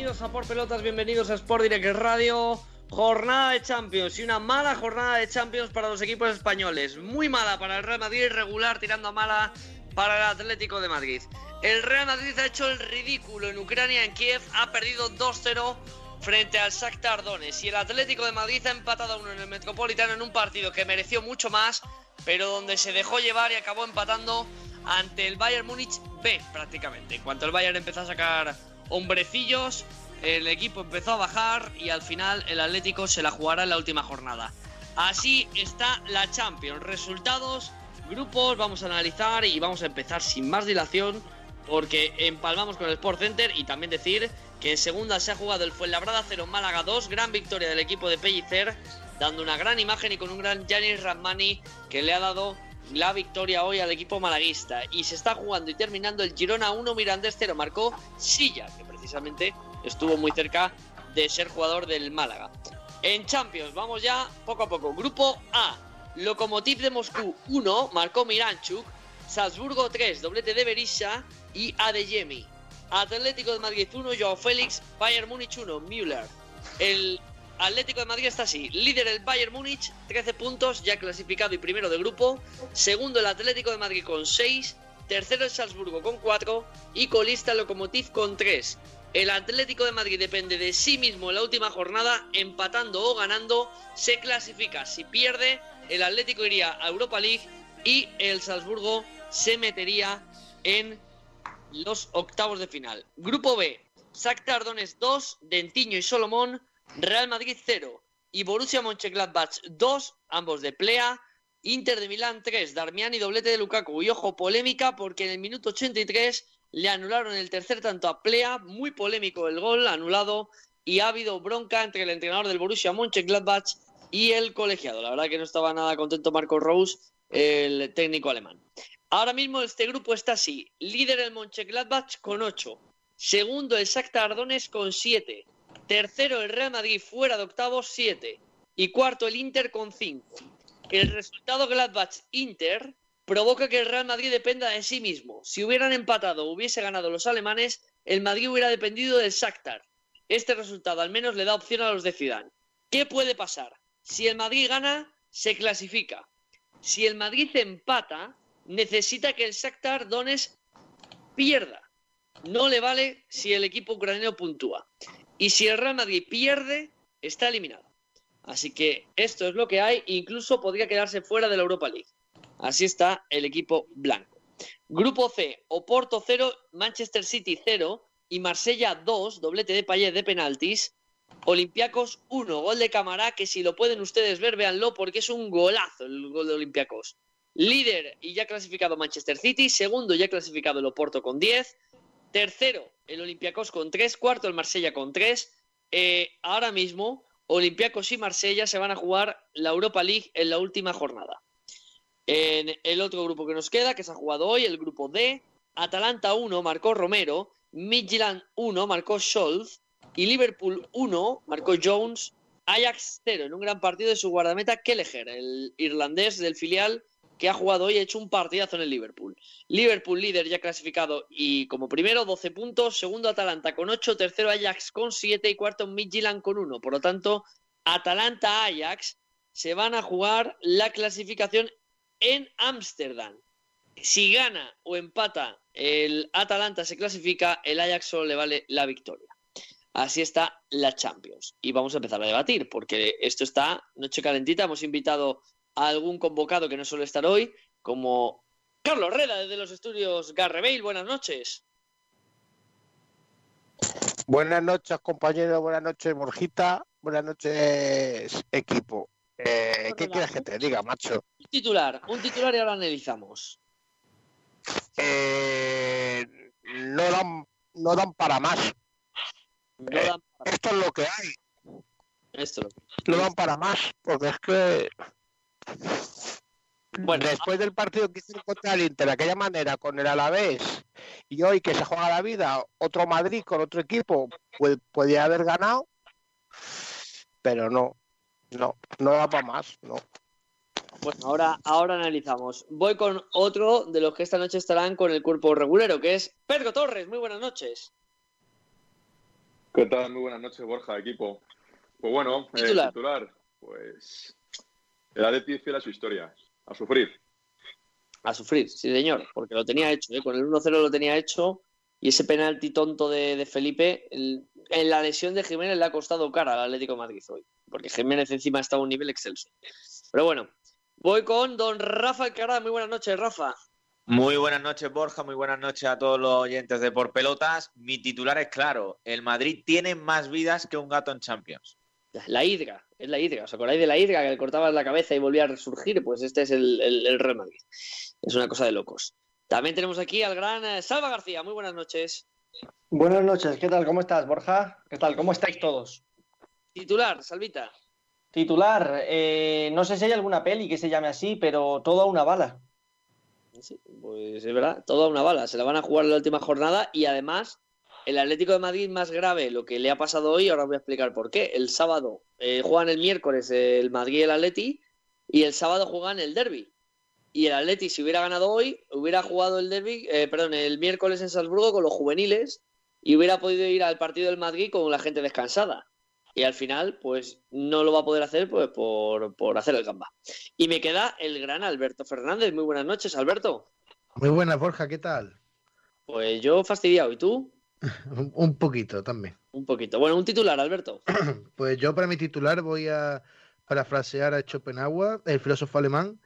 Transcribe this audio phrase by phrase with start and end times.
[0.00, 2.58] bienvenidos a Por Pelotas, bienvenidos a Sport Direct Radio.
[2.88, 6.96] Jornada de Champions y una mala jornada de Champions para los equipos españoles.
[6.96, 9.52] Muy mala para el Real Madrid, regular tirando a mala
[9.94, 11.20] para el Atlético de Madrid.
[11.62, 15.76] El Real Madrid ha hecho el ridículo en Ucrania, en Kiev, ha perdido 2-0
[16.22, 19.48] frente al Shakhtar Donetsk y el Atlético de Madrid ha empatado a uno en el
[19.48, 21.82] Metropolitano en un partido que mereció mucho más,
[22.24, 24.46] pero donde se dejó llevar y acabó empatando
[24.86, 27.16] ante el Bayern Múnich B prácticamente.
[27.16, 29.86] En cuanto el Bayern empezó a sacar hombrecillos,
[30.22, 33.78] el equipo empezó a bajar y al final el Atlético se la jugará en la
[33.78, 34.52] última jornada.
[34.96, 36.82] Así está la Champions.
[36.82, 37.72] Resultados,
[38.10, 41.22] grupos, vamos a analizar y vamos a empezar sin más dilación
[41.66, 44.30] porque empalmamos con el Sport Center y también decir
[44.60, 48.08] que en segunda se ha jugado el Fuenlabrada 0 Málaga 2, gran victoria del equipo
[48.08, 48.76] de Pellicer,
[49.18, 52.56] dando una gran imagen y con un gran Janis Ramani que le ha dado
[52.92, 54.82] la victoria hoy al equipo malaguista.
[54.90, 59.54] Y se está jugando y terminando el Girona 1 Mirandés 0, marcó Silla, que precisamente
[59.84, 60.72] estuvo muy cerca
[61.14, 62.50] de ser jugador del Málaga.
[63.02, 64.94] En Champions, vamos ya poco a poco.
[64.94, 65.76] Grupo A,
[66.16, 68.84] Lokomotiv de Moscú 1, marcó Miranchuk.
[69.26, 71.24] Salzburgo 3, doblete de Berisha
[71.54, 72.44] y Adeyemi.
[72.90, 74.82] Atlético de Madrid 1, Joao Félix.
[74.98, 76.26] Bayern Múnich 1, Müller.
[76.78, 77.20] El
[77.60, 78.70] Atlético de Madrid está así.
[78.70, 82.40] Líder el Bayern Múnich, 13 puntos, ya clasificado y primero de grupo.
[82.72, 84.76] Segundo el Atlético de Madrid con 6.
[85.08, 86.64] Tercero el Salzburgo con 4.
[86.94, 88.78] Y colista el Lokomotiv con 3.
[89.12, 93.70] El Atlético de Madrid depende de sí mismo en la última jornada, empatando o ganando,
[93.94, 94.86] se clasifica.
[94.86, 97.46] Si pierde, el Atlético iría a Europa League
[97.84, 100.24] y el Salzburgo se metería
[100.62, 100.98] en
[101.72, 103.04] los octavos de final.
[103.16, 103.80] Grupo B,
[104.14, 106.62] Shakhtar Donetsk 2, Dentiño y Solomón,
[106.98, 108.02] Real Madrid 0
[108.32, 111.20] y Borussia Mönchengladbach 2, ambos de Plea,
[111.62, 114.02] Inter de Milán 3, Darmian y doblete de Lukaku.
[114.02, 118.58] Y ojo, polémica porque en el minuto 83 le anularon el tercer tanto a Plea,
[118.58, 120.50] muy polémico el gol anulado
[120.84, 123.76] y ha habido bronca entre el entrenador del Borussia Mönchengladbach
[124.10, 125.02] y el colegiado.
[125.02, 126.98] La verdad que no estaba nada contento Marco Rose,
[127.28, 128.60] el técnico alemán.
[129.10, 130.70] Ahora mismo este grupo está así.
[130.78, 132.78] Líder el Mönchengladbach con 8.
[133.16, 135.44] Segundo el Shakhtar Donetsk con 7.
[135.90, 138.38] Tercero el Real Madrid fuera de octavos 7.
[138.76, 140.36] Y cuarto el Inter con 5.
[140.88, 142.94] El resultado Gladbach-Inter
[143.24, 145.40] provoca que el Real Madrid dependa de sí mismo.
[145.42, 149.82] Si hubieran empatado o hubiese ganado los alemanes, el Madrid hubiera dependido del Shakhtar.
[150.28, 152.52] Este resultado al menos le da opción a los de Zidane.
[152.88, 153.74] ¿Qué puede pasar?
[154.00, 156.28] Si el Madrid gana, se clasifica.
[156.80, 160.52] Si el Madrid empata, necesita que el Shakhtar Donetsk
[161.34, 161.82] pierda.
[162.44, 164.86] No le vale si el equipo ucraniano puntúa.
[165.40, 166.90] Y si el Real Madrid pierde,
[167.22, 167.82] está eliminado.
[168.42, 170.02] Así que esto es lo que hay.
[170.04, 172.10] Incluso podría quedarse fuera de la Europa League.
[172.58, 174.38] Así está el equipo blanco.
[174.86, 180.94] Grupo C, Oporto 0, Manchester City 0 y Marsella 2, doblete de Payet de penaltis.
[181.46, 185.48] Olympiacos 1, gol de Camará, que si lo pueden ustedes ver, véanlo porque es un
[185.48, 187.16] golazo el gol de Olympiacos.
[187.54, 191.78] Líder y ya clasificado Manchester City, segundo ya clasificado el Oporto con 10,
[192.32, 195.52] tercero el Olympiacos con 3, cuarto el Marsella con 3.
[195.90, 200.58] Eh, ahora mismo Olympiacos y Marsella se van a jugar la Europa League en la
[200.58, 201.42] última jornada.
[202.26, 205.42] En el otro grupo que nos queda, que se ha jugado hoy, el grupo D,
[205.74, 209.80] Atalanta 1 marcó Romero, Midtjylland 1 marcó Scholz
[210.14, 212.32] y Liverpool 1 marcó Jones,
[212.66, 217.02] Ajax 0 en un gran partido de su guardameta Kelleher, el irlandés del filial
[217.40, 219.34] que ha jugado hoy, ha hecho un partidazo en el Liverpool.
[219.66, 224.92] Liverpool líder ya clasificado y como primero 12 puntos, segundo Atalanta con 8, tercero Ajax
[224.92, 226.80] con 7 y cuarto Midtjylland con 1.
[226.80, 227.44] Por lo tanto,
[227.84, 229.18] Atalanta-Ajax
[229.52, 231.70] se van a jugar la clasificación
[232.20, 233.34] en Ámsterdam.
[233.96, 239.28] Si gana o empata el Atalanta se clasifica, el Ajax solo le vale la victoria.
[239.94, 241.56] Así está la Champions.
[241.62, 244.64] Y vamos a empezar a debatir, porque esto está noche calentita.
[244.64, 245.42] Hemos invitado
[245.74, 248.44] a algún convocado que no suele estar hoy, como
[248.82, 251.64] Carlos Reda, desde los estudios Garreveil, buenas noches.
[254.26, 255.60] Buenas noches, compañeros.
[255.60, 256.84] Buenas noches, Borjita.
[257.00, 259.08] Buenas noches, equipo.
[259.38, 261.24] Eh, ¿Qué quieres que te diga, macho?
[261.38, 263.58] Un titular, un titular y ahora analizamos.
[264.96, 266.26] Eh,
[266.74, 268.72] no, dan, no dan para más.
[269.78, 271.82] No Eh, dan para- Esto es lo que hay.
[272.34, 273.78] Esto es lo que- No dan para más.
[274.02, 274.90] Porque es que
[276.98, 280.84] Bueno, después del partido que hicieron contra el Inter de aquella manera con el Alavés
[281.28, 284.28] y hoy que se juega la vida otro Madrid con otro equipo
[284.58, 285.88] pues, podía haber ganado
[287.42, 287.96] pero no
[288.50, 289.96] no no da para más no
[291.02, 292.66] Bueno, ahora, ahora analizamos.
[292.68, 296.34] Voy con otro de los que esta noche estarán con el cuerpo regulero, que es
[296.46, 297.08] Pedro Torres.
[297.08, 297.90] Muy buenas noches.
[299.72, 300.12] ¿Qué tal?
[300.12, 301.40] Muy buenas noches, Borja, equipo.
[302.00, 302.88] Pues bueno, eh, Titular.
[302.88, 304.36] titular, pues
[305.14, 306.34] el Atleti fiel a su historia,
[306.66, 307.10] a sufrir.
[308.22, 310.22] A sufrir, sí, señor, porque lo tenía hecho, ¿eh?
[310.22, 311.62] con el 1-0 lo tenía hecho.
[312.02, 315.92] Y ese penalti tonto de, de Felipe, el- en la lesión de Jiménez le ha
[315.92, 319.50] costado cara al Atlético de Madrid hoy, porque Jiménez encima está a un nivel excelso.
[320.12, 320.48] Pero bueno,
[320.96, 322.62] voy con don Rafa Alcaraz.
[322.62, 323.54] Muy buenas noches, Rafa.
[324.06, 325.22] Muy buenas noches, Borja.
[325.24, 327.70] Muy buenas noches a todos los oyentes de Por Pelotas.
[327.74, 329.00] Mi titular es claro.
[329.04, 331.78] El Madrid tiene más vidas que un gato en Champions.
[332.26, 333.44] La hidra, es la hidra.
[333.44, 336.02] ¿Os acordáis de la hidra que le cortabas la cabeza y volvía a resurgir?
[336.02, 337.60] Pues este es el, el, el Real Madrid.
[338.20, 339.14] Es una cosa de locos.
[339.46, 341.42] También tenemos aquí al gran eh, Salva García.
[341.42, 342.26] Muy buenas noches.
[342.88, 343.84] Buenas noches, ¿qué tal?
[343.84, 344.82] ¿Cómo estás, Borja?
[344.90, 345.14] ¿Qué tal?
[345.14, 346.04] ¿Cómo estáis todos?
[346.72, 347.70] Titular, Salvita.
[348.32, 352.24] Titular, eh, no sé si hay alguna peli que se llame así, pero toda una
[352.24, 352.60] bala.
[353.60, 355.46] Sí, pues es verdad, toda una bala.
[355.46, 357.60] Se la van a jugar la última jornada y además
[358.10, 360.74] el Atlético de Madrid más grave, lo que le ha pasado hoy, ahora os voy
[360.74, 361.52] a explicar por qué.
[361.54, 364.82] El sábado eh, juegan el miércoles el Madrid y el Atleti
[365.28, 366.74] y el sábado juegan el derby.
[367.32, 371.22] Y el Atleti, si hubiera ganado hoy, hubiera jugado el derby, eh, perdón, el miércoles
[371.22, 372.62] en Salzburgo con los juveniles
[373.00, 375.86] y hubiera podido ir al partido del Madrid con la gente descansada.
[376.34, 379.84] Y al final, pues no lo va a poder hacer pues, por, por hacer el
[379.84, 380.12] gamba.
[380.56, 382.52] Y me queda el gran Alberto Fernández.
[382.52, 383.70] Muy buenas noches, Alberto.
[384.16, 385.40] Muy buenas, Borja, ¿qué tal?
[386.06, 387.12] Pues yo fastidiado.
[387.12, 387.52] ¿Y tú?
[387.82, 389.36] Un, un poquito también.
[389.52, 389.98] Un poquito.
[389.98, 391.00] Bueno, un titular, Alberto.
[391.56, 393.22] Pues yo para mi titular voy a
[393.66, 396.20] parafrasear a Schopenhauer, el filósofo alemán.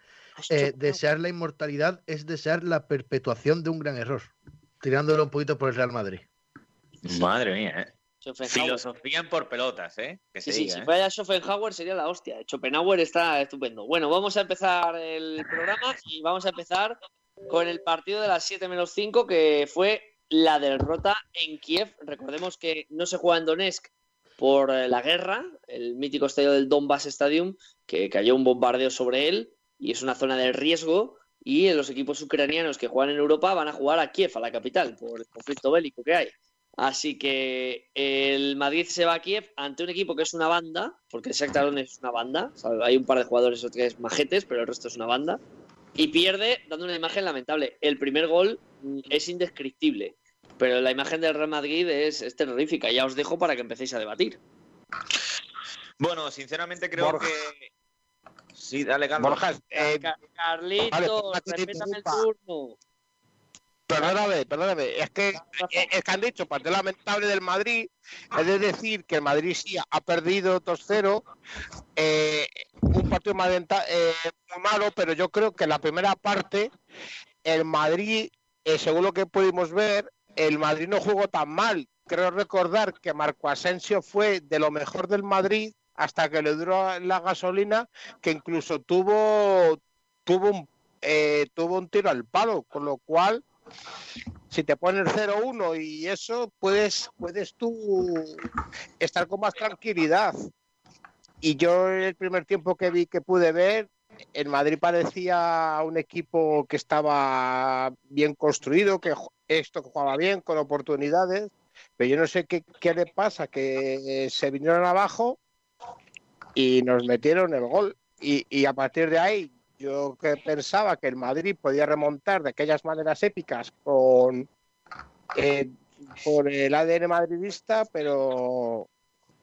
[0.51, 4.23] Eh, desear la inmortalidad es desear la perpetuación de un gran error,
[4.81, 6.21] tirándolo un poquito por el Real Madrid.
[7.21, 7.95] Madre mía, ¿eh?
[8.19, 8.51] Schopenhauer.
[8.51, 10.19] Filosofía en Por Pelotas, ¿eh?
[10.33, 10.85] Que se Sí, sí, diga, si ¿eh?
[10.85, 12.39] fuera Schopenhauer sería la hostia.
[12.49, 13.87] Schopenhauer está estupendo.
[13.87, 16.99] Bueno, vamos a empezar el programa y vamos a empezar
[17.49, 20.03] con el partido de las 7 menos 5, que fue
[20.35, 21.95] la derrota en Kiev.
[22.01, 23.87] Recordemos que no se juega en Donetsk
[24.37, 27.55] por eh, la guerra, el mítico estadio del Donbass Stadium,
[27.87, 31.19] que cayó un bombardeo sobre él y es una zona de riesgo.
[31.47, 34.51] Y los equipos ucranianos que juegan en Europa van a jugar a Kiev, a la
[34.51, 36.29] capital, por el conflicto bélico que hay.
[36.77, 40.99] Así que el Madrid se va a Kiev ante un equipo que es una banda,
[41.11, 42.53] porque Shakhtar es una banda.
[42.83, 45.39] hay un par de jugadores o tres majetes, pero el resto es una banda.
[45.95, 47.77] Y pierde dando una imagen lamentable.
[47.81, 50.17] El primer gol mm, es indescriptible,
[50.59, 52.91] pero la imagen del Real Madrid es, es terrorífica.
[52.91, 54.39] Ya os dejo para que empecéis a debatir.
[55.99, 57.27] Bueno, sinceramente creo Borja.
[57.27, 57.73] que.
[58.53, 59.31] Sí, dale, Carlos.
[59.31, 60.01] Borja eh,
[60.35, 61.09] Carlitos, vale,
[61.45, 62.77] respétame el turno.
[63.87, 65.29] perdóname perdóname es que
[65.71, 67.89] eh, es que han dicho parte lamentable del Madrid
[68.39, 71.23] es de decir que el Madrid sí ha perdido 2-0
[71.97, 72.47] eh,
[72.81, 74.15] un partido más lenta- eh,
[74.55, 76.71] muy malo pero yo creo que en la primera parte
[77.43, 78.31] el Madrid
[78.65, 83.15] eh, según lo que pudimos ver el Madrid no jugó tan mal creo recordar que
[83.15, 87.89] Marco Asensio fue de lo mejor del Madrid hasta que le duró la gasolina
[88.21, 89.79] que incluso tuvo
[91.01, 93.45] eh, un tiro al palo con lo cual
[94.49, 98.15] si te pones 0-1 y eso, puedes, puedes tú
[98.99, 100.33] estar con más tranquilidad.
[101.41, 103.91] Y yo el primer tiempo que vi que pude ver,
[104.33, 109.15] el Madrid parecía un equipo que estaba bien construido, que
[109.49, 111.51] esto jugaba bien, con oportunidades,
[111.97, 115.39] pero yo no sé qué, le pasa, que se vinieron abajo
[116.55, 117.97] y nos metieron el gol.
[118.21, 122.85] Y, a partir de ahí, yo que pensaba que el Madrid podía remontar de aquellas
[122.85, 124.49] maneras épicas con
[125.37, 125.69] eh,
[126.47, 128.89] el ADN madridista, pero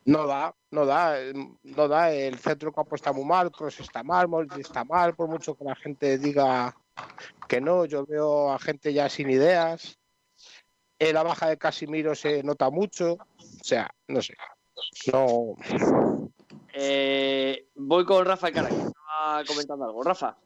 [0.06, 1.18] no da, no da,
[1.64, 2.12] no da.
[2.12, 5.64] El centro campo está muy mal, Kroos está mal, Modric está mal, por mucho que
[5.64, 6.76] la gente diga
[7.48, 9.98] que no, yo veo a gente ya sin ideas.
[11.00, 14.36] Eh, la baja de Casimiro se nota mucho, o sea, no sé.
[15.12, 15.56] No,
[16.74, 20.04] Eh, voy con Rafa Cara, que estaba comentando algo.
[20.04, 20.38] Rafa.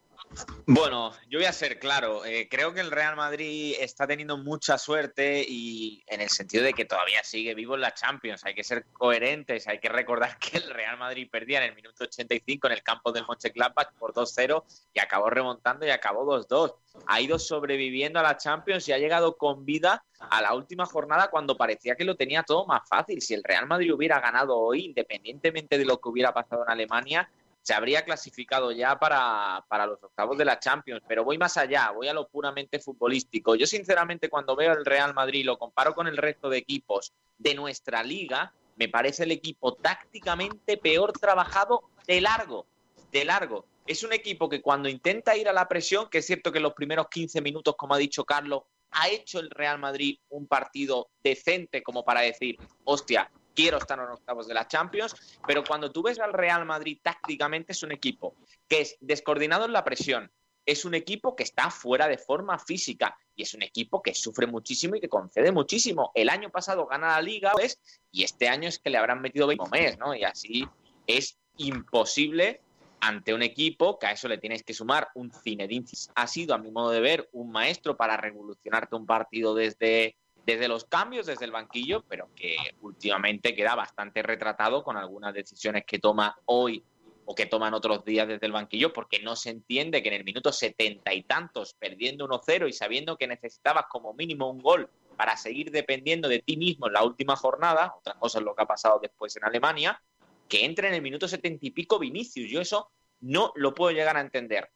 [0.65, 2.25] Bueno, yo voy a ser claro.
[2.25, 6.73] Eh, creo que el Real Madrid está teniendo mucha suerte y en el sentido de
[6.73, 8.43] que todavía sigue vivo en la Champions.
[8.45, 9.67] Hay que ser coherentes.
[9.67, 13.11] Hay que recordar que el Real Madrid perdía en el minuto 85 en el campo
[13.11, 14.63] del Mönchengladbach por 2-0
[14.93, 16.75] y acabó remontando y acabó 2-2.
[17.07, 21.29] Ha ido sobreviviendo a la Champions y ha llegado con vida a la última jornada
[21.29, 23.21] cuando parecía que lo tenía todo más fácil.
[23.21, 27.29] Si el Real Madrid hubiera ganado hoy, independientemente de lo que hubiera pasado en Alemania,
[27.65, 31.89] se habría clasificado ya para, para, los octavos de la Champions, pero voy más allá,
[31.89, 33.55] voy a lo puramente futbolístico.
[33.55, 37.55] Yo sinceramente cuando veo el Real Madrid lo comparo con el resto de equipos de
[37.55, 42.67] nuestra liga, me parece el equipo tácticamente peor trabajado de largo,
[43.11, 43.65] de largo.
[43.87, 46.63] Es un equipo que cuando intenta ir a la presión, que es cierto que en
[46.63, 51.09] los primeros 15 minutos, como ha dicho Carlos, ha hecho el Real Madrid un partido
[51.23, 55.15] decente como para decir, hostia, quiero estar en octavos de la Champions,
[55.47, 58.35] pero cuando tú ves al Real Madrid tácticamente es un equipo
[58.67, 60.31] que es descoordinado en la presión,
[60.65, 64.47] es un equipo que está fuera de forma física y es un equipo que sufre
[64.47, 66.11] muchísimo y que concede muchísimo.
[66.15, 67.79] El año pasado gana la liga pues,
[68.11, 70.15] y este año es que le habrán metido 20 mes, ¿no?
[70.15, 70.67] Y así
[71.05, 72.61] es imposible
[72.99, 75.85] ante un equipo que a eso le tienes que sumar un Zinedine.
[76.15, 80.67] Ha sido, a mi modo de ver, un maestro para revolucionarte un partido desde desde
[80.67, 85.99] los cambios, desde el banquillo, pero que últimamente queda bastante retratado con algunas decisiones que
[85.99, 86.83] toma hoy
[87.25, 90.23] o que toman otros días desde el banquillo, porque no se entiende que en el
[90.23, 94.87] minuto setenta y tantos, perdiendo 1-0 y sabiendo que necesitabas como mínimo un gol
[95.17, 98.61] para seguir dependiendo de ti mismo en la última jornada, otra cosa es lo que
[98.61, 99.99] ha pasado después en Alemania,
[100.47, 102.51] que entre en el minuto setenta y pico Vinicius.
[102.51, 104.69] Yo eso no lo puedo llegar a entender.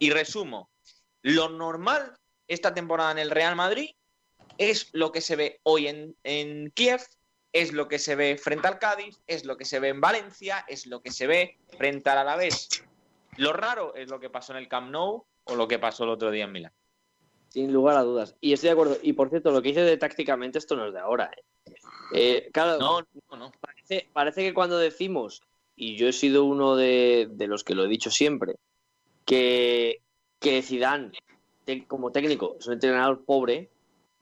[0.00, 0.70] Y resumo,
[1.20, 2.16] lo normal
[2.48, 3.90] esta temporada en el Real Madrid
[4.58, 7.00] es lo que se ve hoy en, en, Kiev,
[7.52, 10.64] es lo que se ve frente al Cádiz, es lo que se ve en Valencia,
[10.68, 12.68] es lo que se ve frente al Alavés.
[13.36, 16.10] Lo raro es lo que pasó en el Camp Nou o lo que pasó el
[16.10, 16.72] otro día en Milán.
[17.48, 18.36] Sin lugar a dudas.
[18.40, 18.98] Y estoy de acuerdo.
[19.02, 21.30] Y por cierto, lo que dice de tácticamente, esto no es de ahora.
[21.36, 21.74] ¿eh?
[22.14, 23.52] Eh, claro, no, no, no.
[23.60, 25.42] Parece, parece, que cuando decimos,
[25.76, 28.56] y yo he sido uno de, de los que lo he dicho siempre,
[29.24, 30.00] que,
[30.38, 31.12] que Zidane,
[31.86, 33.70] como técnico, es un entrenador pobre,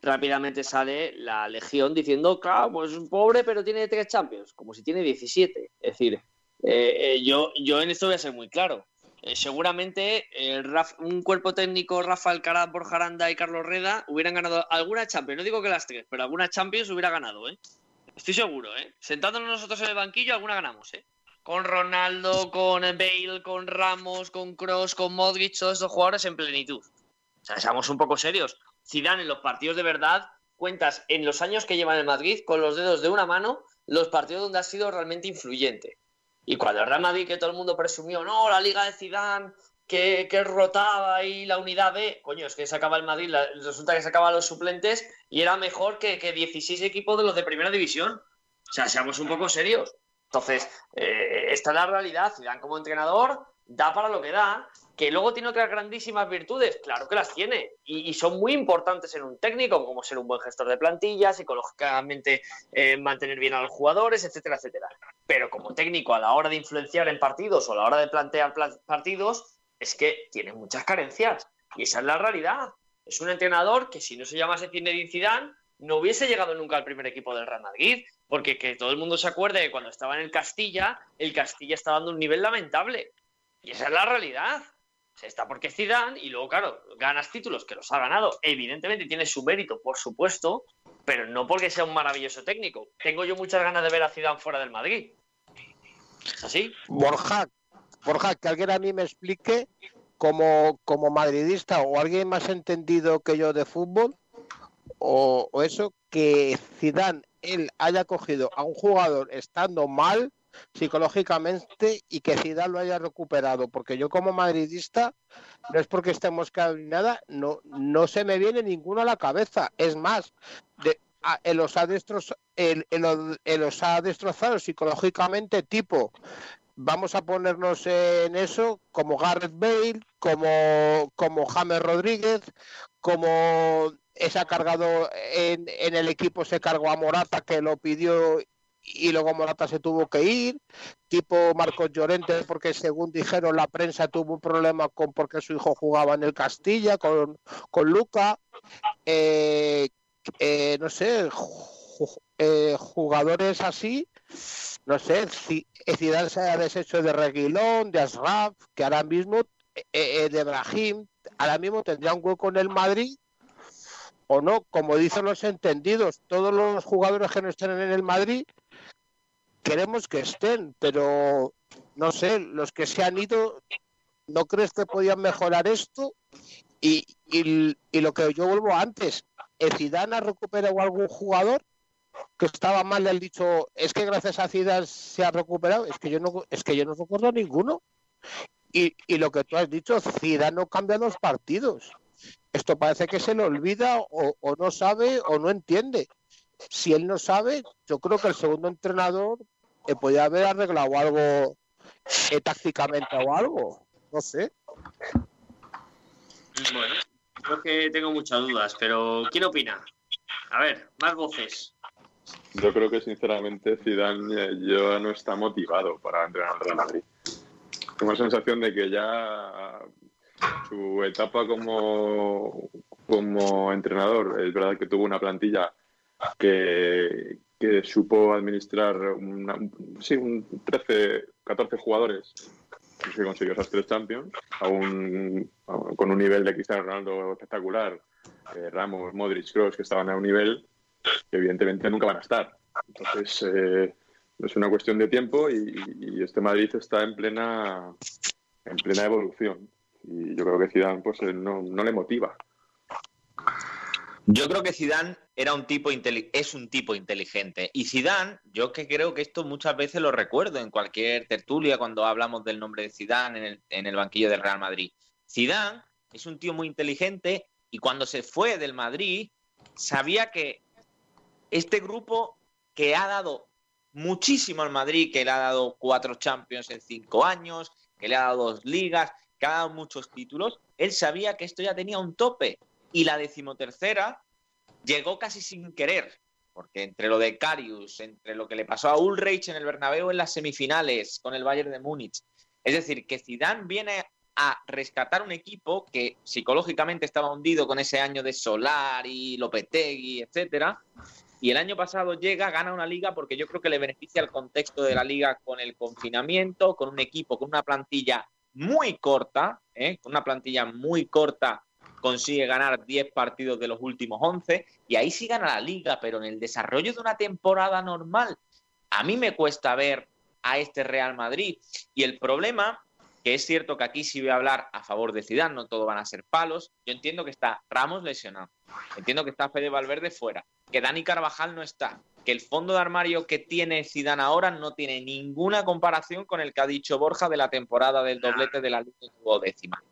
[0.02, 4.82] rápidamente sale la Legión diciendo, claro, pues es pobre, pero tiene tres Champions, como si
[4.82, 5.72] tiene 17.
[5.80, 8.86] Es decir, eh, eh, yo, yo en esto voy a ser muy claro.
[9.22, 10.30] Eh, seguramente
[11.00, 15.38] un cuerpo técnico, Rafa Alcaraz, Borja Aranda y Carlos Reda, hubieran ganado alguna Champions.
[15.38, 17.58] No digo que las tres, pero alguna Champions hubiera ganado, ¿eh?
[18.16, 18.94] Estoy seguro, ¿eh?
[18.98, 21.04] Sentándonos nosotros en el banquillo, alguna ganamos, ¿eh?
[21.42, 26.82] Con Ronaldo, con Bale, con Ramos, con Cross, con Modric, todos estos jugadores en plenitud.
[26.82, 28.58] O sea, seamos un poco serios.
[28.86, 32.40] Zidane en los partidos de verdad cuentas en los años que lleva en el Madrid
[32.46, 35.98] con los dedos de una mano los partidos donde ha sido realmente influyente.
[36.44, 39.52] Y cuando el Real Madrid, que todo el mundo presumió, no, la liga de Zidane,
[39.86, 43.94] que, que rotaba y la unidad de, coño, es que sacaba el Madrid, la, resulta
[43.94, 47.70] que sacaba los suplentes y era mejor que, que 16 equipos de los de primera
[47.70, 48.12] división.
[48.12, 49.94] O sea, seamos un poco serios.
[50.26, 52.32] Entonces, eh, esta es la realidad.
[52.36, 57.08] Zidane como entrenador da para lo que da, que luego tiene otras grandísimas virtudes, claro
[57.08, 60.68] que las tiene, y, son muy importantes en un técnico, como ser un buen gestor
[60.68, 64.88] de plantillas, psicológicamente eh, mantener bien a los jugadores, etcétera, etcétera.
[65.24, 68.08] Pero como técnico a la hora de influenciar en partidos o a la hora de
[68.08, 68.52] plantear
[68.84, 71.46] partidos, es que tiene muchas carencias,
[71.76, 72.70] y esa es la realidad.
[73.06, 76.84] Es un entrenador que si no se llamase Zinedine Zidane, no hubiese llegado nunca al
[76.84, 80.16] primer equipo del Real Madrid, porque que todo el mundo se acuerde que cuando estaba
[80.16, 83.12] en el Castilla, el Castilla estaba dando un nivel lamentable.
[83.62, 84.62] Y esa es la realidad.
[85.14, 88.38] Se está porque Zidane y luego, claro, ganas títulos que los ha ganado.
[88.42, 90.64] Evidentemente tiene su mérito, por supuesto,
[91.04, 92.88] pero no porque sea un maravilloso técnico.
[93.02, 95.12] Tengo yo muchas ganas de ver a Zidane fuera del Madrid.
[96.24, 96.72] ¿Es así?
[96.88, 97.46] Borja,
[98.04, 99.68] Borja, que alguien a mí me explique
[100.16, 104.16] como, como madridista o alguien más entendido que yo de fútbol
[104.98, 110.32] o, o eso, que Zidane él haya cogido a un jugador estando mal
[110.74, 115.14] psicológicamente y que Zidane lo haya recuperado, porque yo como madridista,
[115.72, 119.72] no es porque estemos ni nada, no, no se me viene ninguno a la cabeza.
[119.76, 120.32] Es más,
[120.82, 122.40] de, a, él, los ha destrozado,
[123.82, 126.12] ha destrozado psicológicamente, tipo,
[126.76, 132.40] vamos a ponernos en eso, como Gareth Bale, como, como James Rodríguez,
[133.00, 138.38] como se ha cargado en, en, el equipo, se cargó a Morata, que lo pidió
[138.94, 140.60] y luego Morata se tuvo que ir,
[141.08, 145.74] tipo Marcos Llorente, porque según dijeron la prensa tuvo un problema con porque su hijo
[145.74, 147.38] jugaba en el Castilla con,
[147.70, 148.38] con Luca,
[149.04, 149.88] eh,
[150.38, 151.28] eh, no sé,
[152.38, 154.08] eh, jugadores así,
[154.86, 155.66] no sé, si
[155.96, 159.42] Zidane se ha deshecho de Reguilón, de Asraf, que ahora mismo
[159.92, 161.06] eh, de Brahim
[161.38, 163.16] ahora mismo tendría un hueco en el Madrid
[164.26, 168.44] o no, como dicen los entendidos, todos los jugadores que no estén en el Madrid
[169.62, 171.54] queremos que estén, pero
[171.94, 173.62] no sé, los que se han ido,
[174.26, 176.14] ¿no crees que podían mejorar esto?
[176.80, 179.24] Y, y, y lo que yo vuelvo antes,
[179.58, 181.62] ¿el Zidane ha recuperado algún jugador
[182.38, 183.04] que estaba mal?
[183.04, 186.44] Le han dicho, es que gracias a Zidane se ha recuperado, es que yo no,
[186.48, 187.82] es que yo no recuerdo ninguno.
[188.72, 191.92] Y, y lo que tú has dicho, Zidane no cambia los partidos.
[192.52, 196.08] Esto parece que se le olvida o no sabe o no entiende.
[196.68, 199.38] Si él no sabe, yo creo que el segundo entrenador
[199.86, 201.56] eh, podía haber arreglado algo
[202.30, 203.86] eh, tácticamente o algo.
[204.12, 204.52] No sé.
[206.72, 206.94] Bueno,
[207.34, 209.82] creo que tengo muchas dudas, pero ¿quién opina?
[210.50, 211.74] A ver, más voces.
[212.54, 217.02] Yo creo que sinceramente Zidane eh, ya no está motivado para entrenar al Real Madrid.
[217.98, 219.80] Tengo la sensación de que ya
[220.68, 222.70] su etapa como,
[223.06, 225.72] como entrenador, es verdad que tuvo una plantilla
[226.38, 227.38] que,
[227.84, 229.56] supo administrar una,
[230.00, 232.34] sí, un 13, 14 jugadores
[233.14, 238.00] que consiguió esas tres Champions, con un nivel de Cristiano Ronaldo espectacular,
[238.56, 240.66] eh, Ramos, Modric, Kroos, que estaban a un nivel
[241.02, 242.56] que evidentemente nunca van a estar.
[242.88, 243.94] Entonces, eh,
[244.38, 247.92] es una cuestión de tiempo y, y, este Madrid está en plena,
[248.64, 249.68] en plena evolución.
[250.04, 252.36] Y yo creo que Zidane pues, eh, no, no le motiva.
[254.26, 258.86] Yo creo que Zidane era un tipo es un tipo inteligente y Zidane, yo que
[258.86, 262.90] creo que esto muchas veces lo recuerdo en cualquier tertulia cuando hablamos del nombre de
[262.90, 264.92] Zidane en el, en el banquillo del Real Madrid.
[265.26, 265.80] Zidane
[266.12, 269.30] es un tío muy inteligente y cuando se fue del Madrid
[269.74, 270.62] sabía que
[271.50, 272.36] este grupo
[272.74, 273.48] que ha dado
[273.92, 278.24] muchísimo al Madrid, que le ha dado cuatro Champions en cinco años, que le ha
[278.24, 282.14] dado dos ligas, que ha dado muchos títulos, él sabía que esto ya tenía un
[282.14, 282.58] tope
[282.92, 284.22] y la decimotercera
[284.84, 286.12] llegó casi sin querer,
[286.52, 290.10] porque entre lo de Carius, entre lo que le pasó a Ulreich en el Bernabéu
[290.10, 292.20] en las semifinales con el Bayern de Múnich,
[292.64, 294.04] es decir, que Zidane viene
[294.36, 300.78] a rescatar un equipo que psicológicamente estaba hundido con ese año de Solari, Lopetegui, etcétera,
[301.40, 304.30] y el año pasado llega, gana una liga porque yo creo que le beneficia el
[304.30, 309.60] contexto de la liga con el confinamiento, con un equipo con una plantilla muy corta,
[309.74, 309.98] ¿eh?
[309.98, 311.64] con una plantilla muy corta
[312.00, 316.18] consigue ganar 10 partidos de los últimos 11 y ahí sí gana la liga, pero
[316.18, 318.36] en el desarrollo de una temporada normal,
[318.90, 320.08] a mí me cuesta ver
[320.42, 321.58] a este Real Madrid.
[321.94, 322.82] Y el problema,
[323.22, 325.86] que es cierto que aquí sí voy a hablar a favor de Zidane, no todo
[325.86, 328.50] van a ser palos, yo entiendo que está Ramos lesionado,
[328.96, 332.80] entiendo que está Fede Valverde fuera, que Dani Carvajal no está, que el fondo de
[332.80, 337.28] armario que tiene Zidane ahora no tiene ninguna comparación con el que ha dicho Borja
[337.28, 339.08] de la temporada del doblete de la Liga
[339.42, 339.82] décima.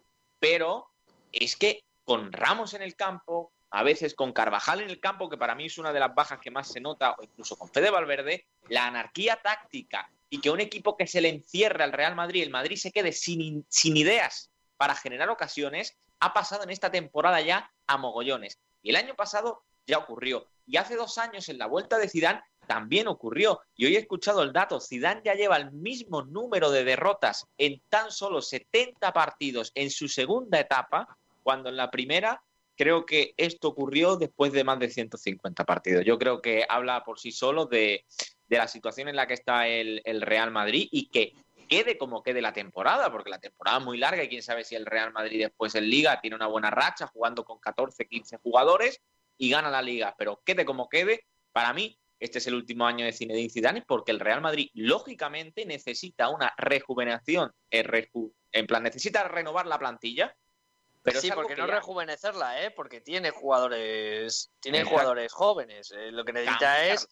[0.41, 0.87] Pero
[1.33, 5.37] es que con Ramos en el campo, a veces con Carvajal en el campo, que
[5.37, 7.91] para mí es una de las bajas que más se nota, o incluso con Fede
[7.91, 12.43] Valverde, la anarquía táctica y que un equipo que se le encierre al Real Madrid,
[12.43, 17.43] el Madrid se quede sin, sin ideas para generar ocasiones, ha pasado en esta temporada
[17.43, 18.59] ya a mogollones.
[18.83, 20.47] Y el año pasado ya ocurrió.
[20.67, 23.61] Y hace dos años en la vuelta de Zidane también ocurrió.
[23.77, 27.83] Y hoy he escuchado el dato, Zidane ya lleva el mismo número de derrotas en
[27.91, 31.19] tan solo 70 partidos en su segunda etapa
[31.49, 32.43] cuando en la primera
[32.77, 36.05] creo que esto ocurrió después de más de 150 partidos.
[36.05, 38.05] Yo creo que habla por sí solo de,
[38.51, 41.33] la situación en la que está el, Real Madrid y que
[41.67, 44.75] quede como quede la temporada, porque la temporada es muy larga y quién sabe si
[44.75, 49.01] el Real Madrid después en Liga tiene una buena racha jugando con 14, 15 jugadores
[49.39, 53.07] y gana la Liga, pero quede como quede, para mí este es el último año
[53.07, 59.67] de Zinedine Zidane porque el Real Madrid lógicamente necesita una rejuvenación, en plan necesita renovar
[59.67, 60.37] la plantilla,
[61.09, 61.75] pero sí, porque no ya...
[61.75, 62.71] rejuvenecerla, ¿eh?
[62.71, 65.91] Porque tiene jugadores, tiene jugadores jóvenes.
[65.93, 66.95] Eh, lo que necesita Cambiar.
[66.95, 67.09] es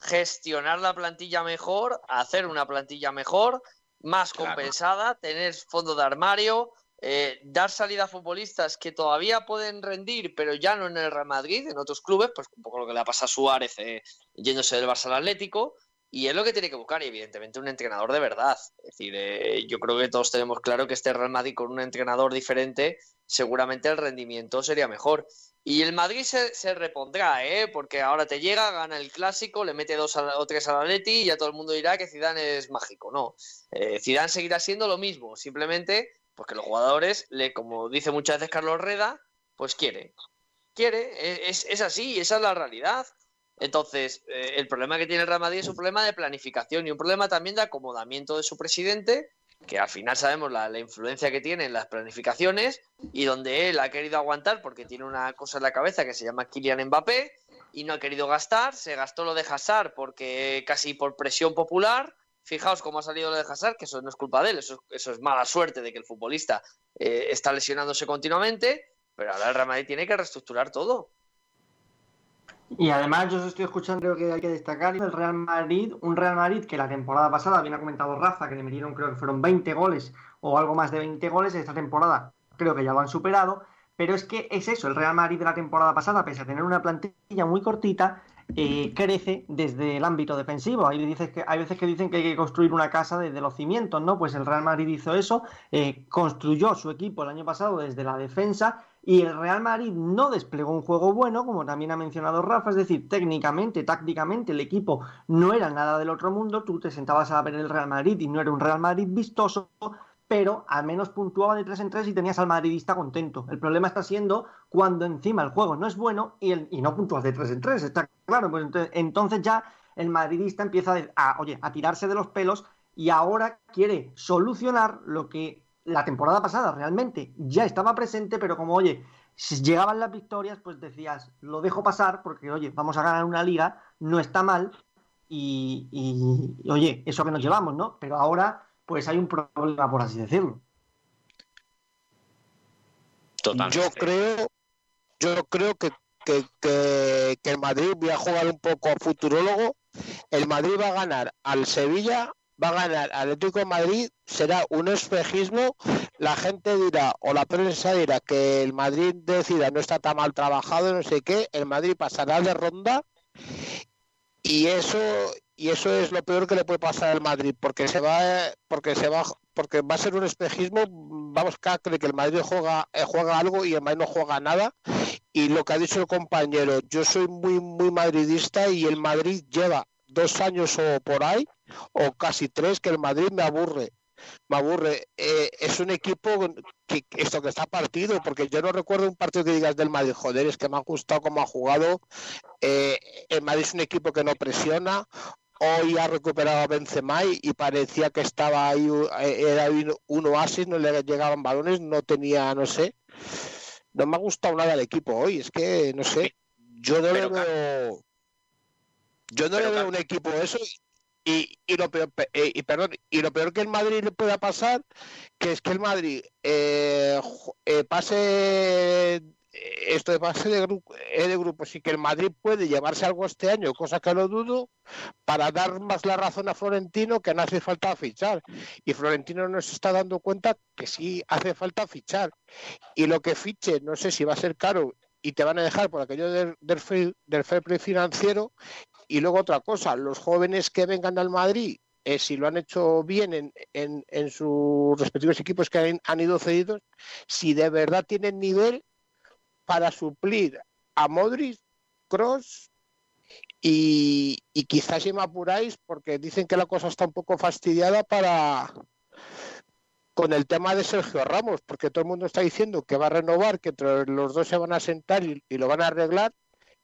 [0.00, 3.62] gestionar la plantilla mejor, hacer una plantilla mejor,
[4.00, 4.54] más claro.
[4.54, 10.54] compensada, tener fondo de armario, eh, dar salida a futbolistas que todavía pueden rendir, pero
[10.54, 13.04] ya no en el Real Madrid, en otros clubes, pues un poco lo que le
[13.04, 14.02] pasa a Suárez eh,
[14.34, 15.76] yéndose del Barça al Atlético.
[16.12, 18.58] Y es lo que tiene que buscar, y evidentemente, un entrenador de verdad.
[18.78, 21.80] Es decir, eh, yo creo que todos tenemos claro que este Real Madrid con un
[21.80, 25.26] entrenador diferente, seguramente el rendimiento sería mejor.
[25.62, 27.68] Y el Madrid se, se repondrá, ¿eh?
[27.68, 31.20] porque ahora te llega, gana el clásico, le mete dos a, o tres al Atleti
[31.20, 33.12] y ya todo el mundo dirá que Zidane es mágico.
[33.12, 33.36] No,
[33.70, 38.50] eh, Zidane seguirá siendo lo mismo, simplemente porque los jugadores, le, como dice muchas veces
[38.50, 39.20] Carlos Reda,
[39.54, 40.14] pues quiere.
[40.74, 43.06] Quiere, es, es así, esa es la realidad.
[43.60, 46.90] Entonces, eh, el problema que tiene el Real Madrid es un problema de planificación y
[46.90, 49.30] un problema también de acomodamiento de su presidente
[49.66, 52.80] que al final sabemos la, influencia que tiene en las planificaciones
[53.12, 56.24] y donde él ha querido aguantar porque tiene una cosa en la cabeza que se
[56.24, 57.32] llama Kylian Mbappé
[57.72, 62.14] y no ha querido gastar, se gastó lo de Hazard porque casi por presión popular.
[62.42, 64.82] Fijaos cómo ha salido lo de Hazard, que eso no es culpa de él, eso,
[64.88, 66.62] eso es mala suerte de que el futbolista
[66.98, 71.10] eh, está lesionándose continuamente, pero ahora el Real Madrid tiene que reestructurar todo.
[72.78, 76.16] Y además yo os estoy escuchando, creo que hay que destacar el Real Madrid, un
[76.16, 79.16] Real Madrid que la temporada pasada, bien ha comentado Rafa, que le metieron creo que
[79.16, 83.00] fueron 20 goles o algo más de 20 goles, esta temporada creo que ya lo
[83.00, 83.62] han superado,
[83.96, 86.62] pero es que es eso, el Real Madrid de la temporada pasada, pese a tener
[86.62, 88.22] una plantilla muy cortita,
[88.56, 90.86] eh, crece desde el ámbito defensivo.
[90.86, 93.54] Hay, dices que, hay veces que dicen que hay que construir una casa desde los
[93.54, 94.18] cimientos, ¿no?
[94.18, 98.16] Pues el Real Madrid hizo eso, eh, construyó su equipo el año pasado desde la
[98.16, 102.70] defensa y el Real Madrid no desplegó un juego bueno, como también ha mencionado Rafa,
[102.70, 107.30] es decir, técnicamente, tácticamente, el equipo no era nada del otro mundo, tú te sentabas
[107.30, 109.70] a ver el Real Madrid y no era un Real Madrid vistoso,
[110.28, 113.46] pero al menos puntuaba de 3 en 3 y tenías al madridista contento.
[113.50, 116.94] El problema está siendo cuando encima el juego no es bueno y, el, y no
[116.94, 119.64] puntúas de 3 en 3, está claro, pues entonces, ya
[119.96, 125.00] el madridista empieza a, a, oye, a tirarse de los pelos y ahora quiere solucionar
[125.04, 130.10] lo que la temporada pasada realmente ya estaba presente, pero como, oye, si llegaban las
[130.10, 134.42] victorias, pues decías, lo dejo pasar porque, oye, vamos a ganar una liga, no está
[134.42, 134.70] mal
[135.28, 137.98] y, y, y oye, eso que nos llevamos, ¿no?
[137.98, 140.60] Pero ahora, pues hay un problema, por así decirlo.
[143.42, 143.78] Totalmente.
[143.78, 144.48] Yo creo,
[145.18, 145.90] yo creo que,
[146.24, 149.76] que, que, que el Madrid, voy a jugar un poco a futurólogo,
[150.30, 154.88] el Madrid va a ganar al Sevilla va a ganar Atlético de Madrid, será un
[154.88, 155.76] espejismo,
[156.18, 160.34] la gente dirá, o la prensa dirá que el Madrid decida no está tan mal
[160.34, 163.04] trabajado, no sé qué, el Madrid pasará de ronda.
[164.42, 164.98] Y eso
[165.60, 168.18] y eso es lo peor que le puede pasar al Madrid, porque se va
[168.66, 172.40] porque se va porque va a ser un espejismo, vamos a creer que el Madrid
[172.42, 174.74] juega eh, juega algo y el Madrid no juega nada.
[175.32, 179.44] Y lo que ha dicho el compañero, yo soy muy muy madridista y el Madrid
[179.50, 181.46] lleva dos años o por ahí
[181.92, 183.92] o casi tres que el Madrid me aburre.
[184.48, 185.08] Me aburre.
[185.16, 186.54] Eh, es un equipo
[186.86, 190.12] que esto que está partido, porque yo no recuerdo un partido que digas del Madrid,
[190.12, 192.00] joder, es que me ha gustado cómo ha jugado.
[192.60, 195.06] Eh, el Madrid es un equipo que no presiona.
[195.62, 198.88] Hoy ha recuperado a Benzema y parecía que estaba ahí,
[199.20, 199.68] eh, era
[200.06, 202.94] un oasis, no le llegaban balones, no tenía, no sé.
[203.92, 206.34] No me ha gustado nada el equipo hoy, es que, no sé,
[206.80, 208.04] yo no le veo...
[209.30, 210.58] Yo no le veo un equipo eso
[211.24, 214.38] y, y, lo peor, eh, y, perdón, y lo peor que el Madrid le pueda
[214.38, 214.82] pasar,
[215.38, 217.20] que es que el Madrid eh,
[217.64, 223.04] eh, pase esto de pase de, grupo, de grupos y que el Madrid puede llevarse
[223.04, 224.70] algo este año, cosa que lo dudo,
[225.24, 228.42] para dar más la razón a Florentino que no hace falta fichar.
[228.84, 232.30] Y Florentino nos está dando cuenta que sí hace falta fichar.
[232.94, 235.62] Y lo que fiche, no sé si va a ser caro y te van a
[235.62, 238.52] dejar por aquello del, del, del fair play financiero
[239.10, 243.02] y luego otra cosa, los jóvenes que vengan al Madrid, eh, si lo han hecho
[243.02, 246.80] bien en, en, en sus respectivos equipos que han, han, ido cedidos,
[247.26, 248.84] si de verdad tienen nivel
[249.64, 250.60] para suplir
[250.94, 251.58] a Modric,
[252.06, 252.70] Cross
[253.60, 258.04] y, y quizás si me apuráis, porque dicen que la cosa está un poco fastidiada
[258.04, 258.72] para
[260.14, 263.10] con el tema de Sergio Ramos, porque todo el mundo está diciendo que va a
[263.10, 266.32] renovar, que entre los dos se van a sentar y, y lo van a arreglar,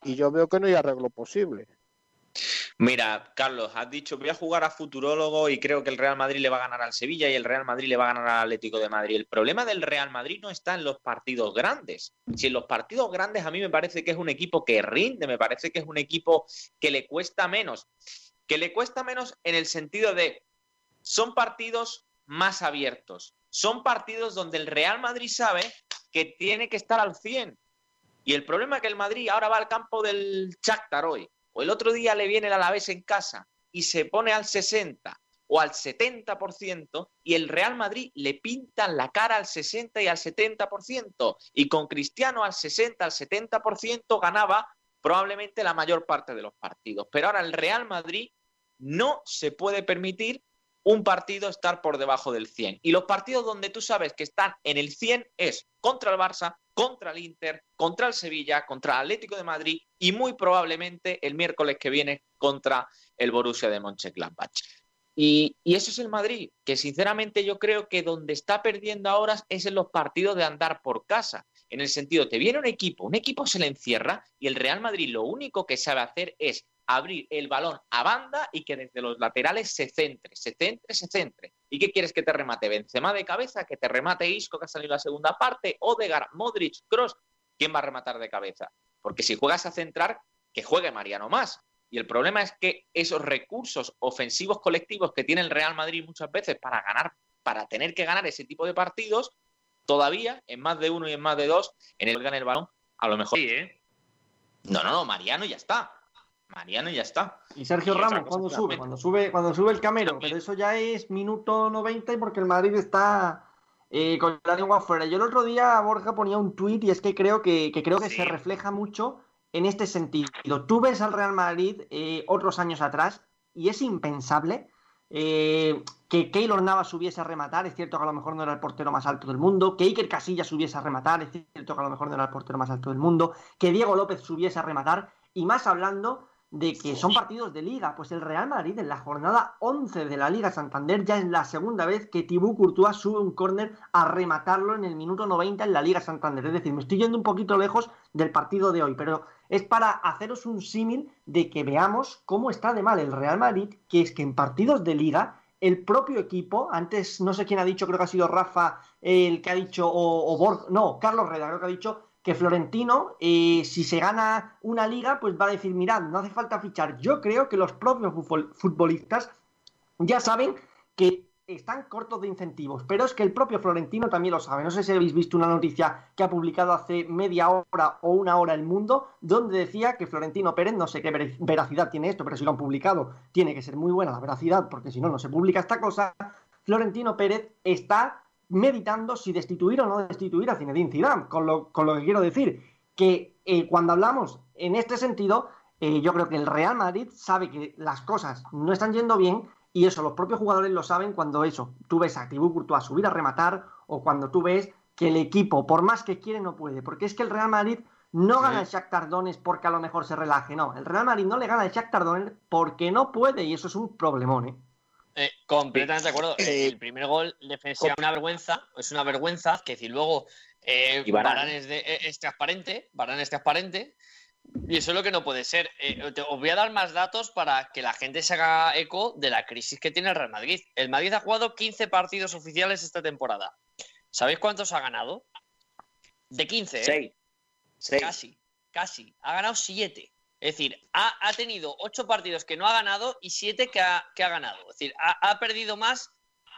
[0.03, 1.69] y yo veo que no hay arreglo posible.
[2.79, 6.41] Mira, Carlos, has dicho voy a jugar a futurólogo y creo que el Real Madrid
[6.41, 8.43] le va a ganar al Sevilla y el Real Madrid le va a ganar al
[8.45, 9.17] Atlético de Madrid.
[9.17, 12.15] El problema del Real Madrid no está en los partidos grandes.
[12.35, 15.27] Si en los partidos grandes a mí me parece que es un equipo que rinde,
[15.27, 16.47] me parece que es un equipo
[16.81, 17.87] que le cuesta menos.
[18.47, 20.43] Que le cuesta menos en el sentido de
[21.03, 23.35] son partidos más abiertos.
[23.49, 25.63] Son partidos donde el Real Madrid sabe
[26.13, 27.57] que tiene que estar al 100.
[28.25, 31.63] Y el problema es que el Madrid ahora va al campo del Shakhtar hoy o
[31.63, 35.59] el otro día le viene el Alavés en casa y se pone al 60 o
[35.59, 41.37] al 70% y el Real Madrid le pintan la cara al 60 y al 70%
[41.55, 44.69] y con Cristiano al 60, al 70% ganaba
[45.01, 47.07] probablemente la mayor parte de los partidos.
[47.11, 48.29] Pero ahora el Real Madrid
[48.79, 50.43] no se puede permitir
[50.87, 52.79] un partido estar por debajo del 100.
[52.81, 56.57] Y los partidos donde tú sabes que están en el 100 es contra el Barça,
[56.75, 61.35] contra el Inter, contra el Sevilla, contra el Atlético de Madrid y muy probablemente el
[61.35, 64.53] miércoles que viene contra el Borussia de Mönchengladbach.
[65.17, 69.43] Y, y, eso es el Madrid, que sinceramente yo creo que donde está perdiendo ahora
[69.49, 71.47] es en los partidos de andar por casa.
[71.69, 74.81] En el sentido, te viene un equipo, un equipo se le encierra y el Real
[74.81, 79.01] Madrid lo único que sabe hacer es abrir el balón a banda y que desde
[79.01, 81.53] los laterales se centre, se centre, se centre.
[81.69, 82.69] ¿Y qué quieres que te remate?
[82.69, 83.65] ¿Benzema de cabeza?
[83.65, 85.77] ¿Que te remate Isco, que ha salido la segunda parte?
[85.81, 87.17] ¿Odegar, Modric, Cross?
[87.59, 88.71] ¿Quién va a rematar de cabeza?
[89.01, 90.21] Porque si juegas a centrar,
[90.53, 91.61] que juegue Mariano más.
[91.91, 96.31] Y el problema es que esos recursos ofensivos colectivos que tiene el Real Madrid muchas
[96.31, 99.31] veces para ganar, para tener que ganar ese tipo de partidos,
[99.87, 102.69] todavía en más de uno y en más de dos, en el gana el balón,
[102.99, 103.39] a lo mejor.
[103.39, 103.81] Sí, ¿eh?
[104.65, 105.93] No, no, no, Mariano ya está.
[106.55, 107.41] Mariano ya está.
[107.55, 110.31] Y Sergio Y Ramos, cuando sube, cuando sube, cuando sube el camero, También.
[110.31, 113.45] pero eso ya es minuto 90 y porque el Madrid está
[113.91, 115.05] eh, con la lengua afuera.
[115.07, 117.99] Yo el otro día Borja ponía un tuit y es que creo que, que creo
[117.99, 118.17] que Sí.
[118.17, 119.21] se refleja mucho
[119.53, 120.29] en este sentido.
[120.67, 123.23] Tú ves al Real Madrid eh, otros años atrás
[123.55, 124.69] y es impensable
[125.09, 127.67] eh, que Keylor Navas subiese a rematar.
[127.67, 129.77] Es cierto que a lo mejor no era el portero más alto del mundo.
[129.77, 131.23] Que Iker Casillas subiese a rematar.
[131.23, 133.33] Es cierto que a lo mejor no era el portero más alto del mundo.
[133.59, 135.13] Que Diego López subiese a rematar.
[135.33, 137.95] Y más hablando de que son partidos de liga.
[137.95, 141.45] Pues el Real Madrid en la jornada 11 de la Liga Santander ya es la
[141.45, 145.73] segunda vez que Thibaut Courtois sube un córner a rematarlo en el minuto 90 en
[145.73, 146.47] la Liga Santander.
[146.47, 149.91] Es decir, me estoy yendo un poquito lejos del partido de hoy, pero es para
[149.91, 154.13] haceros un símil de que veamos cómo está de mal el Real Madrid, que es
[154.13, 157.99] que en partidos de liga el propio equipo, antes no sé quién ha dicho, creo
[157.99, 161.61] que ha sido Rafa el que ha dicho, o, o Borg, no, Carlos Reda creo
[161.61, 165.73] que ha dicho que Florentino, eh, si se gana una liga, pues va a decir,
[165.73, 166.97] mirad, no hace falta fichar.
[166.99, 169.31] Yo creo que los propios futbol- futbolistas
[170.01, 170.57] ya saben
[170.97, 174.65] que están cortos de incentivos, pero es que el propio Florentino también lo sabe.
[174.65, 178.37] No sé si habéis visto una noticia que ha publicado hace media hora o una
[178.39, 182.25] hora El Mundo, donde decía que Florentino Pérez, no sé qué ver- veracidad tiene esto,
[182.25, 185.09] pero si lo han publicado, tiene que ser muy buena la veracidad, porque si no,
[185.11, 186.13] no se publica esta cosa.
[186.65, 191.87] Florentino Pérez está meditando si destituir o no destituir a Zinedine Zidane, con lo, con
[191.87, 192.63] lo que quiero decir
[192.95, 195.49] que eh, cuando hablamos en este sentido,
[195.81, 199.49] eh, yo creo que el Real Madrid sabe que las cosas no están yendo bien
[199.73, 203.07] y eso los propios jugadores lo saben cuando eso, tú ves a Thibaut Courtois subir
[203.07, 206.83] a rematar o cuando tú ves que el equipo, por más que quiere, no puede,
[206.83, 207.81] porque es que el Real Madrid
[208.13, 211.27] no gana el Shakhtar Donetsk porque a lo mejor se relaje, no, el Real Madrid
[211.27, 214.57] no le gana el Shakhtar Donetsk porque no puede y eso es un problemón, ¿eh?
[215.47, 216.35] Completamente de acuerdo.
[216.39, 220.27] Eh, el primer gol defensivo es una vergüenza, es una vergüenza, que decir luego
[220.63, 221.11] eh, Y.
[221.13, 223.95] Varane es, de- eh, es transparente, Varane es transparente,
[224.69, 225.71] y eso es lo que no puede ser.
[225.79, 229.15] Eh, te- os voy a dar más datos para que la gente se haga eco
[229.19, 230.61] de la crisis que tiene el Real Madrid.
[230.75, 233.57] El Madrid ha jugado 15 partidos oficiales esta temporada.
[234.11, 235.27] ¿Sabéis cuántos ha ganado?
[236.29, 236.85] De 15, ¿eh?
[238.01, 238.37] Casi,
[238.73, 239.15] casi.
[239.21, 240.13] Ha ganado siete.
[240.47, 244.07] Es decir, ha, ha tenido ocho partidos que no ha ganado y siete que ha,
[244.15, 244.61] que ha ganado.
[244.71, 246.11] Es decir, ha, ha perdido más.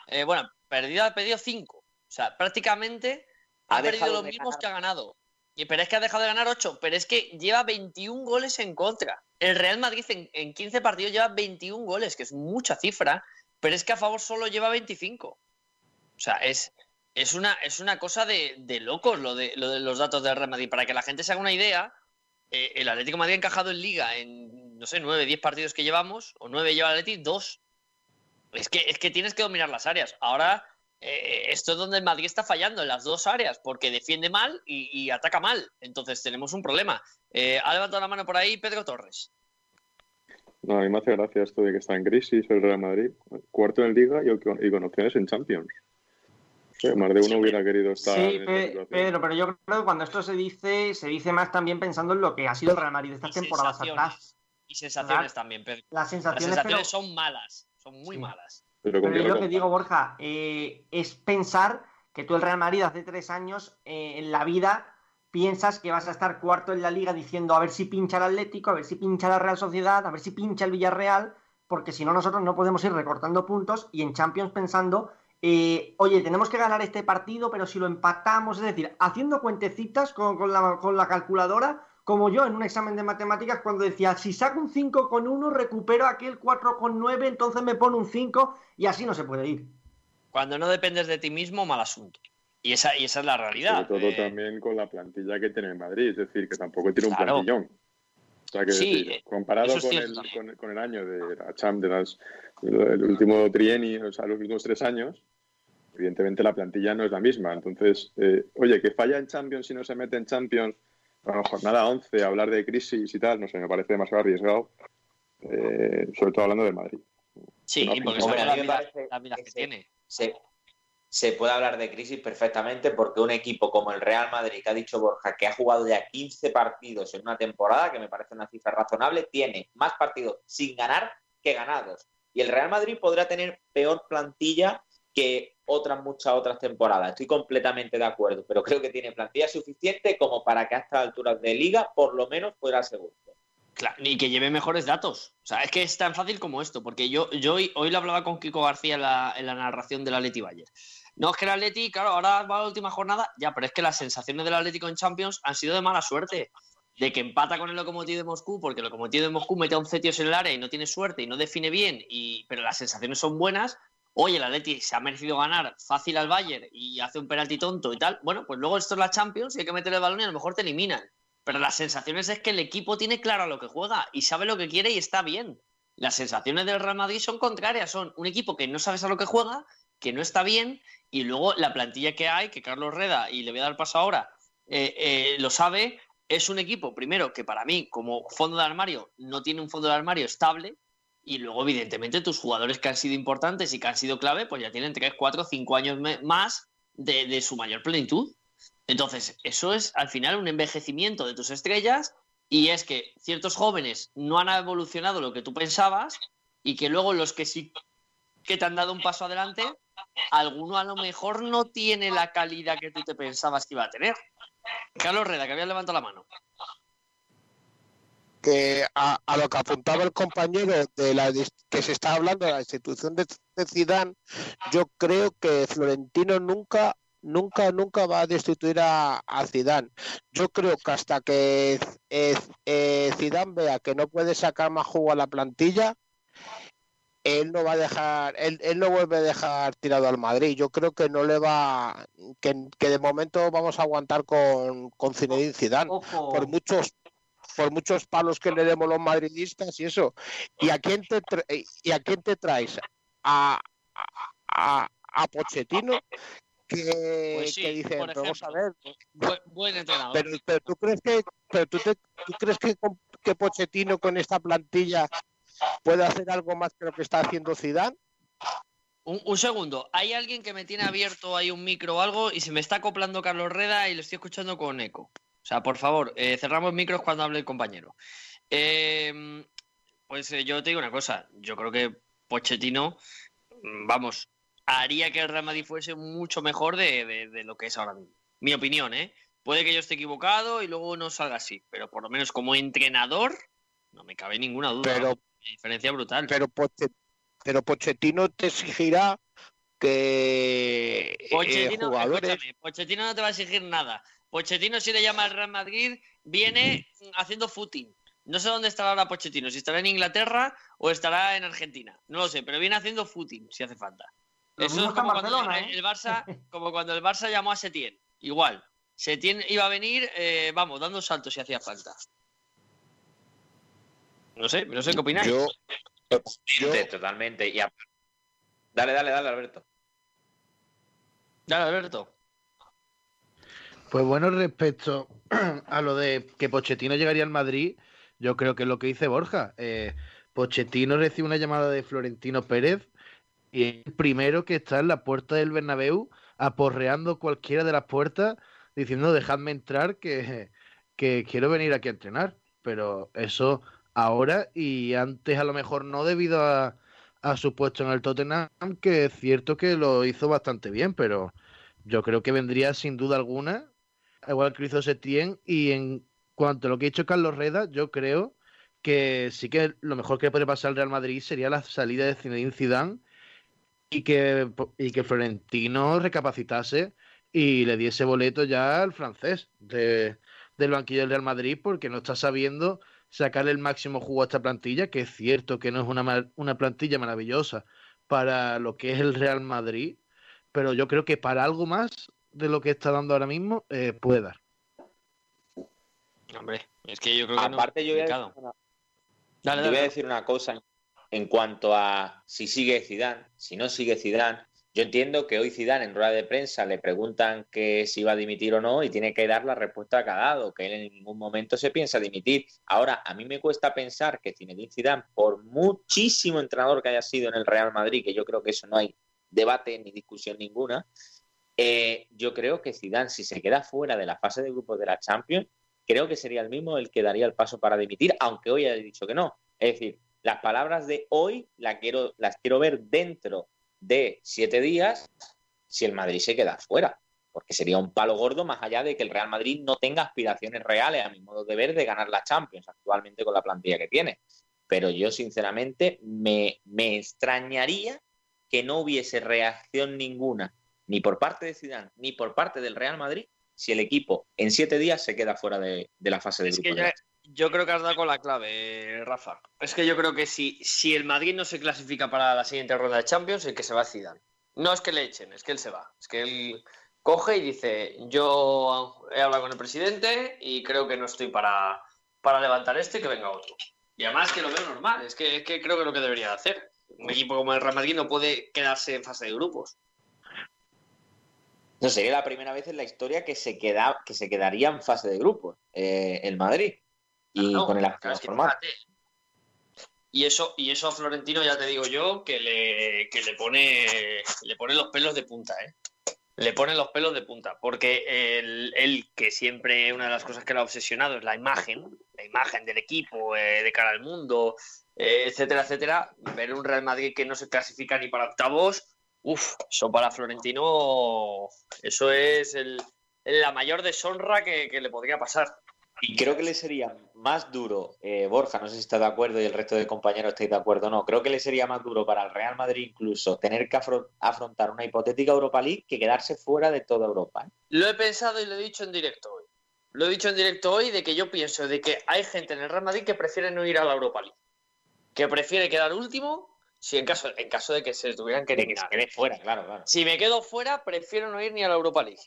[0.09, 1.79] eh, bueno, perdido, ha perdido cinco.
[1.79, 3.27] O sea, prácticamente
[3.69, 4.61] ha, Ha perdido los mismos ganar.
[4.61, 5.17] que ha ganado.
[5.55, 6.79] Y, pero es que ha dejado de ganar ocho.
[6.81, 9.23] Pero es que lleva 21 goles en contra.
[9.39, 13.25] El Real Madrid en, en 15 partidos lleva 21 goles, que es mucha cifra.
[13.61, 15.29] Pero es que a favor solo lleva 25.
[15.29, 15.41] O
[16.21, 16.73] sea, es,
[17.15, 20.37] es, una, es una cosa de, de locos lo de, lo de los datos del
[20.37, 20.69] Real Madrid.
[20.69, 21.95] Para que la gente se haga una idea,
[22.51, 25.75] eh, el Atlético de Madrid ha encajado en Liga en, no sé, 9, 10 partidos
[25.75, 27.61] que llevamos, o 9 lleva el Atlético, 2.
[28.53, 30.17] Es que, es que tienes que dominar las áreas.
[30.21, 30.65] Ahora,
[31.01, 34.63] eh, esto es donde el Madrid está fallando, en las dos áreas, porque defiende mal
[34.65, 35.71] y, ataca mal.
[35.81, 37.03] Entonces tenemos un problema.
[37.33, 39.33] Eh, ha levantado la mano por ahí Pedro Torres.
[40.63, 43.11] No, a mí me hace gracia esto de que está en crisis el Real Madrid.
[43.51, 45.69] Cuarto en Liga y con opciones en Champions.
[46.81, 48.87] Sí, más de uno Sí, hubiera querido estar Sí, en Pe-.
[48.89, 52.21] Pedro, pero yo creo que cuando esto se dice, se dice más también pensando en
[52.21, 54.37] lo que ha sido el Real Madrid estas temporadas atrás.
[54.67, 55.83] Y sensaciones también, Pedro.
[55.91, 58.23] Las Las sensaciones, pero- son malas, son muy Sí.
[58.23, 58.65] malas.
[58.83, 63.03] Pero yo lo que digo, Borja, eh, es pensar que tú el Real Madrid hace
[63.03, 64.95] tres años eh, en la vida
[65.31, 68.23] piensas que vas a estar cuarto en la liga diciendo a ver si pincha el
[68.25, 71.35] Atlético, a ver si pincha la Real Sociedad, a ver si pincha el Villarreal,
[71.67, 75.13] porque si no nosotros no podemos ir recortando puntos y en Champions pensando,
[75.43, 80.13] eh, oye, tenemos que ganar este partido, pero si lo empatamos, es decir, haciendo cuentecitas
[80.13, 84.17] con, con la, con la calculadora, como yo en un examen de matemáticas cuando decía,
[84.17, 88.07] si saco un 5 con 1, recupero aquel 4 con 9, entonces me pone un
[88.07, 89.67] 5 y así no se puede ir.
[90.31, 92.19] Cuando no dependes de ti mismo, mal asunto.
[92.63, 93.87] Y esa, y esa es la realidad.
[93.87, 96.93] Sobre todo Eh, también con la plantilla que tiene el Madrid, es decir, que tampoco
[96.93, 97.33] tiene un Claro.
[97.35, 97.69] plantillón.
[97.71, 101.55] O sea, que Sí, decir, comparado con, cierto el, con, con el año de la
[101.55, 102.19] Champ, de las,
[102.63, 105.23] el último trienio, o sea, los últimos tres años,
[105.95, 107.53] evidentemente la plantilla no es la misma.
[107.53, 110.77] Entonces, eh, oye, que falla en Champions si no se mete en Champions,
[111.23, 114.71] bueno, jornada 11, hablar de crisis y tal, no sé, me parece demasiado arriesgado,
[115.41, 116.99] eh, sobre todo hablando de Madrid.
[117.65, 119.87] sí, no, porque hombre, sabemos a las mí me vidas, parece las vidas que tiene.
[120.07, 120.35] se,
[121.09, 124.75] se puede hablar de crisis perfectamente porque un equipo como el Real Madrid, que ha
[124.75, 128.47] dicho Borja, que ha jugado ya 15 partidos en una temporada, que me parece una
[128.47, 131.11] cifra razonable, tiene más partidos sin ganar
[131.43, 132.07] que ganados.
[132.39, 137.09] Y el Real Madrid podrá tener peor plantilla que otras muchas otras temporadas.
[137.09, 141.09] Estoy completamente de acuerdo, pero creo que tiene plantilla suficiente como para que a estas
[141.09, 143.13] alturas de liga por lo menos fuera segundo.
[143.75, 145.35] Claro, y que lleve mejores datos.
[145.43, 148.23] O sea, es que es tan fácil como esto, porque yo, hoy, hoy lo hablaba
[148.23, 150.71] con Kiko García en la, en la narración del Atleti Bayern.
[151.17, 153.83] No, es que el Atleti, claro, ahora va la última jornada, ya, pero es que
[153.83, 156.53] las sensaciones del Atlético en Champions han sido de mala suerte.
[156.99, 159.79] De que empata con el Lokomotiv de Moscú, porque el Lokomotiv de Moscú mete a
[159.79, 162.63] un Cetios en el área y no tiene suerte y no define bien, y, pero
[162.63, 163.79] las sensaciones son buenas.
[164.15, 167.93] Oye, el Atleti se ha merecido ganar fácil al Bayern y hace un penalti tonto
[167.93, 168.19] y tal.
[168.25, 170.27] Bueno, pues luego esto es la Champions y hay que meter el balón y a
[170.27, 171.03] lo mejor te eliminan.
[171.45, 174.45] Pero las sensaciones es que el equipo tiene claro a lo que juega y sabe
[174.45, 175.61] lo que quiere y está bien.
[175.95, 179.17] Las sensaciones del Real Madrid son contrarias, son un equipo que no sabes a lo
[179.17, 179.65] que juega,
[179.99, 180.81] que no está bien,
[181.11, 183.99] y luego la plantilla que hay, que Carlos Reda, y le voy a dar paso
[183.99, 184.31] ahora,
[184.67, 189.11] eh, eh, lo sabe, es un equipo, primero, que para mí, como fondo de armario,
[189.17, 190.77] no tiene un fondo de armario estable,
[191.25, 194.63] y luego, evidentemente, tus jugadores que han sido importantes y que han sido clave, pues
[194.63, 198.35] ya tienen 3, 4, 5 años más de su mayor plenitud.
[198.87, 202.15] Entonces, eso es al final un envejecimiento de tus estrellas
[202.49, 206.19] y es que ciertos jóvenes no han evolucionado lo que tú pensabas
[206.63, 207.73] y que luego los que sí
[208.45, 209.63] que te han dado un paso adelante,
[210.31, 213.91] alguno a lo mejor no tiene la calidad que tú te pensabas que iba a
[213.91, 214.17] tener.
[214.95, 216.27] Carlos Reda, que había levantado la mano.
[218.43, 221.33] que a, lo que apuntaba el compañero de la
[221.69, 223.27] que se está hablando de la institución de,
[223.57, 224.15] de Zidane,
[224.73, 229.89] yo creo que Florentino nunca nunca nunca va a destituir a, a Zidane.
[230.33, 235.13] Yo creo que hasta que eh, eh, Zidane vea que no puede sacar más jugo
[235.13, 235.95] a la plantilla,
[237.25, 240.57] él no va a dejar, él, él no vuelve a dejar tirado al Madrid.
[240.57, 242.07] Yo creo que no le va,
[242.41, 246.31] que, que de momento vamos a aguantar con, con Zinedine Zidane Ojo.
[246.31, 246.95] por muchos
[247.57, 250.15] por muchos palos que le demos los madridistas y eso.
[250.61, 251.45] ¿Y a quién te, tra-
[251.83, 252.79] y a quién te traes?
[253.25, 253.59] A,
[254.49, 255.99] a, a Pochettino,
[256.69, 258.75] que, Pues sí, que dice, por vamos a ejemplo.
[258.85, 260.13] ver, Buen, buen entrenador.
[260.13, 262.75] pero, pero tú crees que, pero tú, te- tú crees que,
[263.23, 265.09] que Pochettino con esta plantilla
[265.83, 267.97] puede hacer algo más que lo que está haciendo Zidane?
[269.05, 272.41] Un, un segundo, hay alguien que me tiene abierto ahí un micro o algo y
[272.41, 275.11] se me está acoplando Carlos Reda y lo estoy escuchando con eco.
[275.13, 277.97] O sea, por favor, eh, cerramos micros cuando hable el compañero.
[278.51, 279.45] Eh,
[280.07, 281.97] pues eh, yo te digo una cosa, yo creo que
[282.29, 282.99] Pochettino,
[283.63, 284.29] mm, vamos,
[284.67, 287.95] haría que el Real Madrid fuese mucho mejor de, de- de lo que es ahora
[287.95, 288.15] mismo.
[288.41, 289.15] Mi opinión, ¿eh?
[289.43, 292.55] Puede que yo esté equivocado y luego no salga así, pero por lo menos como
[292.55, 293.39] entrenador,
[293.93, 294.93] no me cabe ninguna duda.
[294.95, 296.27] Pero- diferencia brutal.
[296.27, 296.91] Pero, Poche-
[297.45, 299.19] pero Pochettino te exigirá
[299.79, 302.31] que eh, Pochettino, jugadores...
[302.31, 304.03] escúchame, Pochettino no te va a exigir nada.
[304.31, 307.95] Pochettino, si le llama al Real Madrid, viene haciendo footing.
[308.25, 311.99] No sé dónde estará ahora Pochettino, si estará en Inglaterra o estará en Argentina.
[312.09, 314.05] No lo sé, pero viene haciendo footing si hace falta.
[314.57, 315.83] Lo Eso es como cuando el ¿eh?
[315.83, 317.99] Barça, como cuando el Barça llamó a Setién.
[318.21, 318.63] Igual.
[318.95, 321.95] Setién iba a venir, eh, vamos, dando saltos si hacía falta.
[324.39, 325.27] No sé, no sé qué opináis.
[325.27, 325.47] Yo,
[326.11, 327.49] yo- Totalmente.
[327.49, 327.73] Y a-
[328.73, 329.65] Dale, dale, dale, Alberto.
[331.47, 332.15] Dale, Alberto.
[333.91, 335.09] Pues bueno, respecto
[335.67, 337.77] a lo de que Pochettino llegaría al Madrid,
[338.21, 339.55] yo creo que es lo que dice Borja.
[339.57, 339.97] Eh,
[340.35, 342.89] Pochettino recibe una llamada de Florentino Pérez
[343.51, 347.85] y es el primero que está en la puerta del Bernabéu aporreando cualquiera de las
[347.85, 348.37] puertas
[348.77, 350.51] diciendo dejadme entrar que,
[350.95, 352.37] que quiero venir aquí a entrenar.
[352.63, 353.63] Pero eso
[354.05, 356.79] ahora y antes a lo mejor no debido a,
[357.23, 358.49] a su puesto en el Tottenham,
[358.81, 361.33] que es cierto que lo hizo bastante bien, pero
[361.85, 363.73] yo creo que vendría sin duda alguna,
[364.29, 367.69] igual que lo hizo Setién, y en cuanto a lo que ha dicho Carlos Reda,
[367.71, 368.37] yo creo
[368.83, 372.15] que sí que lo mejor que puede pasar al Real Madrid sería la salida de
[372.15, 372.99] Zinedine Zidane
[373.91, 376.95] y que, y que Florentino recapacitase
[377.33, 380.19] y le diese boleto ya al francés de,
[380.57, 382.81] del banquillo del Real Madrid porque no está sabiendo
[383.11, 386.29] sacarle el máximo jugo a esta plantilla, que es cierto que no es una, mar-
[386.37, 387.65] una plantilla maravillosa
[388.07, 389.97] para lo que es el Real Madrid,
[390.53, 391.91] pero yo creo que para algo más
[392.33, 394.41] de lo que está dando ahora mismo eh, puede dar.
[396.39, 397.87] Hombre, es que yo creo que Aparte, no.
[397.87, 398.27] yo voy a complicado.
[398.29, 398.53] decir una-
[399.43, 399.69] Dale, Yo dale.
[399.69, 400.63] voy a decir una cosa
[401.11, 404.41] en cuanto a si sigue Zidane, si no sigue Zidane.
[404.79, 408.15] Yo entiendo que hoy Zidane en rueda de prensa le preguntan que si va a
[408.15, 410.93] dimitir o no y tiene que dar la respuesta que ha dado, que él en
[410.93, 412.47] ningún momento se piensa dimitir.
[412.65, 417.29] Ahora, a mí me cuesta pensar que Zinedine Zidane, por muchísimo entrenador que haya sido
[417.29, 418.95] en el Real Madrid, que yo creo que eso no hay
[419.29, 420.87] debate ni discusión ninguna,
[421.57, 424.87] eh, yo creo que Zidane, si se queda fuera de la fase de grupos de
[424.87, 425.49] la Champions,
[425.89, 428.81] creo que sería el mismo el que daría el paso para dimitir, aunque hoy haya
[428.81, 429.41] dicho que no.
[429.59, 433.49] Es decir, las palabras de hoy las quiero, las quiero ver dentro
[433.81, 435.09] de siete días
[435.67, 436.99] si el Madrid se queda fuera.
[437.31, 440.63] Porque sería un palo gordo más allá de que el Real Madrid no tenga aspiraciones
[440.65, 443.87] reales, a mi modo de ver, de ganar la Champions actualmente con la plantilla que
[443.87, 444.19] tiene.
[444.67, 448.01] Pero yo, sinceramente, me, me extrañaría
[448.51, 450.55] que no hubiese reacción ninguna,
[450.87, 454.51] ni por parte de Zidane, ni por parte del Real Madrid, si el equipo en
[454.51, 456.93] siete días se queda fuera de, de la fase de Es que ya-
[457.33, 459.41] yo creo que has dado con la clave, Rafa.
[459.61, 462.77] Es que yo creo que si, si el Madrid no se clasifica para la siguiente
[462.77, 464.21] ronda de Champions, el que se va es Zidane.
[464.57, 465.93] No es que le echen, es que él se va.
[466.01, 466.65] Es que él
[467.03, 471.83] coge y dice, yo he hablado con el presidente y creo que no estoy para,
[472.21, 473.55] para levantar esto y que venga otro.
[473.97, 476.01] Y además que lo veo normal, es que, es que creo que es lo que
[476.01, 476.71] debería de hacer.
[476.99, 479.77] Un equipo como el Real Madrid no puede quedarse en fase de grupos.
[481.81, 484.83] No sería la primera vez en la historia que se, queda, que se quedaría en
[484.83, 486.75] fase de grupos eh, el Madrid.
[487.41, 488.29] Y No, con el claro, es que.
[490.11, 493.87] Y eso, y eso a Florentino ya te digo yo que le, que le pone
[494.43, 495.75] le pone los pelos de punta, ¿eh?
[496.37, 497.59] Le pone los pelos de punta.
[497.61, 498.05] Porque
[498.39, 501.99] él, él, que siempre una de las cosas que lo ha obsesionado es la imagen,
[502.15, 504.57] la imagen del equipo, eh, de cara al mundo,
[504.97, 506.11] eh, etcétera, etcétera.
[506.37, 508.85] Ver un Real Madrid que no se clasifica ni para octavos,
[509.23, 511.49] uff, eso para Florentino,
[511.83, 512.81] eso es el-
[513.25, 515.55] la mayor deshonra que, que le podría pasar.
[516.01, 519.41] Y creo que le sería más duro, eh, Borja, no sé si está de acuerdo
[519.41, 521.83] y el resto de compañeros estáis de acuerdo o no, creo que le sería más
[521.83, 525.99] duro para el Real Madrid incluso tener que afro- afrontar una hipotética Europa League que
[525.99, 527.45] quedarse fuera de toda Europa.
[527.47, 527.51] ¿eh?
[527.71, 529.45] Lo he pensado y lo he dicho en directo hoy.
[529.93, 532.61] Lo he dicho en directo hoy de que yo pienso de que hay gente en
[532.61, 534.37] el Real Madrid que prefiere no ir a la Europa League.
[535.15, 538.59] Que prefiere quedar último si en caso, en caso de que se tuvieran que De
[538.69, 538.91] que se eliminar.
[538.91, 539.83] quede fuera, claro, claro.
[539.87, 542.21] Si me quedo fuera, prefiero no ir ni a la Europa League.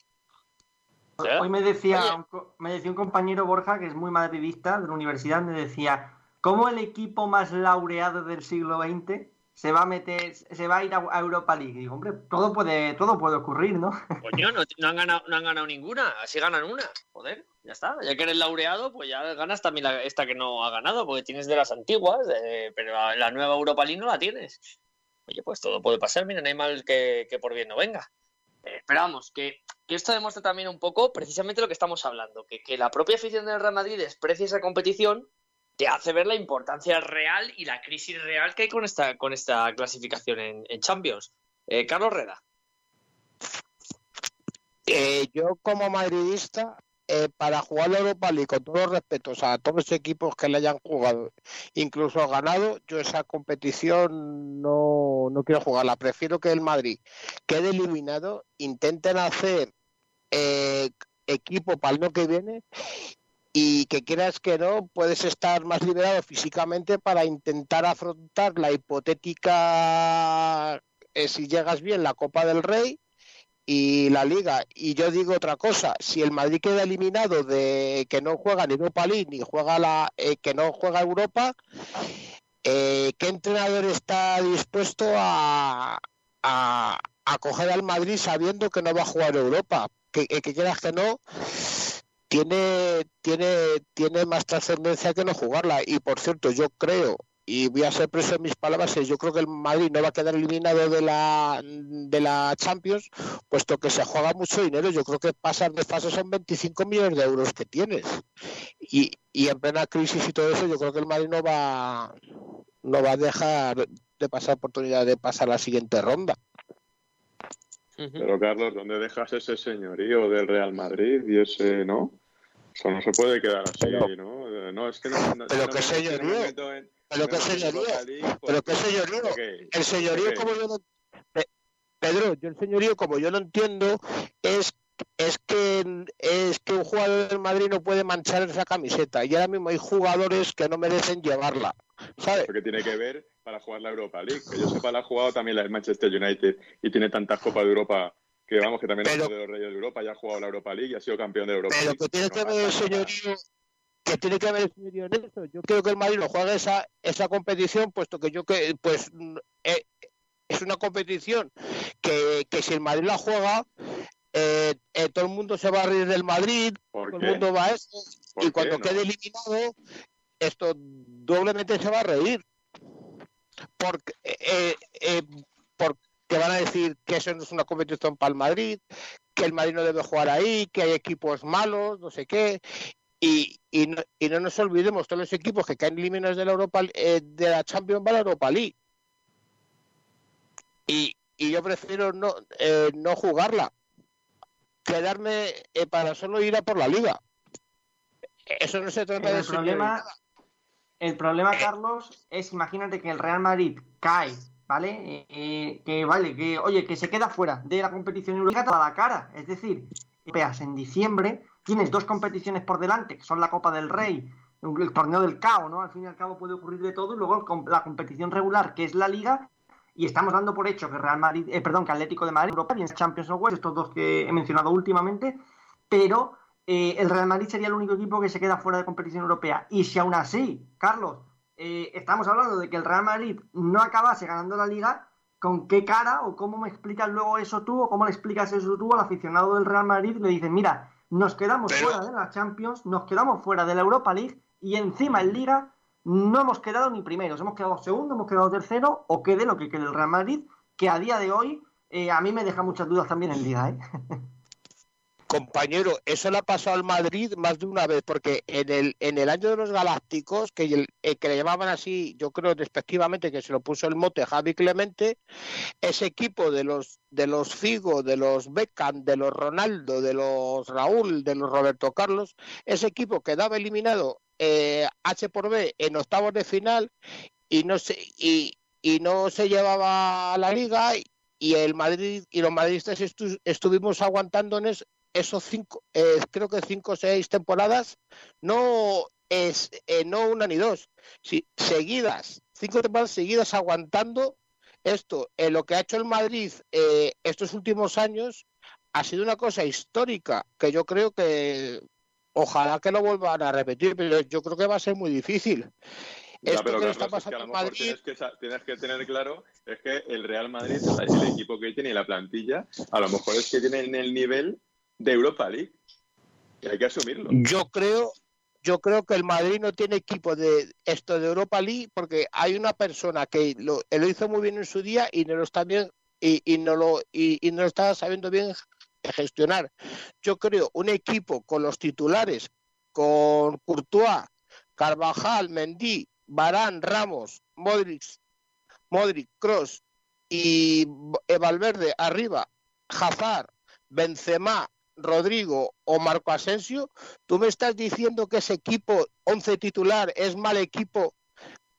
[1.25, 1.39] ¿Eh?
[1.39, 2.25] Hoy me decía, un,
[2.59, 6.69] me decía un compañero Borja, que es muy madridista de la universidad, me decía, ¿cómo
[6.69, 10.93] el equipo más laureado del siglo XX se va a meter, se va a ir
[10.93, 11.73] a, Europa League?
[11.79, 13.91] Digo, hombre, todo puede, todo puede ocurrir, ¿no?
[14.21, 16.83] Coño, no, no han ganado, no han ganado ninguna, así ganan una.
[17.11, 17.97] Joder, ya está.
[18.01, 21.23] Ya que eres laureado, pues ya ganas también la- esta que no ha ganado, porque
[21.23, 24.79] tienes de las antiguas, eh, pero la, la nueva Europa League no la tienes.
[25.25, 28.11] Oye, pues todo puede pasar, mira, no hay mal que, que por bien no venga.
[28.63, 32.45] Eh, pero vamos, que, que esto demuestra también un poco precisamente lo que estamos hablando,
[32.45, 35.27] que, que la propia afición del Real Madrid desprecia esa competición,
[35.75, 39.33] te hace ver la importancia real y la crisis real que hay con esta, con
[39.33, 41.33] esta clasificación en, en Champions.
[41.65, 42.43] Eh, Carlos Reda.
[44.85, 46.75] Eh, yo como madridista,
[47.13, 50.47] eh, para jugar la Europa League, con todos los respetos a todos los equipos que
[50.47, 51.33] le hayan jugado,
[51.73, 55.97] incluso ganado, yo esa competición no, no quiero jugarla.
[55.97, 56.99] Prefiero que el Madrid
[57.45, 59.73] quede eliminado, intenten hacer
[60.31, 60.91] eh,
[61.27, 62.63] equipo para el año que viene
[63.51, 70.75] y que quieras que no, puedes estar más liberado físicamente para intentar afrontar la hipotética,
[71.13, 73.01] eh, si llegas bien, la Copa del Rey
[73.65, 74.63] y la Liga.
[74.73, 78.73] Y yo digo otra cosa, si el Madrid queda eliminado de que no juega ni
[78.73, 81.53] Europa League ni juega la eh, que no juega Europa,
[82.63, 85.99] eh, ¿qué entrenador está dispuesto a,
[86.43, 89.87] a, a coger al Madrid sabiendo que no va a jugar Europa?
[90.11, 91.21] Que, eh, que quieras que no,
[92.31, 95.81] tiene, tiene, tiene más trascendencia que no jugarla.
[95.85, 99.17] Y por cierto, yo creo, y voy a ser preso en mis palabras, es yo
[99.17, 103.09] creo que el Madrid no va a quedar eliminado de la, de la Champions,
[103.49, 104.89] puesto que se juega mucho dinero.
[104.91, 108.05] Yo creo que pasar de fase son 25 millones de euros que tienes.
[108.79, 112.13] Y, y en plena crisis y todo eso, yo creo que el Madrid no va,
[112.83, 113.87] no va a dejar
[114.19, 116.35] de pasar oportunidad de pasar la siguiente ronda.
[117.95, 122.11] Pero Carlos, ¿dónde dejas ese señorío del Real Madrid y ese, no?
[122.73, 124.47] Eso no se puede quedar así, Pero- ¿no?
[124.47, 125.35] Eh, No, es que no.
[125.35, 126.33] no- pero no qué señorío,
[127.17, 127.83] no pero no qué señorío,
[128.45, 129.21] pero qué porque- señorío.
[129.21, 130.77] porque- El señorío porque- como yo no...
[131.33, 131.49] Pe-
[131.99, 133.99] Pedro, yo el señorío como yo lo entiendo
[134.41, 134.73] es
[135.17, 135.83] es que
[136.19, 139.77] es que un jugador del Madrid no puede manchar esa camiseta y ahora mismo hay
[139.77, 141.73] jugadores que no merecen llevarla,
[142.19, 142.43] ¿sabes?
[142.43, 144.43] ¿Eso qué tiene que ver para jugar la Europa League?
[144.51, 147.63] Que yo sepa, la ha jugado también la del Manchester United y tiene tantas Copas
[147.63, 148.13] de Europa
[148.45, 150.39] que vamos, que también Pero- es uno de los reyes de Europa, ya ha jugado
[150.39, 151.97] la Europa League y ha sido campeón de Europa Pero League.
[151.99, 153.35] que tiene No que ver el señorío
[154.03, 155.45] que tiene que el señorío en eso.
[155.45, 159.11] Yo creo que el Madrid no juega esa esa competición puesto que yo que pues
[159.13, 159.85] mm, eh,
[160.47, 161.51] es una competición
[162.01, 163.65] que, que si el Madrid la juega
[164.33, 167.25] eh, eh, todo el mundo se va a reír del Madrid, ¿Por todo qué?
[167.25, 168.83] el mundo va a eso ¿Por y cuando no?
[168.83, 169.75] quede eliminado
[170.39, 172.43] esto doblemente se va a reír
[173.77, 175.21] porque eh, eh,
[175.77, 178.79] porque van a decir que eso no es una competición para el Madrid
[179.33, 182.59] que el Madrid no debe jugar ahí que hay equipos malos no sé qué
[183.21, 186.51] y, y, no, y no nos olvidemos todos los equipos que caen eliminados de la
[186.51, 188.75] Europa eh, de la Champions van a la Europa League
[190.87, 193.71] y, y yo prefiero no, eh, no jugarla.
[194.83, 197.19] Quedarme eh, para solo ir a por la liga.
[198.45, 200.03] Eso no se trata Pero de el problema,
[200.99, 204.35] el problema, Carlos, es imagínate que el Real Madrid cae,
[204.67, 204.89] ¿vale?
[204.89, 208.89] Eh, eh, que vale, que oye, que se queda fuera de la competición europea a
[208.89, 209.31] la cara.
[209.35, 209.87] Es decir,
[210.25, 214.31] en diciembre, tienes dos competiciones por delante, que son la Copa del Rey,
[214.61, 215.81] el torneo del CAO, ¿no?
[215.81, 218.83] Al fin y al cabo puede ocurrir de todo, y luego la competición regular, que
[218.83, 219.49] es la Liga,
[219.93, 222.75] y estamos dando por hecho que Real Madrid, eh, perdón, que Atlético de Madrid, Europa,
[222.77, 225.37] y en Champions o West, estos dos que he mencionado últimamente,
[225.89, 226.33] pero
[226.65, 229.67] eh, el Real Madrid sería el único equipo que se queda fuera de competición europea.
[229.69, 231.19] Y si aún así, Carlos,
[231.57, 235.09] eh, estamos hablando de que el Real Madrid no acabase ganando la liga,
[235.39, 238.77] ¿con qué cara o cómo me explicas luego eso tú o cómo le explicas eso
[238.77, 240.17] tú al aficionado del Real Madrid?
[240.17, 243.81] Le dices, mira, nos quedamos Pero- fuera de la Champions, nos quedamos fuera de la
[243.81, 248.27] Europa League y encima en liga no hemos quedado ni primeros, hemos quedado segundo, hemos
[248.27, 251.61] quedado tercero o quede lo que quede el Real Madrid, que a día de hoy
[251.89, 253.77] eh, a mí me deja muchas dudas también en liga, ¿eh?
[255.31, 259.17] Compañero, eso le ha pasado al Madrid más de una vez, porque en el, en
[259.17, 263.53] el año de los Galácticos, que, que le llamaban así, yo creo respectivamente que se
[263.53, 265.17] lo puso el mote Javi Clemente,
[265.79, 270.67] ese equipo de los de los Figo, de los Beckham, de los Ronaldo, de los
[270.67, 276.33] Raúl, de los Roberto Carlos, ese equipo quedaba eliminado eh, H por B en octavos
[276.33, 276.91] de final
[277.49, 278.57] y no se y,
[278.99, 280.93] no se llevaba a la liga
[281.39, 284.01] y el Madrid y los madridistas estu- estuvimos
[284.65, 287.97] es- esos cinco, eh, creo que cinco o seis temporadas,
[288.41, 290.89] no es eh, no una ni dos,
[291.21, 294.35] si, seguidas, cinco temporadas seguidas aguantando
[294.83, 295.29] esto.
[295.37, 298.45] Eh, lo que ha hecho el Madrid eh, estos últimos años
[298.93, 301.81] ha sido una cosa histórica que yo creo que
[302.33, 305.69] ojalá que lo vuelvan a repetir, pero yo creo que va a ser muy difícil.
[306.41, 308.15] Ya, Esto pero que Carlos, está es que a pasando lo mejor Madrid, tienes que,
[308.39, 312.05] tienes que tener claro es que el Real Madrid, el equipo que tiene y la
[312.05, 314.59] plantilla, a lo mejor es que tienen el nivel
[315.03, 315.73] de Europa League.
[316.61, 317.29] Y hay que asumirlo.
[317.31, 318.11] Yo creo,
[318.61, 322.55] yo creo que el Madrid no tiene equipo de esto de Europa League porque hay
[322.55, 325.63] una persona que lo, lo hizo muy bien en su día y no lo está
[325.63, 325.89] bien
[326.19, 328.53] y, no lo y, y no lo está sabiendo bien
[329.03, 329.71] gestionar.
[330.21, 332.49] Yo creo un equipo con los titulares,
[332.91, 334.25] con Courtois,
[334.75, 338.03] Carvajal, Mendy, Barán, Ramos, Modric,
[338.89, 339.83] Modric, Cross
[340.29, 340.87] y
[341.27, 342.47] eh, Valverde arriba,
[342.89, 343.47] Hazard,
[343.89, 344.69] Benzema,
[345.03, 346.89] Rodrigo o Marco Asensio,
[347.25, 351.13] ¿tú me estás diciendo que ese equipo 11 titular es mal equipo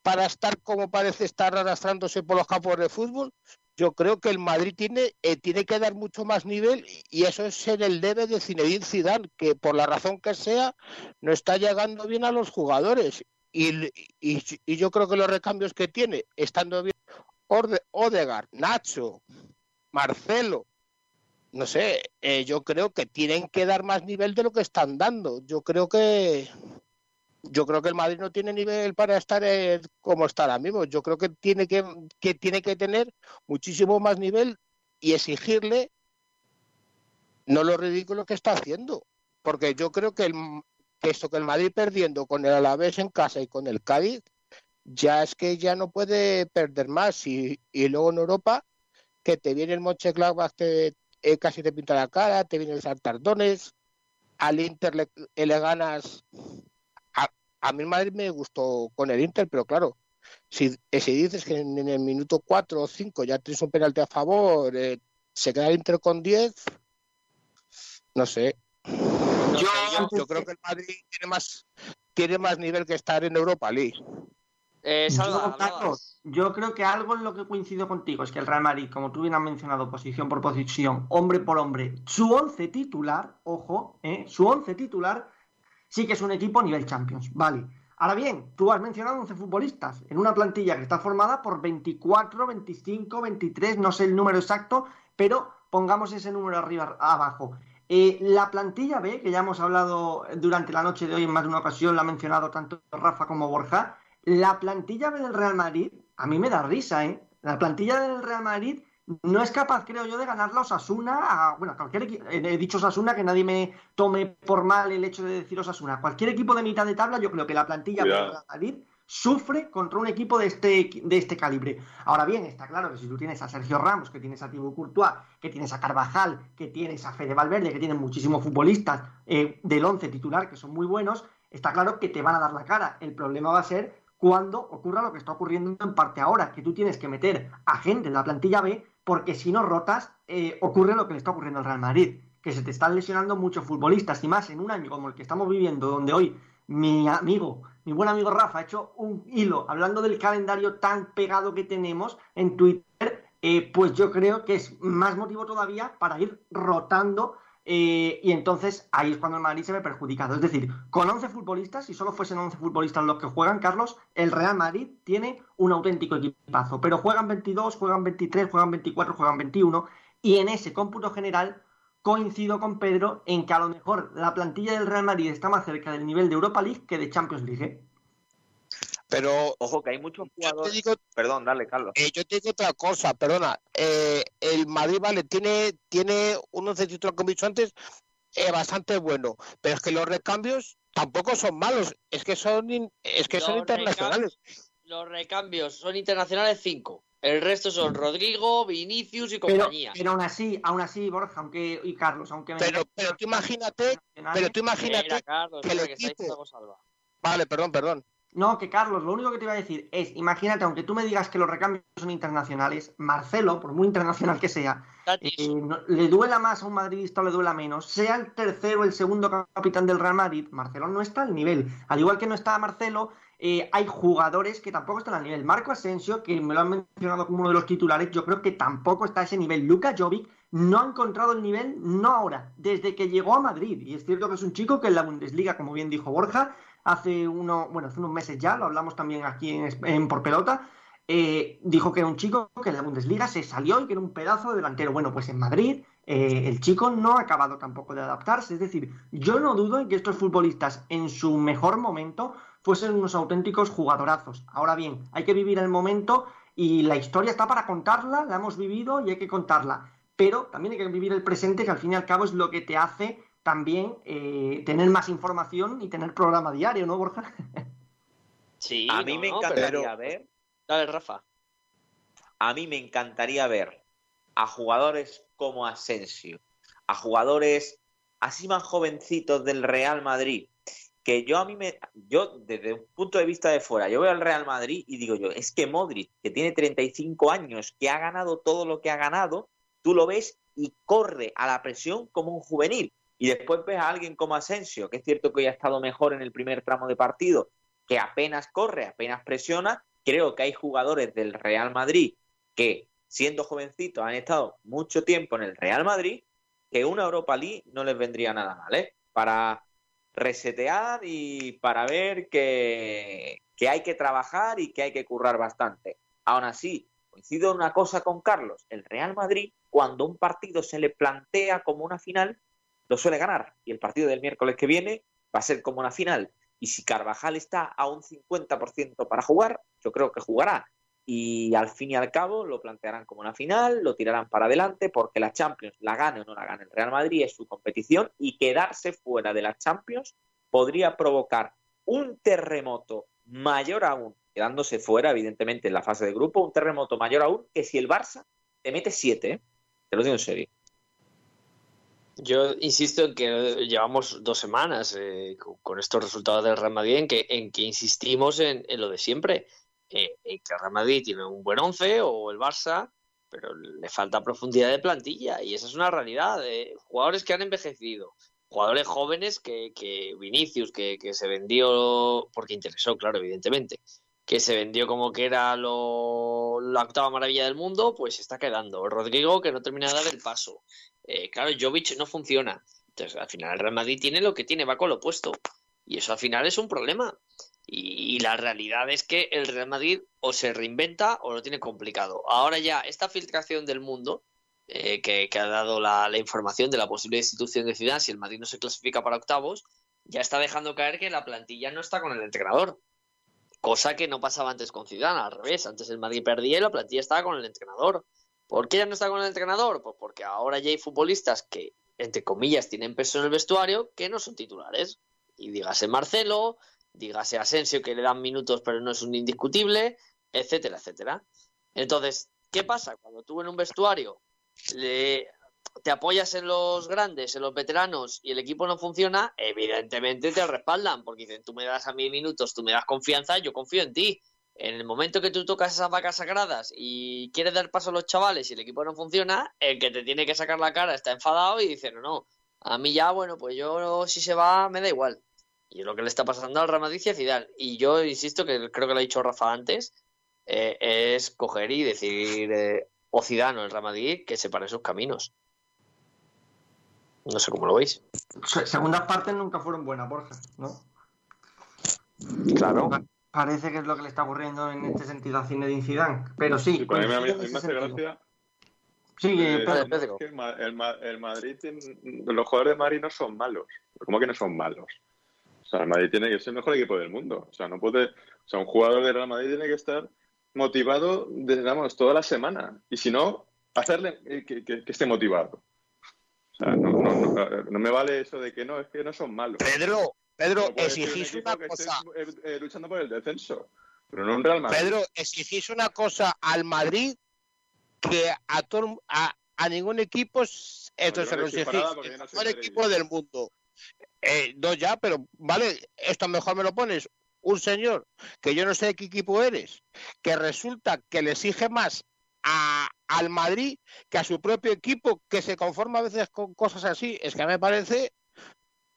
[0.03, 3.33] para estar como parece estar arrastrándose por los campos de fútbol?
[3.77, 7.45] Yo creo que el Madrid tiene, eh, tiene que dar mucho más nivel y eso
[7.47, 10.77] es ser el debe de Zinedine Zidane, que por la razón que sea
[11.21, 13.25] no está llegando bien a los jugadores.
[13.51, 16.95] Y, y, yo creo que los recambios que tiene, estando bien
[17.91, 19.23] Odegaard, Nacho,
[19.91, 20.67] Marcelo,
[21.53, 24.99] no sé, eh, yo creo que tienen que dar más nivel de lo que están
[24.99, 25.41] dando.
[25.45, 26.49] Yo creo que
[27.43, 30.85] yo creo que el Madrid no tiene nivel para estar eh, como está ahora mismo.
[30.85, 31.85] Yo creo que tiene que,
[32.21, 33.13] que tiene que tener
[33.47, 34.59] muchísimo más nivel
[35.01, 35.91] y exigirle
[37.47, 39.05] no lo ridículo que está haciendo.
[39.43, 40.35] Porque yo creo que, el,
[41.01, 44.23] que esto que el Madrid perdiendo con el Alavés en casa y con el Cádiz,
[44.85, 47.27] ya es que ya no puede perder más.
[47.27, 48.65] Y, y luego en Europa,
[49.25, 52.83] que te viene el Mönchengladbach, te, eh, casi te pinta la cara, te viene el
[52.83, 53.75] Santardones,
[54.39, 56.25] al Inter le, eh, le ganas.
[57.15, 57.29] A,
[57.61, 59.97] a mí el Madrid me gustó con el Inter, pero claro,
[60.51, 63.71] si, eh, si dices que en, en el minuto 4 o 5 ya tienes un
[63.71, 64.99] penalti a favor, eh,
[65.35, 66.55] se queda el Inter con 10,
[68.15, 68.57] no sé.
[68.85, 71.67] No yo, sé, yo- yo creo que el Madrid tiene más,
[72.15, 73.95] tiene más nivel que estar en Europa League.
[74.83, 75.73] Eh, Salva, Yo, hablabas.
[75.73, 78.91] Carlos, yo creo que algo en lo que coincido contigo es que el Real Madrid,
[78.91, 83.99] como tú bien has mencionado, posición por posición, hombre por hombre, su once titular, ojo,
[84.03, 84.25] ¿eh?
[84.29, 85.31] su once titular
[85.89, 87.67] sí que es un equipo a nivel Champions, vale.
[87.99, 92.47] Ahora bien, tú has mencionado 11 futbolistas en una plantilla que está formada por 24,
[92.49, 97.53] 25, 23, no sé el número exacto, pero pongamos ese número arriba abajo.
[97.89, 101.45] Eh, la plantilla B, que ya hemos hablado durante la noche de hoy en más
[101.45, 105.55] de una ocasión, la ha mencionado tanto Rafa como Borja, la plantilla B del Real
[105.55, 107.23] Madrid, a mí me da risa, ¿eh?
[107.43, 108.81] La plantilla del Real Madrid
[109.23, 112.57] no es capaz, creo yo, de ganar la Osasuna a, bueno, a cualquier equipo, he
[112.57, 116.55] dicho Osasuna, que nadie me tome por mal el hecho de decir Osasuna, cualquier equipo
[116.55, 118.23] de mitad de tabla, yo creo que la plantilla Cuidado.
[118.23, 121.79] del Real Madrid sufre contra un equipo de este, de este calibre.
[122.07, 124.75] Ahora bien, está claro que si tú tienes a Sergio Ramos, que tienes a Thibaut
[124.75, 129.61] Courtois, que tienes a Carvajal, que tienes a Fede Valverde, que tienen muchísimos futbolistas eh,
[129.65, 132.65] del 11 titular que son muy buenos, está claro que te van a dar la
[132.65, 132.97] cara.
[133.01, 136.63] El problema va a ser cuando ocurra lo que está ocurriendo en parte ahora, que
[136.63, 140.59] tú tienes que meter a gente en la plantilla B porque si no rotas, eh,
[140.61, 143.65] ocurre lo que le está ocurriendo al Real Madrid, que se te están lesionando muchos
[143.65, 147.63] futbolistas, y más en un año como el que estamos viviendo, donde hoy mi amigo,
[147.85, 152.17] mi buen amigo Rafa ha hecho un hilo hablando del calendario tan pegado que tenemos
[152.37, 158.21] en Twitter, eh, pues yo creo que es más motivo todavía para ir rotando eh,
[158.23, 160.35] y entonces ahí es cuando el Madrid se ve perjudicado.
[160.35, 164.33] Es decir, con 11 futbolistas, si solo fuesen 11 futbolistas los que juegan, Carlos, el
[164.33, 166.81] Real Madrid tiene un auténtico equipazo.
[166.81, 169.87] Pero juegan 22, juegan 23, juegan 24, juegan 21.
[170.23, 171.63] Y en ese cómputo general
[172.03, 175.65] coincido con Pedro en que a lo mejor la plantilla del Real Madrid está más
[175.65, 177.65] cerca del nivel de Europa League que de Champions League.
[177.65, 177.81] ¿eh?
[179.13, 180.73] Pero Ojo que hay muchos jugadores.
[180.73, 181.93] digo, Perdón, dale, Carlos.
[181.95, 183.61] eh, yo te digo otra cosa, perdona.
[183.75, 187.75] Eh, el Madrid, vale, tiene, tiene un once titular, como he dicho antes,
[188.35, 189.37] eh, bastante bueno.
[189.61, 191.95] Pero es que los recambios tampoco son malos.
[192.11, 194.39] Es que son, in- es que son Los internacionales.
[194.85, 197.05] Los recambios son internacionales 5.
[197.21, 199.93] El resto son Rodrigo, Vinicius y Pero, compañía.
[199.95, 203.99] pero aún así, aún así, Borja, aunque, y Carlos, aunque me Pero, pero tú imagínate,
[204.33, 206.47] pero tú imagínate Mira, Carlos, que el que equipo-.
[207.21, 208.05] Vale, perdón, perdón.
[208.35, 211.05] No, que Carlos, lo único que te iba a decir es, imagínate, aunque tú me
[211.05, 214.83] digas que los recambios son internacionales, Marcelo, por muy internacional que sea,
[215.39, 218.81] eh, no- le duela más a un madridista o le duela menos, sea el tercero
[218.81, 221.71] o el segundo capitán del Real Madrid, Marcelo no está al nivel.
[221.89, 225.45] Al igual que no está Marcelo, eh, hay jugadores que tampoco están al nivel.
[225.45, 228.53] Marco Asensio, que me lo han mencionado como uno de los titulares, yo creo que
[228.53, 229.67] tampoco está a ese nivel.
[229.67, 233.81] Luka Jovic no ha encontrado el nivel, no ahora, desde que llegó a Madrid.
[233.83, 236.55] Y es cierto que es un chico que en la Bundesliga, como bien dijo Borja,
[236.85, 240.69] hace uno, bueno, hace unos meses ya, lo hablamos también aquí en, Por Pelota,
[241.09, 244.01] eh, dijo que era un chico que en la Bundesliga se salió y que era
[244.01, 244.93] un pedazo de delantero.
[244.93, 248.55] Bueno, pues en Madrid eh, el chico no ha acabado tampoco de adaptarse.
[248.55, 253.15] Es decir, yo no dudo en que estos futbolistas en su mejor momento fuesen unos
[253.15, 254.45] auténticos jugadorazos.
[254.49, 258.57] Ahora bien, hay que vivir el momento y la historia está para contarla, la hemos
[258.57, 259.91] vivido y hay que contarla.
[260.17, 262.51] Pero también hay que vivir el presente, que al fin y al cabo es lo
[262.51, 267.35] que te hace también eh, tener más información y tener programa diario, ¿no, Borja?
[268.59, 270.27] sí, a mí no, me encantaría pero- ver,
[270.69, 271.23] Dale, Rafa.
[272.39, 273.83] a mí me encantaría ver
[274.35, 276.41] a jugadores como Asensio,
[276.87, 277.79] a jugadores
[278.21, 280.49] así más jovencitos del Real Madrid,
[281.03, 284.13] que yo a mí me, yo desde un punto de vista de fuera, yo veo
[284.13, 287.99] al Real Madrid y digo yo, es que Modric, que tiene 35 años, que ha
[287.99, 289.49] ganado todo lo que ha ganado,
[289.83, 292.93] tú lo ves y corre a la presión como un juvenil.
[293.23, 296.13] Y después ves a alguien como Asensio, que es cierto que hoy ha estado mejor
[296.13, 297.53] en el primer tramo de partido,
[297.87, 299.85] que apenas corre, apenas presiona.
[300.05, 302.17] Creo que hay jugadores del Real Madrid
[302.57, 306.25] que, siendo jovencitos, han estado mucho tiempo en el Real Madrid,
[306.69, 308.97] que una Europa League no les vendría nada mal, ¿eh?
[309.13, 309.63] Para
[310.15, 315.97] resetear y para ver que, que hay que trabajar y que hay que currar bastante.
[316.25, 320.91] Aún así, coincido una cosa con Carlos, el Real Madrid, cuando un partido se le
[320.91, 322.37] plantea como una final,
[322.93, 323.55] lo suele ganar.
[323.65, 325.03] Y el partido del miércoles que viene
[325.35, 326.31] va a ser como una final.
[326.61, 330.67] Y si Carvajal está a un 50% para jugar, yo creo que jugará.
[331.07, 334.91] Y al fin y al cabo lo plantearán como una final, lo tirarán para adelante,
[334.91, 338.13] porque la Champions, la gane o no la gane el Real Madrid, es su competición.
[338.19, 340.15] Y quedarse fuera de la Champions
[340.51, 341.55] podría provocar
[341.87, 347.23] un terremoto mayor aún, quedándose fuera, evidentemente, en la fase de grupo, un terremoto mayor
[347.23, 348.27] aún que si el Barça
[348.61, 349.43] te mete siete, ¿eh?
[349.89, 350.49] te lo digo en serio.
[352.17, 357.09] Yo insisto en que llevamos dos semanas eh, con, estos resultados del Real Madrid en
[357.09, 359.47] que, en que insistimos en, lo de siempre,
[359.89, 362.91] eh, en que el Real Madrid tiene un buen once o el Barça,
[363.31, 366.47] pero le falta profundidad de plantilla y esa es una realidad.
[366.47, 366.75] eh.
[366.85, 368.13] Jugadores que han envejecido,
[368.53, 373.81] jugadores jóvenes que, que Vinicius, que, se vendió, porque interesó, claro, evidentemente,
[374.27, 378.87] que se vendió como que era lo, la octava maravilla del mundo, pues está quedando.
[378.89, 380.63] Rodrigo, que no termina de dar el paso.
[381.05, 382.65] Eh, claro, Jovic no funciona.
[382.89, 385.33] Entonces, al final el Real Madrid tiene lo que tiene, va con lo opuesto.
[385.85, 387.19] Y eso al final es un problema.
[387.67, 392.23] Y, la realidad es que el Real Madrid o se reinventa o lo tiene complicado.
[392.29, 394.25] Ahora ya, esta filtración del mundo,
[394.69, 398.41] eh, que, ha dado la, información de la posible destitución de Zidane si el Madrid
[398.41, 399.65] no se clasifica para octavos,
[400.05, 402.81] ya está dejando caer que la plantilla no está con el entrenador.
[403.61, 405.67] Cosa que no pasaba antes con Zidane, al revés.
[405.67, 408.05] Antes el Madrid perdía y la plantilla estaba con el entrenador.
[408.53, 409.83] ¿Por qué ya no está con el entrenador?
[409.83, 414.11] Pues porque ahora ya hay futbolistas que, entre comillas, tienen peso en el vestuario que
[414.11, 415.01] no son titulares.
[415.39, 416.59] Y dígase Marcelo,
[416.93, 419.97] dígase Asensio que le dan minutos pero no es un indiscutible,
[420.33, 421.25] etcétera, etcétera.
[421.73, 422.99] Entonces, ¿qué pasa?
[423.01, 424.21] Cuando tú en un vestuario
[424.75, 425.29] le-
[425.83, 430.47] te apoyas en los grandes, en los veteranos y el equipo no funciona, evidentemente te
[430.47, 433.83] respaldan porque dicen, tú me das a mí minutos, tú me das confianza, yo confío
[433.83, 434.21] en ti.
[434.55, 438.07] En el momento que tú tocas esas vacas sagradas y quieres dar paso a los
[438.07, 441.11] chavales y el equipo no funciona, el que te tiene que sacar la cara está
[441.13, 442.27] enfadado y dice, no, no,
[442.61, 445.21] a mí ya, bueno, pues yo si se va me da igual.
[445.71, 447.47] Y es lo que le está pasando al Real Madrid y a Zidane.
[447.57, 449.95] Y yo insisto, que creo que lo ha dicho Rafa antes,
[450.45, 450.77] eh,
[451.17, 455.33] es coger y decir, eh, o Zidane o el Real Madrid, que separen sus caminos.
[457.25, 458.03] No sé cómo lo veis.
[458.47, 460.79] Se- Segundas partes nunca fueron buenas, Borja, ¿no?
[462.55, 462.91] Claro.
[463.33, 466.25] Pa- Parece que es lo que le está ocurriendo en este sentido a Zinedine Zidane.
[466.39, 467.95] Pero sí, Sí, pero a mí, a mí- coincido a en mí me hace sentido.
[467.97, 468.21] gracia.
[469.19, 473.01] Sí, eh, es que el, Ma- el Ma- el Madrid, tiene- los jugadores de Madrid
[473.01, 473.67] no son malos.
[474.05, 474.87] ¿Cómo que no son malos?
[475.63, 477.47] O sea, el Madrid tiene que ser el mejor equipo del mundo.
[477.51, 478.05] O sea, no puede.
[478.07, 480.09] O sea, un jugador de Real Madrid tiene que estar
[480.55, 482.83] motivado, digamos, toda la semana.
[482.91, 485.63] Y si no, hacerle eh, que, que- que esté motivado.
[486.53, 489.13] O sea, no, no, no, no me vale eso de que no, es que no
[489.13, 489.57] son malos.
[489.59, 492.03] Pedro, Pedro, No un exigís una cosa.
[492.17, 493.69] eh, eh, luchando por el descenso.
[494.11, 494.79] Pero no un Real Madrid.
[494.79, 497.15] Pedro, exigís una cosa al Madrid
[498.01, 501.67] que a, todo- a, a ningún equipo esto se lo exigís.
[502.05, 503.53] El mejor equipo del mundo.
[504.21, 507.09] Eh, no ya, pero vale, esto mejor me lo pones.
[507.41, 508.07] Un señor
[508.41, 509.83] que yo no sé de qué equipo eres,
[510.23, 512.05] que resulta que le exige más
[512.45, 513.79] a, al Madrid
[514.09, 517.19] que a su propio equipo, que se conforma a veces con cosas así.
[517.21, 518.13] Es que me parece,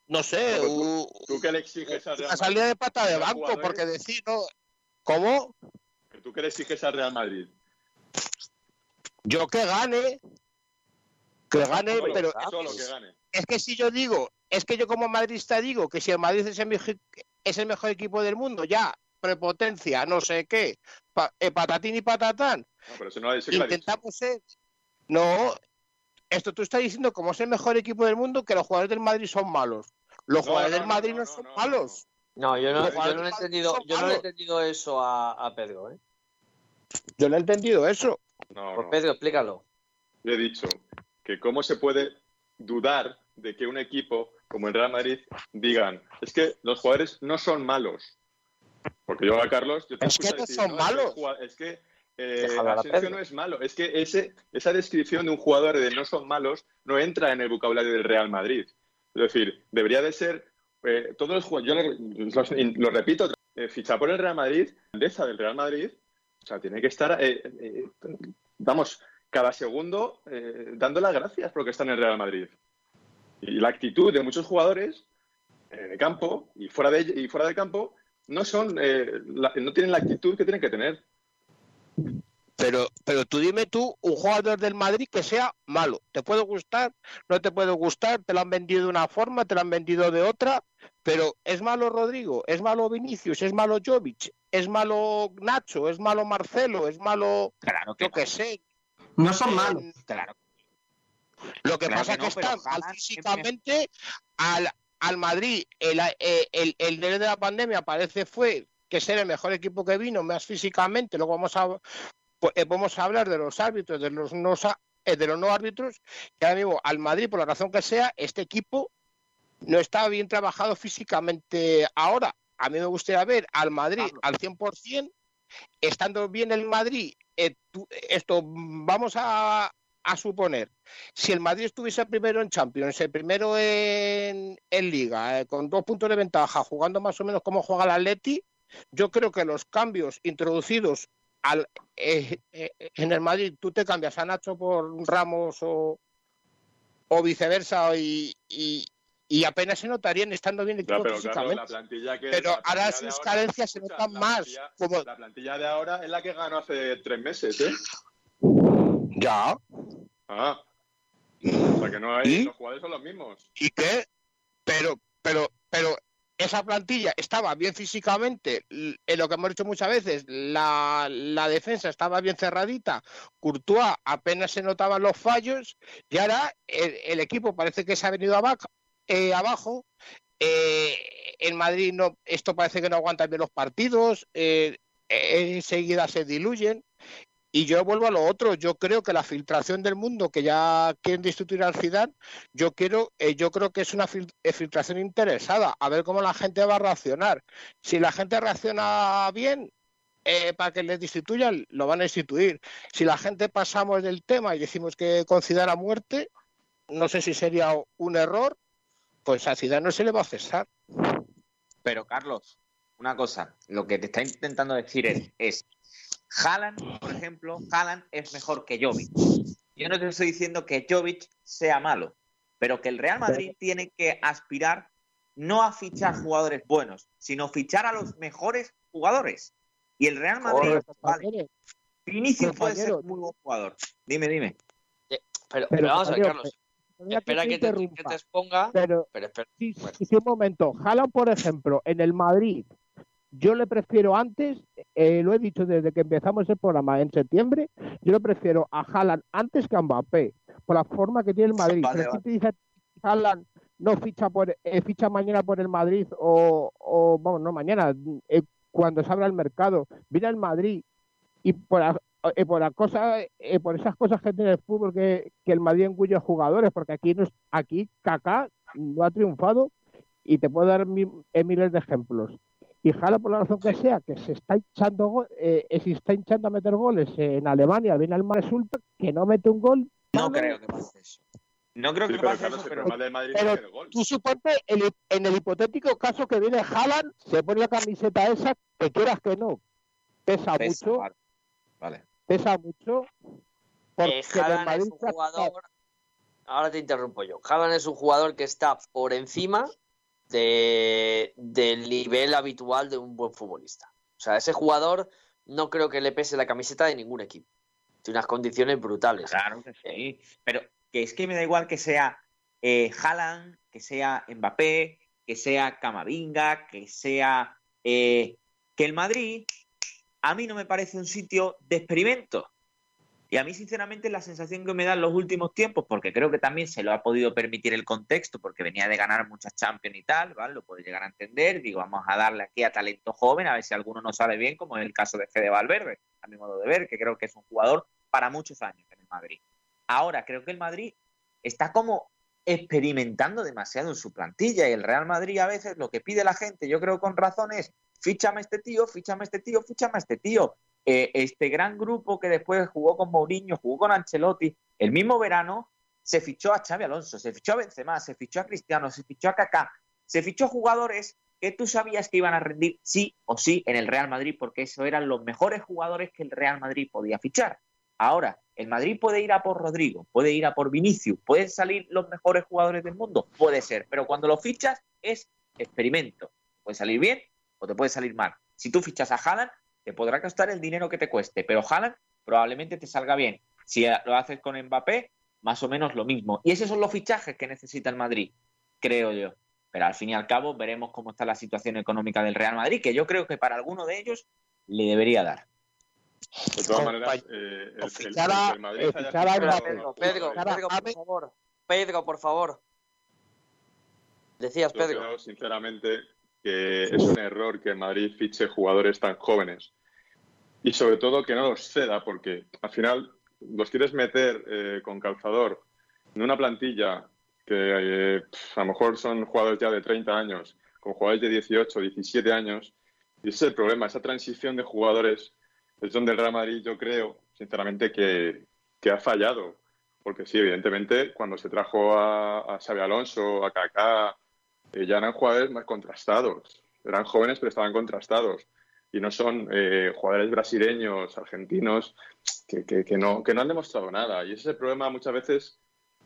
[0.08, 2.46] no sé, u- ¿Tú qué le exiges al Real Madrid?
[2.46, 4.42] salida de pata de banco, jugadores- porque decir, no,
[5.04, 5.56] ¿cómo?
[6.24, 7.48] ¿Tú qué le exiges al Real Madrid?
[9.24, 10.20] Yo que gane,
[11.50, 13.16] que gane, Solo, pero solo que gane.
[13.32, 16.46] es que si yo digo, es que yo como madridista digo que si el Madrid
[16.48, 16.94] es el, mejo-
[17.44, 20.78] es el mejor equipo del mundo, ya, prepotencia, no sé qué,
[21.14, 23.76] pa- eh, patatín y patatán, No, pero eso no eso que lo ha dicho.
[23.76, 24.40] intentamos ser.
[25.08, 25.56] No,
[26.30, 29.00] esto tú estás diciendo como es el mejor equipo del mundo que los jugadores del
[29.00, 29.88] Madrid son malos.
[30.26, 32.08] Los No, jugadores no, del Madrid no, no, no, son no, no, malos.
[32.36, 35.56] No, yo no, yo le he entendido, yo no le he entendido eso a, a
[35.56, 36.00] Pedro, ¿eh?
[37.18, 38.20] Yo no he entendido eso.
[38.50, 38.88] No, Pues.
[38.92, 39.64] Pedro, explícalo.
[40.24, 40.68] Yo he dicho
[41.24, 42.18] que cómo se puede
[42.58, 45.20] dudar de que un equipo como el Real Madrid
[45.54, 48.18] digan, es que los jugadores no son malos.
[49.06, 51.16] Porque yo a Carlos, yo te Es que no decir, son es que malos".
[51.42, 51.82] Es que
[52.18, 52.48] eh,
[52.80, 53.62] Asensio no es malo.
[53.62, 57.42] Es que ese, esa descripción de un jugador de no son malos no entra en
[57.42, 58.66] el vocabulario del Real Madrid.
[59.14, 60.46] Es decir, debería de ser
[60.84, 65.26] eh, todos los jugadores, yo lo, lo repito, eh, fichar por el Real Madrid, grandeza
[65.26, 65.90] del Real Madrid,
[66.44, 67.86] o sea, tiene que estar, eh, eh,
[68.60, 70.22] vamos, cada segundo
[70.74, 72.48] dando las gracias porque está en el Real Madrid.
[73.42, 75.06] Y la actitud de muchos jugadores
[75.70, 77.96] eh, de campo y fuera de, y fuera de campo
[78.28, 81.04] no son, eh, la- no tienen la actitud que tienen que tener.
[82.58, 86.02] Pero, pero tú dime tú, un jugador del Madrid que sea malo.
[86.14, 86.94] ¿Te puede gustar?
[87.28, 88.24] ¿No te puede gustar?
[88.24, 89.44] ¿Te lo han vendido de una forma?
[89.44, 90.64] ¿Te lo han vendido de otra?
[91.04, 92.44] Pero ¿es malo Rodrigo?
[92.48, 93.42] ¿Es malo Vinicius?
[93.42, 94.34] ¿Es malo Jovic?
[94.52, 95.90] ¿Es malo Nacho?
[95.90, 96.88] ¿Es malo Marcelo?
[96.88, 98.62] ¿Es malo, Claro que yo qué sé?
[99.18, 99.84] No son malos.
[99.84, 100.36] Eh, Claro.
[101.64, 103.90] Lo que Claro pasa que no, es que pero está mal Haaland físicamente
[104.38, 104.70] al,
[105.02, 105.66] al Madrid.
[105.78, 108.66] El, eh, el, el de la pandemia parece fue
[108.96, 111.18] que ser el mejor equipo que vino, más físicamente.
[111.18, 111.68] Luego vamos a,
[112.40, 114.54] pues, eh, vamos a hablar de los árbitros, de los no,
[115.04, 116.02] eh, de los no árbitros.
[116.40, 118.90] Que ahora mismo al Madrid, por la razón que sea, este equipo
[119.62, 122.34] no está bien trabajado físicamente ahora.
[122.58, 124.20] A mí me gustaría ver al Madrid Pablo.
[124.24, 125.12] al 100%,
[125.82, 127.14] estando bien el Madrid.
[127.38, 129.70] eh, tú- esto vamos a,
[130.04, 130.72] a suponer,
[131.14, 135.84] si el Madrid estuviese primero en Champions, el primero en, en Liga, eh, con dos
[135.84, 138.42] puntos de ventaja, jugando más o menos como juega el Atleti,
[138.92, 141.10] yo creo que los cambios introducidos
[141.42, 146.00] al, eh, eh, en el Madrid, tú te cambias a Nacho por Ramos o,
[147.08, 148.86] o viceversa y, y-
[149.28, 151.56] y apenas se notarían estando bien el Ya, equipo pero claro, físicamente.
[151.56, 152.30] la plantilla que.
[152.30, 154.40] Pero la ahora plantilla sus carencias se notan la más.
[154.48, 157.72] plantilla- Como, La plantilla de ahora es la que ganó hace tres meses, ¿eh?
[159.18, 159.56] ya,
[160.28, 160.60] Ah.
[161.44, 162.28] O sea que no hay.
[162.34, 162.44] ¿Y?
[162.46, 163.52] Los jugadores son los mismos.
[163.60, 164.06] ¿Y qué?
[164.64, 165.96] Pero, pero, pero
[166.38, 171.90] esa plantilla estaba bien físicamente, en lo que hemos dicho muchas veces, la, la defensa
[171.90, 173.02] estaba bien cerradita,
[173.40, 175.78] Courtois apenas se notaban los fallos,
[176.10, 178.68] y ahora el, equipo parece que se ha venido abajo,
[179.08, 179.86] eh, abajo.
[180.40, 180.96] eh,
[181.40, 184.78] en Madrid no, esto parece que no aguantan bien los partidos, eh,
[185.10, 186.84] eh, enseguida se diluyen.
[187.56, 190.94] Y yo vuelvo a lo otro, yo creo que la filtración del mundo que ya
[191.02, 192.12] quieren destituir al Zidane
[192.52, 196.22] yo quiero, eh, yo creo que es una fil- eh, filtración interesada, a ver cómo
[196.22, 197.42] la gente va a reaccionar.
[197.82, 199.72] Si la gente reacciona bien,
[200.26, 202.60] eh, para que les destituyan, lo van a destituir.
[202.92, 206.30] Si la gente pasamos del tema y decimos que con Zidane a muerte,
[206.90, 208.58] no sé si sería un error,
[209.24, 210.68] pues a Zidane no se le va a cesar.
[211.84, 212.60] Pero, Carlos,
[212.98, 213.56] una cosa.
[213.70, 215.66] Lo que te está intentando decir es
[216.44, 219.12] Haaland, por ejemplo, Haaland es mejor que Jovic.
[219.76, 222.16] Yo no te estoy diciendo que Jovic sea malo,
[222.58, 224.90] pero que el Real Madrid tiene que aspirar
[225.36, 229.54] no a fichar jugadores buenos, sino fichar a los mejores jugadores.
[229.98, 231.50] Y el Real Madrid, vale.
[232.06, 233.76] Vinicius puede ser muy buen jugador.
[234.06, 234.56] Dime, dime.
[235.08, 236.60] Pero, Pero, pero vamos a ver, Carlos.
[236.98, 238.72] Espera que te, que interrumpa, te exponga.
[238.72, 239.50] Pero Pero espera.
[239.58, 239.98] sí, Bueno.
[239.98, 240.74] sí, sí, un momento.
[240.84, 242.66] Haaland, por ejemplo, en el Madrid,
[243.38, 244.62] yo le prefiero antes,
[244.96, 247.70] eh, lo he dicho desde que empezamos el programa en septiembre,
[248.02, 250.34] yo le prefiero a Haaland antes que a Mbappé,
[250.66, 251.82] por la forma que tiene el Madrid.
[251.84, 252.20] Vale, Pero vale.
[252.20, 252.52] si te dice
[253.02, 253.46] Haaland
[253.78, 257.94] no ficha por eh, ficha mañana por el Madrid o, o vamos, no mañana,
[258.30, 260.82] eh, cuando se abra el mercado, viene al Madrid
[261.44, 261.82] y por
[262.36, 265.60] eh, por la cosa, eh, por esas cosas que tiene el fútbol que, que el
[265.60, 269.70] Madrid engulle a jugadores, porque aquí no es- aquí Kaká no ha triunfado
[270.24, 272.36] y te puedo dar mi- eh, miles de ejemplos.
[272.86, 276.14] Y Jala, por la razón que sea, que se está hinchando, eh, eh, se está
[276.14, 279.90] hinchando a meter goles en Alemania, viene al mal resulta que no mete un gol.
[280.14, 281.20] No creo que pase eso.
[281.74, 283.90] No creo Sí, que pero pase Carlos, eso, el pero el gol.
[283.90, 288.54] Tú suponte, el- en el hipotético caso que viene Haaland, se pone la camiseta esa,
[288.78, 289.60] que quieras que no,
[290.24, 291.16] pesa, pesa, mucho, vale.
[291.80, 292.04] Vale.
[292.28, 293.08] pesa mucho.
[293.96, 295.64] Porque Eh, el Haaland es un jugador.
[296.46, 297.40] Ahora te interrumpo yo.
[297.44, 299.66] Haaland es un jugador que está por encima
[300.30, 303.92] de, del nivel habitual de un buen futbolista.
[304.18, 305.10] O sea, ese jugador
[305.46, 307.50] no creo que le pese la camiseta de ningún equipo.
[308.02, 309.32] Tiene unas condiciones brutales.
[309.32, 310.20] Claro que sí.
[310.44, 310.62] Pero
[310.92, 312.18] que es que me da igual que sea
[312.62, 318.38] eh, Haaland, que sea Mbappé, que sea Camavinga, que sea eh,
[318.76, 319.46] que el Madrid
[320.22, 322.50] a mí no me parece un sitio de experimento.
[323.36, 326.32] Y a mí, sinceramente, la sensación que me da en los últimos tiempos, porque creo
[326.32, 329.98] que también se lo ha podido permitir el contexto, porque venía de ganar muchas Champions
[329.98, 330.54] y tal, ¿vale?
[330.54, 331.62] Lo puedo llegar a entender.
[331.62, 334.56] Digo, vamos a darle aquí a talento joven, a ver si alguno nos sale bien,
[334.56, 337.26] como es el caso de Fede Valverde, a mi modo de ver, que creo que
[337.26, 339.42] es un jugador para muchos años en el Madrid.
[339.88, 340.94] Ahora, creo que el Madrid
[341.44, 342.10] está como
[342.46, 346.36] experimentando demasiado en su plantilla y el Real Madrid a veces lo que pide la
[346.36, 349.96] gente, yo creo con razón, es fíchame a este tío, fíchame a este tío, fíchame
[349.96, 350.56] a este tío.
[350.86, 355.72] Eh, este gran grupo que después jugó con Mourinho, jugó con Ancelotti, el mismo verano
[356.04, 359.30] se fichó a Xavi Alonso, se fichó a Benzema, se fichó a Cristiano, se fichó
[359.30, 359.72] a Kaká,
[360.06, 363.88] se fichó jugadores que tú sabías que iban a rendir sí o sí en el
[363.88, 367.60] Real Madrid porque esos eran los mejores jugadores que el Real Madrid podía fichar.
[367.98, 371.88] Ahora, el Madrid puede ir a por Rodrigo, puede ir a por Vinicius, pueden salir
[371.90, 376.32] los mejores jugadores del mundo, puede ser, pero cuando lo fichas es experimento.
[376.64, 377.20] Puede salir bien
[377.58, 378.34] o te puede salir mal.
[378.56, 379.52] Si tú fichas a Haaland,
[379.86, 383.40] te podrá costar el dinero que te cueste, pero Haaland probablemente te salga bien.
[383.66, 385.12] Si lo haces con Mbappé,
[385.42, 386.42] más o menos lo mismo.
[386.44, 388.32] Y esos son los fichajes que necesita el Madrid,
[388.80, 389.34] creo yo.
[389.72, 392.82] Pero al fin y al cabo veremos cómo está la situación económica del Real Madrid,
[392.82, 394.26] que yo creo que para alguno de ellos
[394.68, 395.46] le debería dar.
[396.58, 397.24] De todas maneras, eh,
[397.78, 398.90] el, el- fichar a- el Madrid.
[398.92, 400.34] Pedro, Pedro.
[400.34, 401.34] Pedro, por favor.
[401.68, 402.62] Pedro, por favor.
[404.40, 405.00] Decías, Yo Pedro.
[405.00, 406.00] creo, sinceramente,
[406.46, 409.74] que es un error que Madrid fiche jugadores tan jóvenes.
[410.62, 415.00] Y sobre todo que no los ceda, porque al final los quieres meter eh, con
[415.00, 415.64] calzador
[416.14, 417.08] en una plantilla
[417.48, 418.24] que eh,
[418.56, 422.76] a lo mejor son jugadores ya de 30 años, con jugadores de 18, 17 años.
[423.24, 425.34] Y ese es el problema, esa transición de jugadores
[425.82, 428.46] es donde el Real Madrid yo creo, sinceramente, que,
[428.80, 429.58] que ha fallado.
[430.04, 434.16] Porque sí, evidentemente, cuando se trajo a, a Alonso, a Kaká,
[434.74, 436.64] eh, ya eran jugadores más contrastados.
[436.84, 438.48] Eran jóvenes, pero estaban contrastados.
[438.92, 441.96] Y no son eh, jugadores brasileños, argentinos,
[442.48, 444.24] que, que- que no, que no han demostrado nada.
[444.24, 445.60] Y ese es el problema muchas veces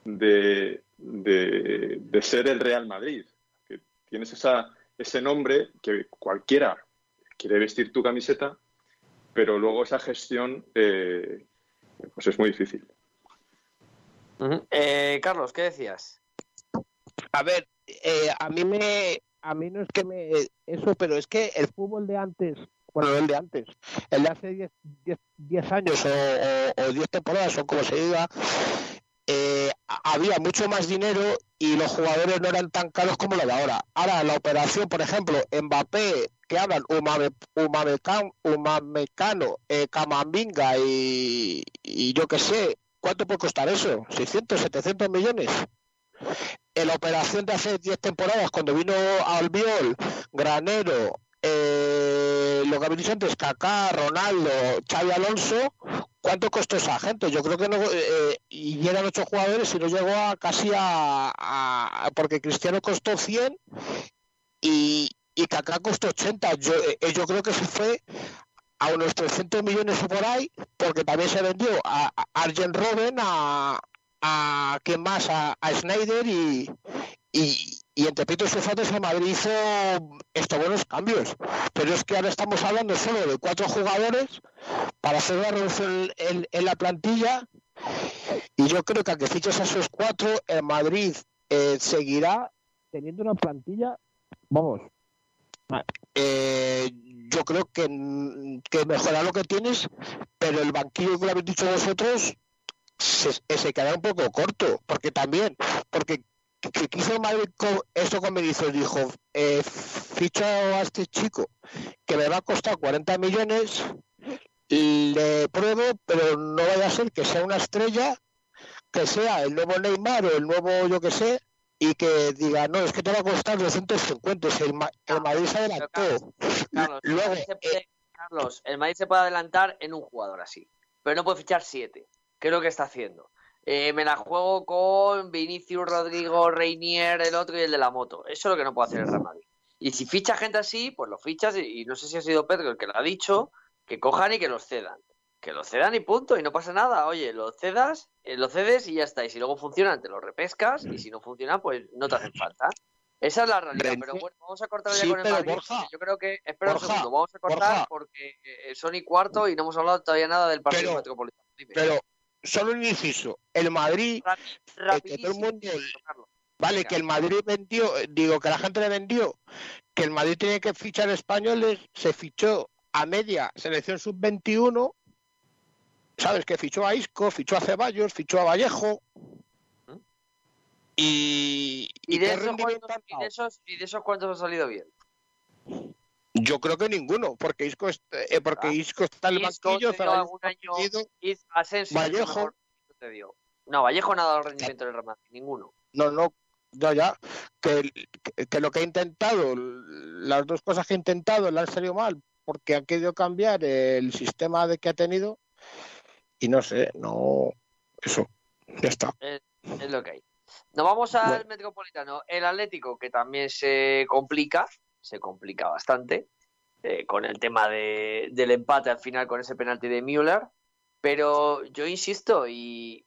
[0.05, 3.26] de, de- de ser el Real Madrid.
[3.66, 6.84] Que tienes esa, ese nombre que cualquiera
[7.38, 8.57] quiere vestir tu camiseta,
[9.34, 11.45] pero luego esa gestión eh,
[12.14, 12.86] pues es muy difícil.
[14.72, 16.22] Eh, Carlos, ¿qué decías?
[17.34, 17.68] A ver,
[18.04, 20.30] eh, a mí me, a mí no es que me
[20.66, 22.58] eso, pero es que el fútbol de antes,
[22.94, 23.66] bueno, el de antes,
[24.10, 24.72] el de hace 10,
[25.06, 28.28] 10, 10 años o, o, o 10 temporadas o como se diga,
[29.28, 29.72] eh,
[30.04, 31.22] había mucho más dinero
[31.60, 33.82] y los jugadores no eran tan caros como lo de ahora.
[33.94, 42.14] Ahora, la operación, por ejemplo, Mbappé, que hablan Umame, Umamecan- Umamecano, eh, Camavinga y, y
[42.14, 44.06] yo qué sé, ¿cuánto puede costar eso?
[44.10, 45.50] ¿600, 700 millones?
[46.80, 48.94] En la operación de hace 10 temporadas, cuando vino
[49.26, 49.98] Albiol,
[50.32, 54.50] Granero, eh, lo que habéis dicho antes, Kaká, Ronaldo,
[54.90, 55.76] Xavi Alonso,
[56.22, 57.32] ¿cuánto costó esa gente?
[57.32, 62.10] Yo creo que no, eh, y eran ocho jugadores y no llegó a casi a,
[62.16, 63.58] porque Cristiano costó 100
[64.62, 66.54] y, y Kaká costó 80.
[66.54, 68.02] Yo, eh, yo creo que se fue
[68.80, 72.72] a unos 300 millones por ahí, porque también se vendió a, a Arjen
[73.20, 73.82] a,
[74.22, 75.30] a ¿quién más?
[75.30, 76.70] A, a Snyder y,
[77.32, 79.50] y, entre pitos y fotos el Madrid hizo
[80.34, 81.36] estos buenos cambios.
[81.74, 84.42] Pero es que ahora estamos hablando solo de cuatro jugadores
[85.02, 87.48] para hacer una reducción en, la plantilla
[88.56, 91.16] y yo creo que al que fiches a esos cuatro, el Madrid
[91.50, 92.52] eh, seguirá
[92.92, 93.98] teniendo una plantilla,
[94.50, 94.82] vamos,
[96.16, 96.90] eh,
[97.32, 99.88] yo creo que, que mejora lo que tienes,
[100.38, 102.36] pero el banquillo que lo habéis dicho vosotros
[103.00, 105.56] se, se queda un poco corto, porque también,
[105.89, 106.24] porque
[106.62, 109.00] que quiso el Madrid con esto con Benítez dijo
[109.34, 111.50] eh, ficho a este chico
[112.06, 113.82] que me va a costar 40 millones
[114.68, 118.18] le pruebo pero no vaya a ser que sea una estrella
[118.91, 121.39] que sea el nuevo Neymar o el nuevo yo que sé
[121.80, 125.22] y que diga no es que te va a costar 250 si el, Ma- el
[125.22, 125.88] Madrid se adelantó
[126.74, 130.41] Carlos, el luego Madrid se puede- Carlos, el Madrid se puede adelantar en un jugador
[130.41, 130.70] así,
[131.04, 132.06] pero no puede fichar siete,
[132.40, 133.32] que es lo que está haciendo.
[133.66, 138.26] Eh, me la juego con Vinicius, Rodrigo, Reinier, el otro y el de la moto.
[138.26, 139.44] Eso es lo que no puede hacer el Real Madrid.
[139.78, 142.48] Y si ficha gente así, pues lo fichas y, y no sé si ha sido
[142.48, 143.52] Pedro el que lo ha dicho,
[143.86, 144.98] que cojan y que los cedan.
[145.40, 147.06] Que los cedan y punto, y no pasa nada.
[147.08, 149.24] Oye, los cedas, eh, lo cedes y ya está.
[149.24, 152.34] Y si luego funcionan, te lo repescas, y si no funciona, pues no te hacen
[152.34, 152.68] falta.
[153.22, 155.52] Esa es la realidad, pero bueno, vamos a cortar ya Sí, con el Madrid.
[155.52, 157.86] Borja, Yo creo que, espera Borja, un segundo, vamos a cortar Borja.
[157.90, 161.44] porque eh, son y cuarto y no hemos hablado todavía nada del partido Pero- metropolitano.
[161.58, 161.74] Dime.
[161.76, 162.00] pero
[162.44, 165.68] solo un inciso el Madrid Ra- eh, que todo el rapidísimo, mundo
[166.04, 166.28] Carlos.
[166.62, 169.40] Vale, que el Madrid vendió, digo que la gente le vendió,
[169.94, 174.94] que el Madrid tenía que fichar españoles, se fichó a media selección sub-21,
[176.18, 176.44] ¿sabes?
[176.44, 179.02] Que fichó a Isco, fichó a Ceballos, fichó a Vallejo.
[180.98, 184.68] Y, ¿Y y de, esos cuántos, y, de esos, ¿Y de esos cuántos ha salido
[184.68, 184.86] bien?
[186.42, 188.74] Yo creo que ninguno, porque Isco, est- eh, porque Ah.
[188.74, 190.74] Isco está en el banquillo, algún año-
[191.50, 192.52] Asensio es Vallejo.
[193.00, 193.36] te dio.
[193.66, 195.74] No, Vallejo no ha dado rendimiento en el Real ninguno.
[195.94, 196.34] No, no,
[196.72, 197.18] ya, ya,
[197.62, 197.90] que,
[198.60, 202.76] lo que ha intentado, las dos cosas que ha intentado le han salido mal, porque
[202.76, 205.40] ha querido cambiar el sistema de que ha tenido,
[206.40, 207.52] y no sé, no,
[208.02, 208.28] eso,
[208.82, 209.14] ya está.
[209.22, 210.24] Es lo que hay.
[210.74, 211.46] Nos vamos al Bueno.
[211.48, 212.22] Metropolitano.
[212.28, 214.66] El Atlético, que también se complica,
[215.02, 216.28] se complica bastante,
[216.84, 220.43] eh, con el tema de- del empate al final con ese penalti de Müller.
[221.02, 223.06] Pero yo insisto y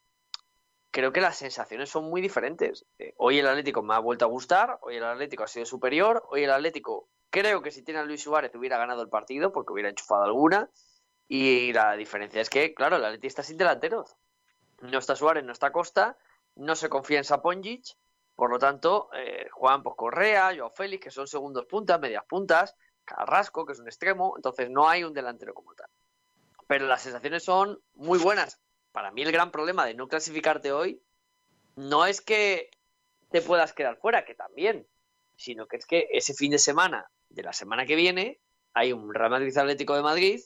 [0.90, 2.86] creo que las sensaciones son muy diferentes.
[2.98, 6.22] Eh, hoy el Atlético me ha vuelto a gustar, hoy el Atlético ha sido superior,
[6.30, 9.72] hoy el Atlético creo que si tiene a Luis Suárez hubiera ganado el partido porque
[9.72, 10.70] hubiera enchufado alguna.
[11.28, 14.16] Y la diferencia es que, claro, el Atlético está sin delanteros.
[14.82, 16.18] No está Suárez, no está Costa,
[16.56, 17.84] no se confía en Saponjic,
[18.34, 22.76] por lo tanto, eh, juegan pues Correa, Joao Félix, que son segundos puntas, medias puntas,
[23.04, 25.88] Carrasco, que es un extremo, entonces no hay un delantero como tal.
[26.66, 28.60] Pero las sensaciones son muy buenas.
[28.92, 31.02] Para mí el gran problema de no clasificarte hoy
[31.76, 32.70] no es que
[33.30, 34.86] te puedas quedar fuera, que también,
[35.36, 38.40] sino que es que ese fin de semana de la semana que viene
[38.74, 40.40] hay un Real Madrid Atlético de Madrid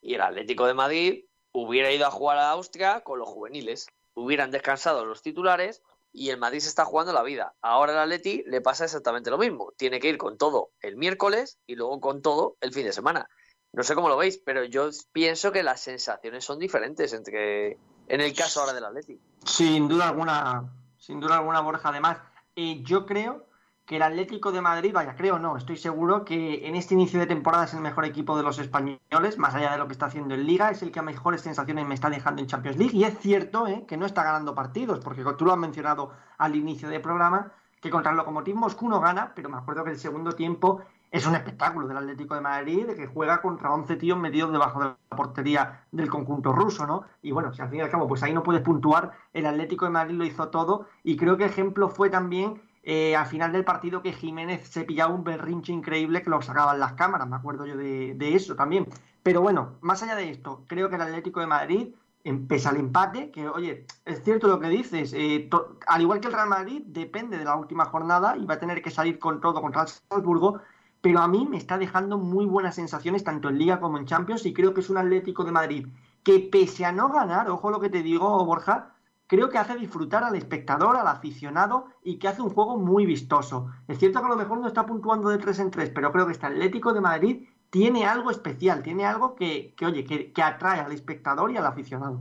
[0.00, 4.50] y el Atlético de Madrid hubiera ido a jugar a Austria con los juveniles, hubieran
[4.50, 5.82] descansado los titulares
[6.12, 7.54] y el Madrid se está jugando la vida.
[7.60, 11.58] Ahora el Atleti le pasa exactamente lo mismo, tiene que ir con todo el miércoles
[11.66, 13.28] y luego con todo el fin de semana.
[13.72, 17.78] No sé cómo lo veis, pero yo pienso que las sensaciones son diferentes entre
[18.08, 19.20] en el caso ahora del Atleti.
[19.44, 21.90] Sin duda alguna, sin duda alguna, Borja.
[21.90, 22.18] Además,
[22.56, 23.47] eh, yo creo
[23.88, 27.26] que el Atlético de Madrid, vaya, creo no, estoy seguro que en este inicio de
[27.26, 30.34] temporada es el mejor equipo de los españoles, más allá de lo que está haciendo
[30.34, 32.94] en Liga, es el que mejores sensaciones me está dejando en Champions League.
[32.94, 36.54] Y es cierto eh, que no está ganando partidos, porque tú lo has mencionado al
[36.54, 39.98] inicio del programa, que contra el Lokomotiv Moscú no gana, pero me acuerdo que el
[39.98, 44.52] segundo tiempo es un espectáculo del Atlético de Madrid, que juega contra 11 tíos metidos
[44.52, 47.04] debajo de la portería del conjunto ruso, ¿no?
[47.22, 49.86] Y bueno, si al fin y al cabo, pues ahí no puedes puntuar, el Atlético
[49.86, 52.60] de Madrid lo hizo todo, y creo que ejemplo fue también
[52.90, 56.80] eh, al final del partido que Jiménez se pillaba un berrinche increíble que lo sacaban
[56.80, 58.86] las cámaras, me acuerdo yo de, eso también.
[59.22, 61.88] Pero bueno, más allá de esto, creo que el Atlético de Madrid,
[62.24, 65.50] em, pese al empate, que oye, es cierto lo que dices, eh,
[65.86, 68.80] al igual que el Real Madrid, depende de la última jornada y va a tener
[68.80, 70.62] que salir con todo contra el Salzburgo,
[71.02, 74.46] pero a mí me está dejando muy buenas sensaciones tanto en Liga como en Champions
[74.46, 75.88] y creo que es un Atlético de Madrid
[76.22, 78.94] que pese a no ganar, ojo lo que te digo, Borja,
[79.28, 83.70] creo que hace disfrutar al espectador, al aficionado y que hace un juego muy vistoso.
[83.86, 86.26] Es cierto que a lo mejor no está puntuando de 3 en 3, pero creo
[86.26, 90.42] que este Atlético de Madrid tiene algo especial, tiene algo que, que oye, que, que
[90.42, 92.20] atrae al espectador y al aficionado.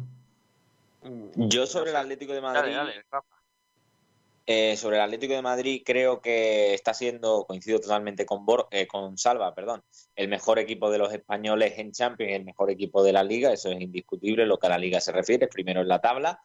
[1.36, 3.06] Yo sobre el Atlético de Madrid, Dale, dale.
[4.50, 8.88] Eh, sobre el Atlético de Madrid, creo que está siendo, coincido totalmente con, Bor- eh,
[8.88, 9.84] con Salva, perdón,
[10.16, 13.70] el mejor equipo de los españoles en Champions, el mejor equipo de la liga, eso
[13.70, 16.40] es indiscutible lo que a la liga se refiere, primero en la tabla.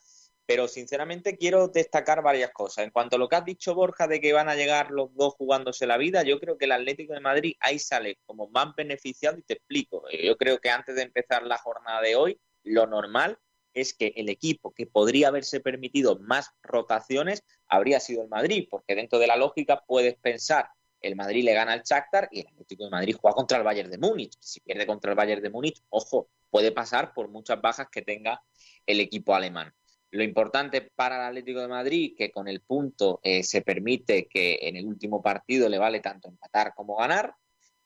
[0.53, 2.85] Pero sinceramente quiero destacar varias cosas.
[2.85, 5.33] En cuanto a lo que has dicho, Borja, de que van a llegar los dos
[5.33, 9.39] jugándose la vida, yo creo que el Atlético de Madrid ahí sale como más beneficiado
[9.39, 10.05] y te explico.
[10.11, 13.39] Eh, Yo creo que antes de empezar la jornada de hoy, lo normal
[13.73, 18.95] es que el equipo que podría haberse permitido más rotaciones habría sido el Madrid, porque
[18.95, 20.69] dentro de la lógica puedes pensar
[21.01, 23.91] el Madrid le gana al Shakhtar y el Atlético de Madrid juega contra el Bayern
[23.91, 24.37] de Múnich.
[24.39, 28.43] Si pierde contra el Bayern de Múnich, ojo, puede pasar por muchas bajas que tenga
[28.87, 29.75] el equipo alemán.
[30.13, 34.59] Lo importante para el Atlético de Madrid, que con el punto eh, se permite que
[34.61, 37.35] en el último partido le vale tanto empatar como ganar.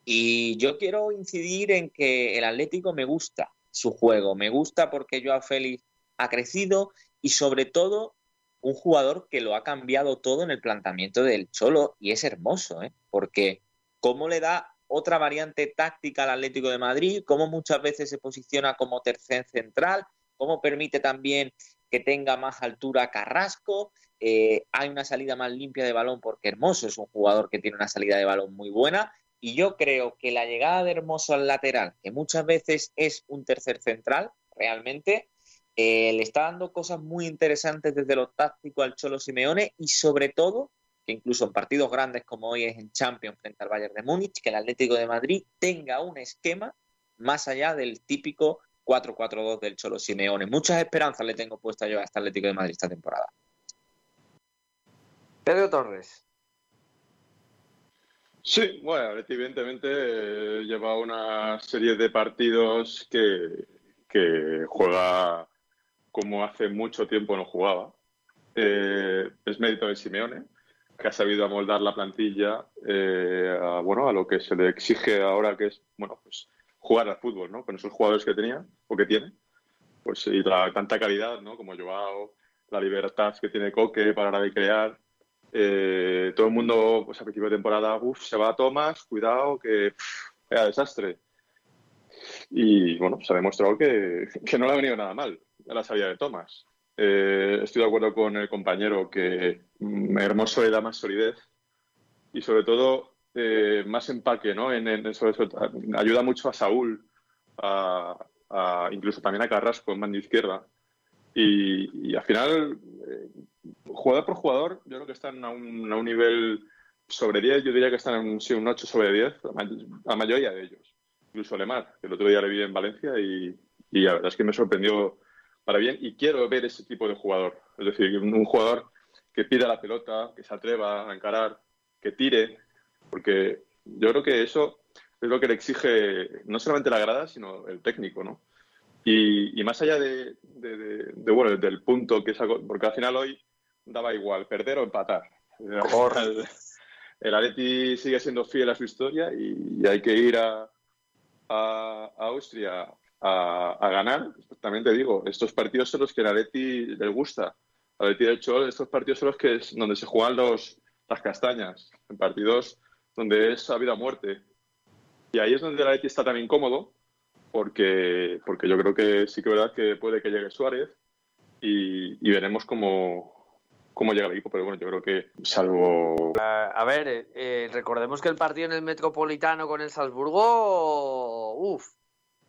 [0.05, 5.23] Y yo quiero incidir en que el Atlético me gusta su juego, me gusta porque
[5.25, 5.85] Joao Félix
[6.17, 6.91] ha crecido
[7.23, 8.17] y sobre todo
[8.61, 12.83] un jugador que lo ha cambiado todo en el planteamiento del Cholo y es hermoso,
[12.83, 12.93] ¿eh?
[13.09, 13.63] porque
[14.01, 18.75] cómo le da otra variante táctica al Atlético de Madrid, cómo muchas veces se posiciona
[18.75, 20.05] como tercer central,
[20.37, 21.53] cómo permite también
[22.01, 26.99] tenga más altura Carrasco, eh, hay una salida más limpia de balón porque Hermoso es
[26.99, 29.13] un jugador que tiene una salida de balón muy buena.
[29.41, 33.45] Y yo creo que la llegada de Hermoso al lateral, que muchas veces es un
[33.45, 35.29] tercer central, realmente,
[35.77, 40.31] eh, le está dando cosas muy interesantes desde lo táctico al Cholo Simeone y sobre
[40.31, 40.71] todo
[41.07, 44.41] que incluso en partidos grandes como hoy es en Champions frente al Bayern de Múnich,
[44.43, 46.75] que el Atlético de Madrid tenga un esquema
[47.19, 50.47] más allá del típico 4-4-2 del Cholo Simeone.
[50.47, 53.27] Muchas esperanzas le tengo puesta yo a este Atlético de Madrid esta temporada.
[55.45, 56.27] Pedro Torres.
[58.43, 63.67] Sí, bueno, evidentemente eh, lleva una serie de partidos que,
[64.09, 65.49] que juega
[66.13, 67.93] como hace mucho tiempo no jugaba.
[68.55, 70.45] Eh, es mérito de Simeone,
[70.97, 75.21] que ha sabido amoldar la plantilla eh, a, bueno, a lo que se le exige
[75.21, 76.49] ahora, que es bueno, pues,
[76.87, 77.65] jugar al fútbol, ¿no?
[77.65, 79.33] Con esos jugadores que tenía o que tiene.
[80.05, 81.57] Pues, y la, tanta calidad, ¿no?
[81.57, 82.35] Como Joao,
[82.71, 84.97] la libertad que tiene Coque para de crear.
[85.53, 89.59] Eh, todo el mundo, pues a principio de temporada, uff, se va a Tomás, cuidado,
[89.59, 91.19] que pff, era desastre.
[92.51, 95.83] Y bueno, se ha demostrado que, que no le ha venido nada mal a la
[95.83, 96.67] salida de Tomás.
[96.97, 101.37] Eh, estoy de acuerdo con el compañero que mm, Hermoso le da más solidez
[102.33, 104.73] y sobre todo eh, más empaque, ¿no?
[104.73, 107.05] En, en- sobre- sobre- ayuda mucho a Saúl,
[107.59, 108.17] a,
[108.51, 110.67] a- incluso también a Carrasco en banda izquierda.
[111.35, 112.79] Y, y al final,
[113.09, 113.29] eh,
[113.85, 116.61] jugador por jugador, yo creo que están a un, a un nivel
[117.09, 120.17] sobre 10, yo diría que están en sí, un 8 sobre 10, la may- la
[120.17, 120.95] mayoría de ellos.
[121.29, 123.55] Incluso Lemar, que el otro día le vi en Valencia y,
[123.91, 125.19] y la verdad es que me sorprendió
[125.65, 127.61] para bien y quiero ver ese tipo de jugador.
[127.77, 128.87] Es decir, un, un jugador
[129.35, 131.61] que pida la pelota, que se atreva a encarar,
[132.01, 132.59] que tire,
[133.11, 134.81] porque yo creo que eso
[135.21, 138.41] es lo que le exige no solamente la grada, sino el técnico, ¿no?
[139.05, 142.93] Y, y más allá de, de- de- de, bueno, del punto que sacó, porque al
[142.95, 143.39] final hoy
[143.85, 145.23] daba igual perder o empatar.
[145.59, 146.45] El,
[147.21, 150.69] el Atleti sigue siendo fiel a su historia y, y hay que ir a,
[151.49, 154.33] a- a Austria a, a ganar.
[154.61, 157.57] También te digo, estos partidos son los que el Atleti le gusta.
[157.99, 160.79] Atleti, de hecho, estos partidos son los que es donde se juegan los,
[161.09, 162.79] las castañas, en partidos
[163.17, 164.43] donde es a vida o muerte.
[165.33, 166.93] Y ahí es donde el Atleti está también cómodo,
[167.51, 170.91] porque, porque yo creo que sí que es verdad que puede que llegue Suárez
[171.61, 173.61] y, y veremos cómo,
[173.95, 174.51] cómo llega el equipo.
[174.51, 178.73] Pero bueno, yo creo que salvo A ver, eh, eh, recordemos que el partido en
[178.73, 181.87] el Metropolitano con el Salzburgo, uff,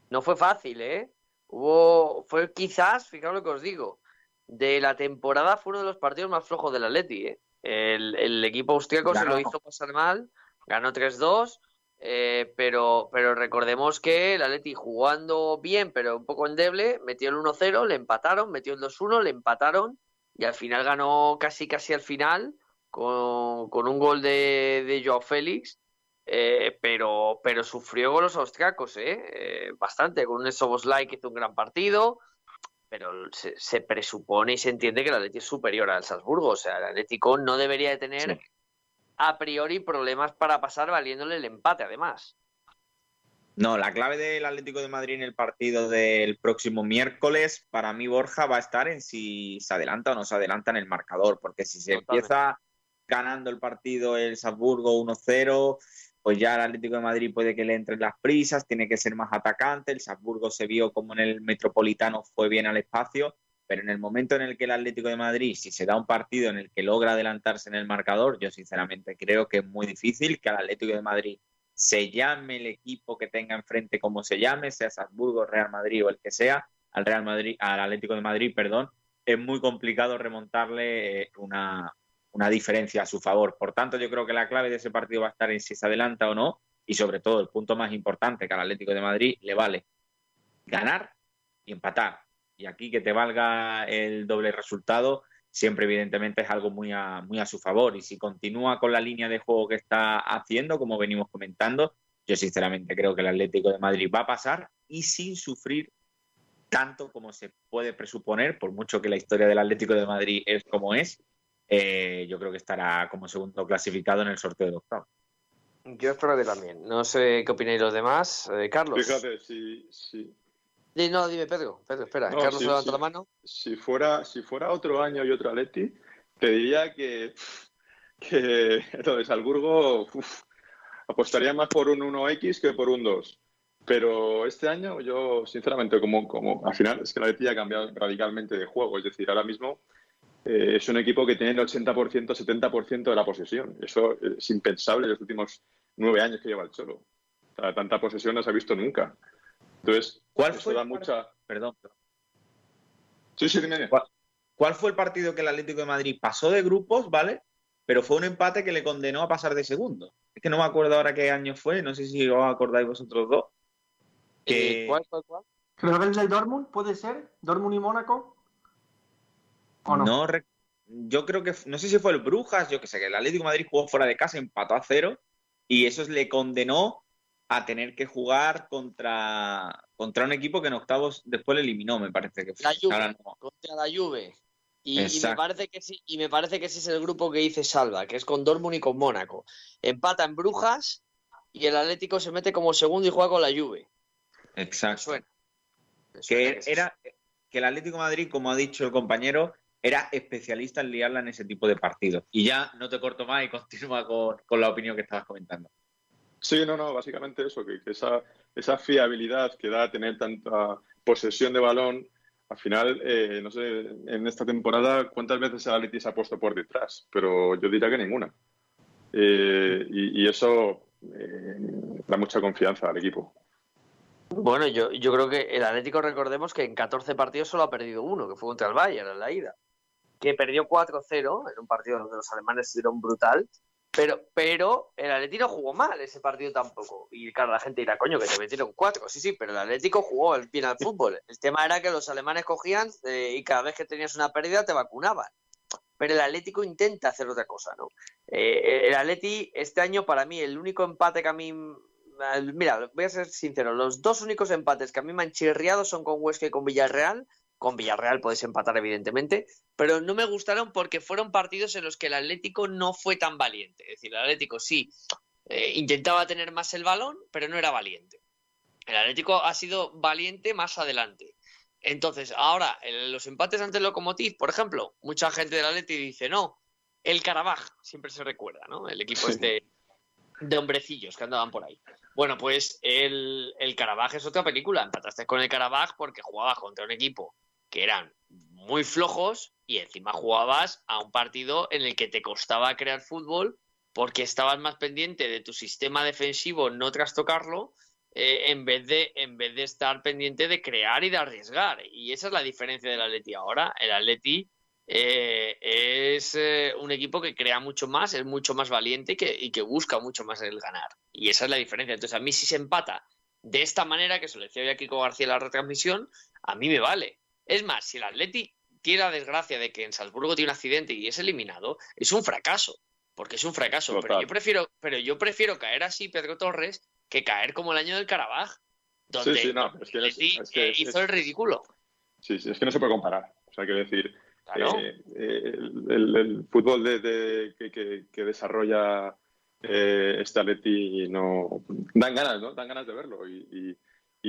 [0.10, 1.12] no fue fácil, ¿eh?
[1.48, 4.00] Hubo, fue quizás, fijaos lo que os digo,
[4.48, 7.40] de la temporada fue uno de los partidos más flojos del Atleti, ¿eh?
[7.64, 10.30] El, el equipo austriaco se lo hizo pasar mal,
[10.68, 11.60] ganó 3-2,
[12.00, 17.36] eh, pero, pero recordemos que el Atleti jugando bien, pero un poco endeble, metió el
[17.36, 19.98] 1-0, le empataron, metió el 2-1, le empataron
[20.36, 22.54] y al final ganó casi casi al final
[22.92, 25.80] con, con un gol de, de Joao Félix,
[26.26, 29.24] eh, pero, pero sufrió con los austriacos, ¿eh?
[29.34, 32.20] Eh, bastante, con un Soboslai que hizo un gran partido,
[32.90, 36.56] pero se, se presupone y se entiende que el Atleti es superior al Salzburgo, o
[36.56, 38.40] sea, el Atlético no debería de tener.
[39.18, 42.38] A priori problemas para pasar valiéndole el empate, además.
[43.56, 48.06] No, la clave del Atlético de Madrid en el partido del próximo miércoles, para mí,
[48.06, 51.40] Borja, va a estar en si se adelanta o no se adelanta en el marcador,
[51.42, 52.14] porque si se Totalmente.
[52.14, 52.62] empieza
[53.08, 55.78] ganando el partido el Salzburgo 1-0,
[56.22, 59.16] pues ya el Atlético de Madrid puede que le entren las prisas, tiene que ser
[59.16, 63.36] más atacante, el Salzburgo se vio como en el Metropolitano fue bien al espacio,
[63.68, 66.06] pero en el momento en el que el Atlético de Madrid, si se da un
[66.06, 69.86] partido en el que logra adelantarse en el marcador, yo sinceramente creo que es muy
[69.86, 71.40] difícil que al Atlético de Madrid
[71.74, 76.10] se llame el equipo que tenga enfrente como se llame, sea Salzburgo, Real Madrid o
[76.10, 78.90] el que sea, al Real Madrid, al Atlético de Madrid, perdón,
[79.26, 81.94] es muy complicado remontarle eh, una,
[82.32, 83.58] una diferencia a su favor.
[83.60, 85.76] Por tanto, yo creo que la clave de ese partido va a estar en si
[85.76, 89.02] se adelanta o no, y sobre todo el punto más importante que al Atlético de
[89.02, 89.86] Madrid le vale
[90.66, 91.12] ganar
[91.66, 92.27] y empatar.
[92.58, 97.40] Y aquí que te valga el doble resultado, siempre evidentemente es algo muy a, muy
[97.40, 97.96] a su favor.
[97.96, 102.36] Y si continúa con la línea de juego que está haciendo, como venimos comentando, yo
[102.36, 105.92] sinceramente creo que el Atlético de Madrid va a pasar y sin sufrir
[106.70, 110.64] tanto como se puede presuponer, por mucho que la historia del Atlético de Madrid es
[110.66, 111.24] como es,
[111.70, 115.08] eh, yo creo que estará como segundo clasificado en el sorteo de octavo.
[115.86, 116.84] Yo espero que también.
[116.84, 118.50] No sé qué opináis los demás.
[118.54, 119.06] Eh, Carlos.
[119.06, 120.36] Fíjate, si, si,
[121.12, 121.82] No, dime, Pedro.
[121.88, 122.30] Pedro, espera.
[122.32, 123.28] No, Carlos sí, levanta la mano.
[123.44, 125.94] si fuera, si fuera otro año y otro Atleti,
[126.40, 127.34] te diría que,
[128.20, 130.42] que lo de Salzburgo uf,
[131.08, 133.40] apostaría más por un 1X que por un 2.
[133.86, 137.92] Pero este año yo, sinceramente, como, como al final es que la Atleti ha cambiado
[137.94, 138.98] radicalmente de juego.
[138.98, 139.82] Es decir, ahora mismo
[140.44, 143.78] eh, es un equipo que tiene el 80%, 70% de la posesión.
[143.82, 145.62] Eso es impensable en los últimos
[145.96, 146.96] nueve años que lleva el Cholo.
[146.96, 149.16] O sea, tanta posesión no se ha visto nunca.
[149.88, 151.30] Entonces, ¿Cuál eso fue da el mucha...
[151.46, 151.78] Perdón.
[153.38, 153.88] Sí, sí, dime.
[153.88, 154.04] ¿Cuál,
[154.56, 157.42] cuál fue el partido que el Atlético de Madrid pasó de grupos, ¿vale?
[157.86, 160.14] Pero fue un empate que le condenó a pasar de segundo.
[160.36, 163.30] Es que no me acuerdo ahora qué año fue, no sé si os acordáis vosotros
[163.30, 163.46] dos.
[164.46, 165.44] Que- Eh, ¿Cuál, cuál, cuál?
[165.78, 167.32] Que el del Dortmund puede ser.
[167.42, 168.36] Dortmund y Mónaco.
[169.84, 170.06] ¿O no?
[170.06, 170.46] No, rec-
[170.88, 173.44] yo creo que, no sé si fue el Brujas, yo que sé, que el Atlético
[173.44, 175.18] de Madrid jugó fuera de casa, empató a cero
[175.68, 177.04] y eso le condenó
[177.50, 182.12] a tener que jugar contra, contra un equipo que en octavos después le eliminó, me
[182.12, 182.64] parece que fue.
[182.64, 183.16] La Juve.
[183.24, 183.36] No.
[183.40, 184.36] Contra la Juve.
[184.84, 187.40] Y, y me parece que sí, y me parece que ese es el grupo que
[187.40, 189.46] dice Salva, que es con Dortmund y con Mónaco.
[189.82, 191.04] Empata en Brujas
[191.52, 193.88] y el Atlético se mete como segundo y juega con la Juve.
[194.56, 195.04] Me Exacto.
[195.04, 195.28] suena.
[196.14, 196.98] Me suena que era
[197.50, 201.30] que el Atlético de Madrid, como ha dicho el compañero, era especialista en liarla en
[201.30, 202.24] ese tipo de partidos.
[202.32, 205.70] Y ya no te corto más y continúa con, con la opinión que estabas comentando.
[206.40, 208.22] Sí, no, no, básicamente eso, que, esa,
[208.56, 212.08] esa fiabilidad que da tener tanta posesión de balón,
[212.50, 216.40] al final, eh, no sé, en esta temporada, ¿cuántas veces el Atleti se ha puesto
[216.40, 217.08] por detrás?
[217.12, 218.34] Pero yo diría que ninguna.
[219.12, 221.58] Eh, y, y eso eh,
[222.08, 223.34] da mucha confianza al equipo.
[224.30, 228.04] Bueno, yo, yo creo que el Atlético, recordemos que en 14 partidos solo ha perdido
[228.04, 229.56] uno, que fue contra el Bayern en la ida.
[230.20, 233.48] Que perdió 4-0 en un partido donde los alemanes estuvieron brutal.
[233.98, 237.08] Pero, pero el Atlético jugó mal ese partido tampoco.
[237.10, 239.10] Y claro, la gente dirá, coño, que te metieron cuatro.
[239.10, 241.20] Sí, sí, pero el Atlético jugó bien al fútbol.
[241.28, 244.64] El tema era que los alemanes cogían eh, y cada vez que tenías una pérdida
[244.64, 245.26] te vacunaban.
[245.98, 247.88] Pero el Atlético intenta hacer otra cosa, ¿no?
[248.28, 251.52] Eh, el Atleti, este año, para mí, el único empate que a mí.
[252.54, 255.86] Mira, voy a ser sincero, los dos únicos empates que a mí me han chirriado
[255.86, 257.28] son con Huesca y con Villarreal.
[257.58, 262.08] Con Villarreal podéis empatar, evidentemente, pero no me gustaron porque fueron partidos en los que
[262.08, 263.84] el Atlético no fue tan valiente.
[263.84, 264.92] Es decir, el Atlético sí
[265.46, 268.22] eh, intentaba tener más el balón, pero no era valiente.
[268.86, 271.36] El Atlético ha sido valiente más adelante.
[271.82, 276.30] Entonces, ahora, en los empates ante el Lokomotiv, por ejemplo, mucha gente del Atlético dice,
[276.30, 276.60] no,
[277.04, 278.88] el Carabaj, siempre se recuerda, ¿no?
[278.88, 279.64] El equipo este
[280.40, 281.80] de hombrecillos que andaban por ahí.
[282.16, 284.84] Bueno, pues el, el Carabaj es otra película.
[284.84, 287.36] Empataste con el Carabaj porque jugabas contra un equipo
[287.70, 292.76] que eran muy flojos y encima jugabas a un partido en el que te costaba
[292.76, 293.60] crear fútbol
[293.94, 297.74] porque estabas más pendiente de tu sistema defensivo, no trastocarlo,
[298.14, 301.84] eh, en, vez de, en vez de estar pendiente de crear y de arriesgar.
[301.92, 303.74] Y esa es la diferencia del Atleti ahora.
[303.80, 304.50] El Atleti
[304.88, 309.62] eh, es eh, un equipo que crea mucho más, es mucho más valiente y que,
[309.62, 310.90] busca mucho más el ganar.
[311.12, 311.94] Y esa es la diferencia.
[311.94, 313.06] Entonces, a mí si se empata
[313.42, 316.10] de esta manera, que se lo decía hoy a Kiko García en la retransmisión,
[316.44, 317.20] a mí me vale.
[317.48, 320.94] Es más, si el Atleti tiene la desgracia de que en Salzburgo tiene un accidente
[320.94, 322.76] y es eliminado, es un fracaso.
[323.16, 324.00] Porque es un fracaso.
[324.00, 327.96] Pero yo prefiero, pero yo prefiero caer así, Pedro Torres, que caer como el año
[327.96, 328.52] del Carabaj,
[329.10, 331.08] donde Sí, sí, no, es que el es- Atleti, es que eh, es- hizo el
[331.08, 331.64] ridículo.
[332.22, 333.34] Sí, sí, es que no se puede comparar.
[333.46, 334.14] O sea, quiero decir,
[334.46, 334.80] Claro.
[334.80, 339.16] eh, eh, el, el- el fútbol de, de- que, que- que desarrolla
[339.64, 341.64] eh, este Atleti no
[341.96, 342.54] dan ganas, ¿no?
[342.54, 343.78] Dan ganas de verlo y, y-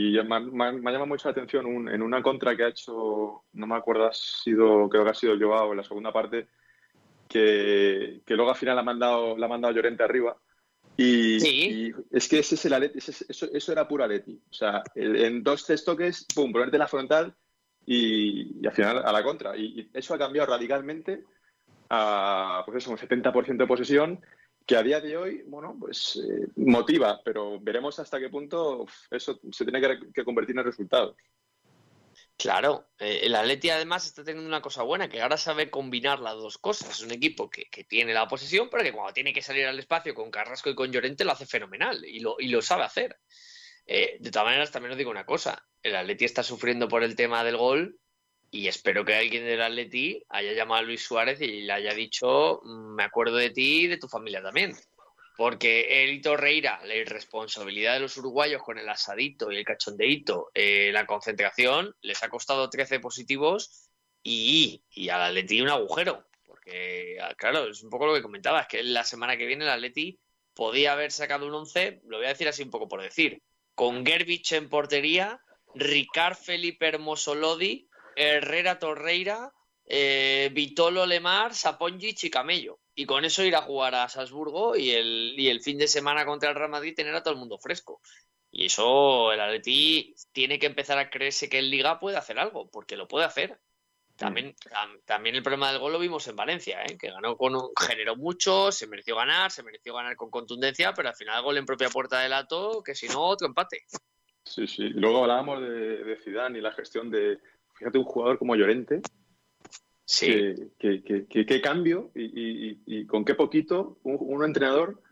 [0.01, 2.57] y me, ha- me ha- me ha llamado mucho la atención un- en una contra
[2.57, 5.85] que ha hecho, no me acuerdo, ha sido, creo que ha sido Joao en la
[5.85, 6.47] segunda parte,
[7.29, 10.37] que, que luego al final la ha mandado, la ha mandado Llorente arriba.
[10.97, 11.69] Y, Sí.
[11.71, 14.41] y es que ese es el Atleti, ese es- eso, eso era puro Atleti.
[14.51, 17.35] O sea, el- en dos, tres toques, pum, ponerte la frontal
[17.87, 19.57] y, y al final a la contra.
[19.57, 21.25] Y, y eso ha cambiado radicalmente
[21.91, 24.21] a pues eso, un 70% de posesión
[24.69, 29.41] que a día de hoy, bueno, pues eh, motiva, pero veremos hasta qué punto eso
[29.51, 29.81] se tiene
[30.13, 31.17] que, convertir en resultados.
[32.37, 36.35] Claro, eh, el Atleti además está teniendo una cosa buena, que ahora sabe combinar las
[36.35, 36.91] dos cosas.
[36.91, 39.79] Es un equipo que, que tiene la posesión, pero que cuando tiene que salir al
[39.79, 43.17] espacio con Carrasco y con Llorente lo hace fenomenal y lo, y lo sabe hacer.
[43.87, 47.17] Eh, de todas maneras, también os digo una cosa, el Atleti está sufriendo por el
[47.17, 47.99] tema del gol
[48.51, 52.61] y espero que alguien del Atleti haya llamado a Luis Suárez y le haya dicho,
[52.65, 54.75] "Mm, me acuerdo de ti y de tu familia también.
[55.37, 60.91] Porque el Torreira, la irresponsabilidad de los uruguayos con el asadito y el cachondeíto, eh,
[60.93, 63.89] la concentración, les ha costado 13 positivos
[64.23, 66.27] y, y al Atleti un agujero.
[66.45, 69.71] Porque, ah, claro, es un poco lo que comentabas, que la semana que viene el
[69.71, 70.19] Atleti
[70.55, 73.41] podía haber sacado un 11, lo voy a decir así un poco por decir,
[73.77, 75.41] con Gerbich en portería,
[75.75, 77.88] Ricard Felipe Hermoso Lodi,
[78.19, 79.53] Herrera Torreira,
[79.87, 82.81] eh, Vitolo Lemar, Saponjic y Camello.
[82.95, 86.27] Y con eso ir a jugar a Salzburgo y el, y el fin de semana
[86.27, 88.01] contra el Real Madrid tener a todo el mundo fresco.
[88.51, 92.69] Y eso el Atleti tiene que empezar a creerse que en Liga puede hacer algo,
[92.71, 93.59] porque lo puede hacer.
[94.17, 96.99] También, tam- también el problema del gol lo vimos en Valencia, ¿eh?
[96.99, 101.09] que ganó con un- generó mucho, se mereció ganar, se mereció ganar con contundencia, pero
[101.11, 103.85] al final gol en propia puerta de Lato, que si no, otro empate.
[104.45, 104.89] Sí, sí.
[104.89, 107.39] Luego hablábamos de, de Zidane y la gestión de,
[107.79, 109.01] fíjate, un jugador como Llorente,
[110.05, 114.17] Sí, que, que- que- que- qué cambio y, y- y- y con qué poquito un,
[114.21, 115.03] un entrenador,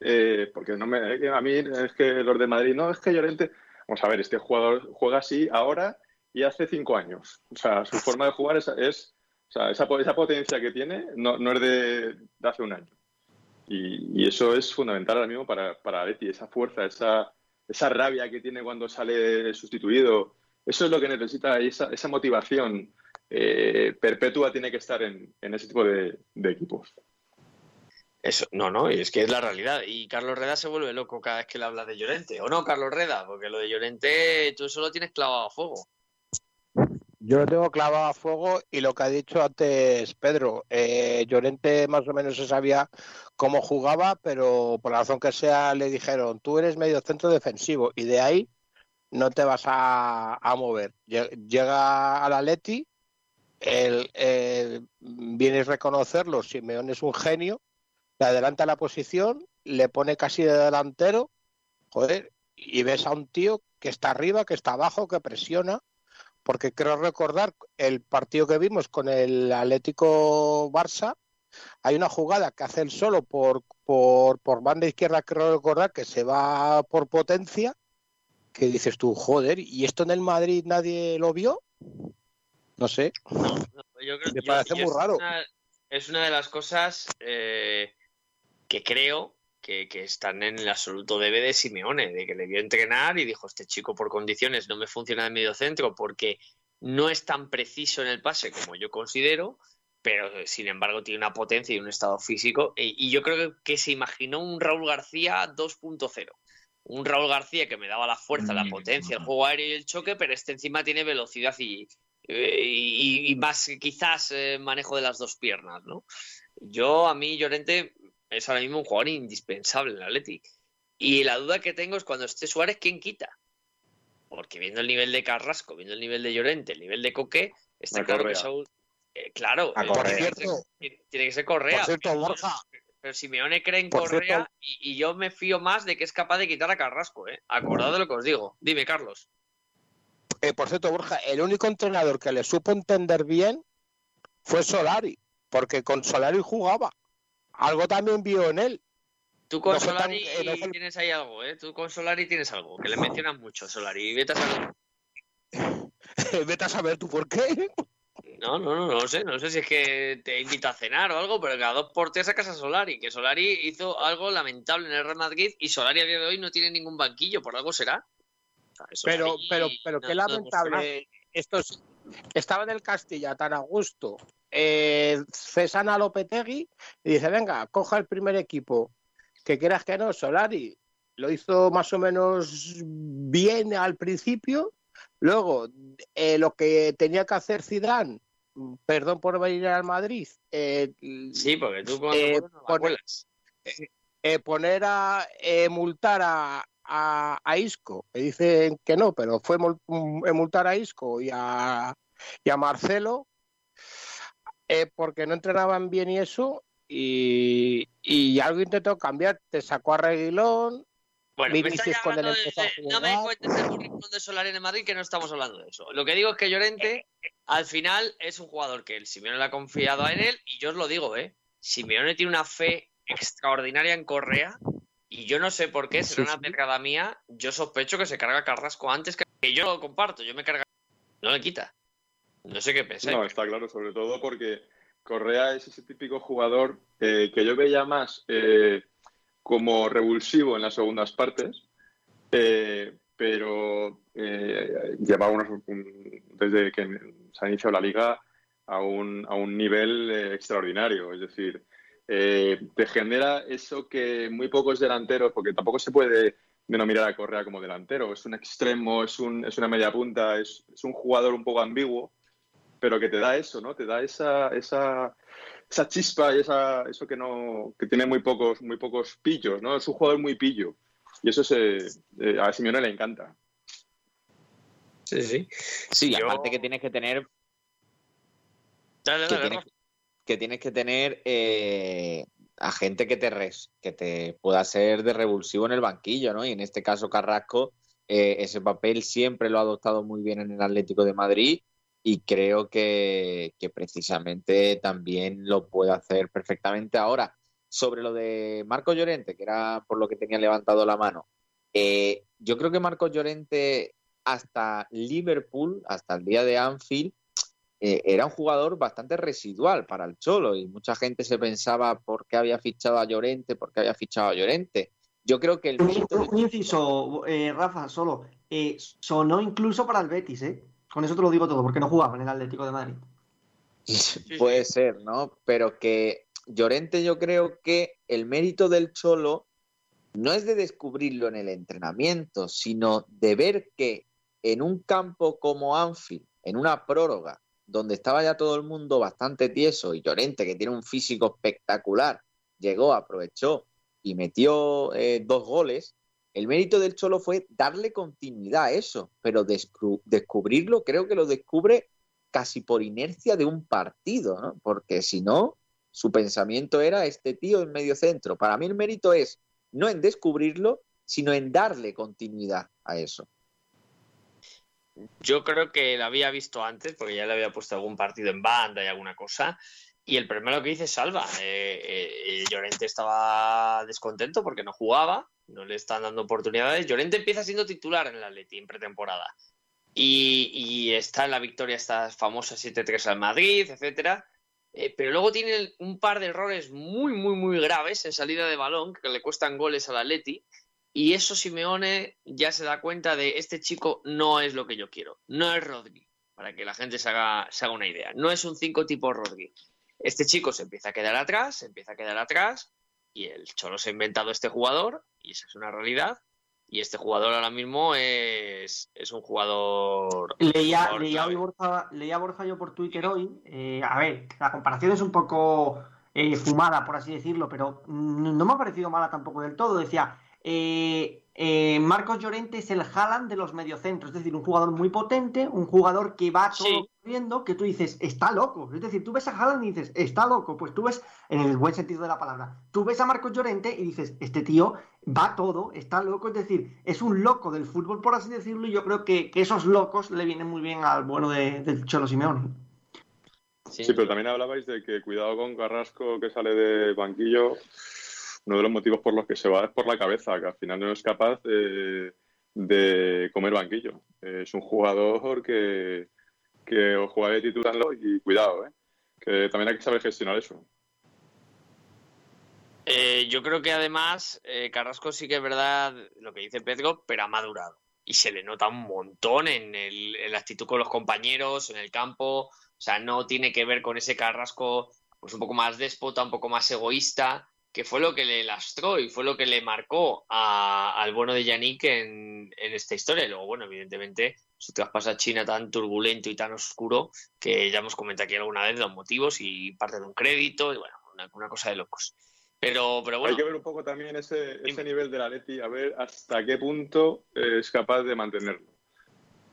[0.00, 3.12] eh, porque no me, que a mí es que los de Madrid, no, es que
[3.12, 3.50] Llorente,
[3.88, 5.98] vamos a ver, este jugador juega así ahora
[6.32, 7.42] y hace cinco años.
[7.50, 9.14] O sea, su forma de jugar es, es-
[9.48, 12.72] o sea, esa, po- esa potencia que tiene no, no es de, de hace un
[12.72, 12.90] año.
[13.66, 17.32] Y, y eso es fundamental ahora mismo para, para Leti, esa fuerza, esa,
[17.66, 20.36] esa rabia que tiene cuando sale sustituido.
[20.66, 22.94] Eso es lo que necesita y esa, esa motivación
[23.28, 26.94] eh, perpetua tiene que estar en, en ese tipo de, de equipos.
[28.22, 29.82] Eso, no, no, y es que es la realidad.
[29.86, 32.40] Y Carlos Reda se vuelve loco cada vez que le habla de Llorente.
[32.40, 33.26] ¿O no, Carlos Reda?
[33.26, 35.88] Porque lo de Llorente tú eso lo tienes clavado a fuego.
[37.26, 41.86] Yo lo tengo clavado a fuego y lo que ha dicho antes Pedro, eh, Llorente
[41.88, 42.88] más o menos se sabía
[43.36, 47.92] cómo jugaba, pero por la razón que sea le dijeron, tú eres medio centro defensivo
[47.94, 48.48] y de ahí
[49.14, 50.92] no te vas a, mover.
[51.06, 52.86] Lle- Llega al Atleti,
[53.60, 57.60] el, el- viene a reconocerlo, Simeón es un genio,
[58.18, 61.30] le adelanta la posición, le pone casi de delantero,
[61.90, 65.80] joder, y ves a un tío que está arriba, que está abajo, que presiona
[66.42, 71.14] porque creo recordar el partido que vimos con el Atlético Barça,
[71.82, 76.04] hay una jugada que hace él solo por, por, por banda izquierda, creo recordar, que
[76.04, 77.74] se va por potencia,
[78.54, 81.60] que dices tú, joder, ¿y esto en el Madrid nadie lo vio?
[82.76, 83.12] No sé.
[83.30, 83.56] No,
[84.00, 85.16] yo creo Me yo- parece yo muy raro.
[85.16, 85.44] una-
[85.90, 87.94] es una de las cosas eh,
[88.68, 92.60] que creo que, que están en el absoluto debe de Simeone, de que le vio
[92.60, 96.38] entrenar y dijo, este chico por condiciones no me funciona de medio centro porque
[96.80, 99.58] no es tan preciso en el pase como yo considero,
[100.02, 102.74] pero sin embargo tiene una potencia y un estado físico.
[102.76, 106.30] Y, y yo creo que, que se imaginó un Raúl García 2.0.
[106.84, 109.86] Un Raúl García que me daba la fuerza, la potencia, el juego aéreo y el
[109.86, 111.88] choque, pero este encima tiene velocidad y,
[112.28, 116.04] eh, y, y más quizás eh, manejo de las dos piernas, ¿no?
[116.56, 117.94] Yo, a mí, Llorente
[118.30, 120.44] es ahora mismo un jugador indispensable en el Athletic.
[120.98, 123.28] Y la duda que tengo es cuando esté Suárez, ¿quién quita?
[124.28, 127.52] Porque viendo el nivel de Carrasco, viendo el nivel de Llorente, el nivel de Coque,
[127.78, 128.34] está claro Correa.
[128.34, 128.66] que Saúl...
[129.14, 130.30] eh, claro, eh,
[130.78, 131.78] tiene, que ser, Correa.
[131.78, 132.54] Por cierto, Borja.
[133.04, 136.04] Pero Simeone cree en Por Correa cierto- y, y yo me fío más de que
[136.04, 137.42] es capaz de quitar a Carrasco, ¿eh?
[137.48, 138.56] Acordad de lo que os digo.
[138.60, 139.28] Dime, Carlos.
[140.40, 143.62] Eh, por cierto, Borja, el único entrenador que le supo entender bien
[144.42, 145.18] fue Solari,
[145.50, 146.92] porque con Solari jugaba.
[147.52, 148.82] Algo también vio en él.
[149.48, 151.56] Tú con No fue tan- Solari eh, no tienes ahí algo, ¿eh?
[151.58, 154.14] Tú con Solari tienes algo, que le mencionan mucho, Solari.
[154.14, 154.72] Vete a saber.
[156.46, 157.68] Vete a saber tú por qué.
[158.38, 159.24] No, no, no, no lo sé.
[159.24, 162.10] No sé si es que te invita a cenar o algo, pero cada dos por
[162.10, 162.98] tres sacas a Solari.
[162.98, 166.38] Que Solari hizo algo lamentable en el Real Madrid y Solari a día de hoy
[166.38, 168.06] no tiene ningún banquillo, por algo será.
[168.92, 171.08] Solari Pero, pero, pero no- qué no lamentable.
[171.32, 171.82] Estos
[172.32, 174.16] estaba en el Castilla tan a gusto.
[174.50, 176.68] Eh, cesan a Lopetegui
[177.02, 178.92] y dice, venga, coja el primer equipo.
[179.44, 180.76] Que quieras que no, Solari
[181.16, 184.72] lo hizo más o menos bien al principio.
[185.24, 185.68] Luego,
[186.14, 188.20] eh, lo que tenía que hacer Zidane,
[188.84, 190.92] perdón por venir al Madrid, eh,
[191.32, 193.26] Sí, porque tú cuando Eh, vuelves no la pone- cuelas.
[194.22, 195.26] eh, poner a
[195.70, 201.22] multar a, a, a Isco, que dicen que no, pero fue mm, multar a Isco
[201.22, 201.94] y a,
[202.44, 203.26] y a Marcelo,
[204.68, 209.96] eh, porque no entrenaban bien y eso, y, y algo intentó cambiar, te sacó a
[209.96, 210.84] Reguilón,
[211.36, 214.60] Bueno, me estáis hablando de- de- no me cuentes el currículum de Solari en el
[214.60, 215.92] Madrid, que no estamos hablando de eso.
[215.92, 217.06] Lo que digo es que Llorente,
[217.46, 220.70] al final, es un jugador que el Simeone le ha confiado en él, y yo
[220.70, 221.34] os lo digo, ¿eh?
[221.58, 224.58] Simeone tiene una fe extraordinaria en Correa,
[225.08, 228.44] y yo no sé por qué, será una pecada mía, yo sospecho que se carga
[228.44, 230.62] Carrasco antes que, que yo lo comparto, yo me carga...
[231.20, 231.74] No le quita.
[232.44, 233.16] No sé qué pensáis.
[233.16, 234.62] No, está claro, sobre todo porque
[235.02, 238.82] Correa es ese típico jugador eh, que yo veía más eh,
[239.44, 241.68] como revulsivo en las segundas partes,
[242.32, 246.82] eh, pero eh, lleva unos, un- desde que
[247.32, 248.20] se ha iniciado la liga
[248.66, 251.12] a un, a un nivel eh, extraordinario.
[251.12, 251.62] Es decir,
[252.08, 257.44] eh, te genera eso que muy pocos delanteros, porque tampoco se puede denominar a Correa
[257.44, 261.34] como delantero, es un extremo, es, un, es una media punta, es, es un jugador
[261.34, 262.12] un poco ambiguo
[262.80, 263.74] pero que te da eso, ¿no?
[263.74, 265.16] Te da esa, esa,
[265.74, 269.76] esa chispa y esa, eso que no que tiene muy pocos muy pocos pillos, ¿no?
[269.76, 270.76] Es un jugador muy pillo
[271.22, 271.78] y eso se,
[272.20, 273.34] eh, a Simeone le encanta.
[275.04, 275.48] Sí, sí.
[275.90, 277.26] Sí, Yo- aparte que tienes que tener
[279.04, 279.76] Dale, que dale, tienes, Rafa.
[280.24, 282.24] que tienes que tener eh,
[282.56, 286.44] a gente que te res, que te pueda ser de revulsivo en el banquillo, ¿no?
[286.44, 287.72] Y en este caso Carrasco
[288.08, 291.60] eh, ese papel siempre lo ha adoptado muy bien en el Atlético de Madrid
[292.06, 297.34] y creo que, que precisamente también lo puede hacer perfectamente ahora.
[297.68, 301.26] Sobre lo de Marco Llorente, que era por lo que tenía levantado la mano,
[301.72, 307.12] eh, yo creo que Marco Llorente hasta Liverpool, hasta el día de Anfield,
[307.80, 312.26] eh, era un jugador bastante residual para el Cholo y mucha gente se pensaba por
[312.26, 314.92] qué había fichado a Llorente, por qué había fichado a Llorente.
[315.24, 318.26] Yo creo que el un inciso, eh, Rafa, solo.
[318.50, 320.62] eh, sonó incluso para el Betis, ¿eh?
[320.94, 322.94] Con eso te lo digo todo, porque no jugaba en el Atlético de Madrid.
[324.38, 325.36] puede ser, ¿no?
[325.44, 329.44] Pero que Llorente yo creo que el mérito del Cholo
[330.12, 334.06] no es de descubrirlo en el entrenamiento, sino de ver que
[334.44, 339.48] en un campo como Anfield, en una prórroga, donde estaba ya todo el mundo bastante
[339.48, 342.20] tieso y Llorente, que tiene un físico espectacular,
[342.60, 343.66] llegó, aprovechó
[344.00, 345.96] y metió eh, dos goles,
[346.34, 351.88] el mérito del Cholo fue darle continuidad a eso, pero descubrirlo creo que lo descubre
[352.32, 354.58] casi por inercia de un partido, ¿no?
[354.60, 355.56] Porque si no,
[355.92, 358.36] su pensamiento era este tío en medio centro.
[358.36, 359.38] Para mí el mérito es
[359.70, 363.28] no en descubrirlo, sino en darle continuidad a eso.
[365.20, 368.42] Yo creo que la había visto antes, porque ya le había puesto algún partido en
[368.42, 369.56] banda y alguna cosa.
[370.04, 371.24] Y el primero que hice es Salva.
[371.40, 371.80] Eh,
[372.26, 376.86] eh, Llorente estaba descontento porque no jugaba, no le están dando oportunidades.
[376.86, 379.34] Llorente empieza siendo titular en el Atleti en pretemporada.
[379.92, 384.28] Y, y está en la victoria, esta famosa 7-3 al Madrid, etcétera.
[384.72, 388.56] Eh, pero luego tiene un par de errores muy, muy, muy graves en salida de
[388.56, 390.44] balón que le cuestan goles al Atleti.
[390.92, 394.90] Y eso Simeone ya se da cuenta de este chico no es lo que yo
[394.90, 395.20] quiero.
[395.28, 398.12] No es Rodri, para que la gente se haga, se haga una idea.
[398.14, 399.52] No es un 5 tipo Rodri.
[399.98, 402.72] Este chico se empieza a quedar atrás, se empieza a quedar atrás,
[403.14, 406.18] y el Cholo se ha inventado este jugador, y esa es una realidad.
[406.66, 410.34] Y este jugador ahora mismo es, es un jugador.
[410.38, 413.30] Leía, jugador leía, hoy Borja, leía Borja yo por Twitter hoy.
[413.44, 415.84] eh, a ver, la comparación es un poco
[416.14, 419.78] eh, fumada, por así decirlo, pero no me ha parecido mala tampoco del todo.
[419.78, 424.70] Decía, eh, eh, Marcos Llorente es el Haaland de los mediocentros, es decir, un jugador
[424.70, 426.90] muy potente, un jugador que va todo Sí.
[427.04, 428.70] Corriendo, que tú dices, está loco.
[428.74, 430.56] Es decir, tú ves a Haaland y dices, está loco.
[430.56, 433.70] Pues tú ves, en el buen sentido de la palabra, tú ves a Marcos Llorente
[433.70, 434.74] y dices, este tío
[435.06, 436.28] va todo, está loco.
[436.28, 439.42] Es decir, es un loco del fútbol, por así decirlo, y yo creo que, que
[439.42, 442.48] esos locos le vienen muy bien al bueno de, del Cholo Simeone.
[443.70, 443.84] Sí.
[443.84, 447.54] Sí, pero también hablabais de que cuidado con Carrasco que sale de banquillo.
[448.46, 450.54] Uno de los motivos por los que se va es por la cabeza, que al
[450.54, 452.14] final no es capaz de,
[452.54, 454.00] de comer banquillo.
[454.20, 456.08] Eh, Es un jugador que,
[456.64, 457.48] que os juega de
[458.00, 458.70] y cuidado, ¿eh?
[459.20, 460.64] que también hay que saber gestionar eso.
[462.86, 467.04] Eh, yo creo que además eh, Carrasco sí que es verdad lo que dice Pedro,
[467.06, 467.78] pero ha madurado.
[468.04, 471.78] Y se le nota un montón en, el, en la actitud con los compañeros, en
[471.78, 472.50] el campo.
[472.50, 476.30] O sea, no tiene que ver con ese Carrasco pues un poco más déspota, un
[476.30, 480.24] poco más egoísta, que fue lo que le lastró y fue lo que le marcó
[480.28, 483.24] a- al bueno de Yannick en, en esta historia.
[483.24, 487.10] Y luego, bueno, evidentemente, su traspaso a China tan turbulento y tan oscuro
[487.40, 490.76] que ya hemos comentado aquí alguna vez los motivos y parte de un crédito y
[490.78, 492.14] bueno, una, una cosa de locos.
[492.60, 495.66] Pero, pero bueno, Hay que ver un poco también ese, ese nivel del Atleti, a
[495.66, 498.72] ver hasta qué punto eh, es capaz de mantenerlo.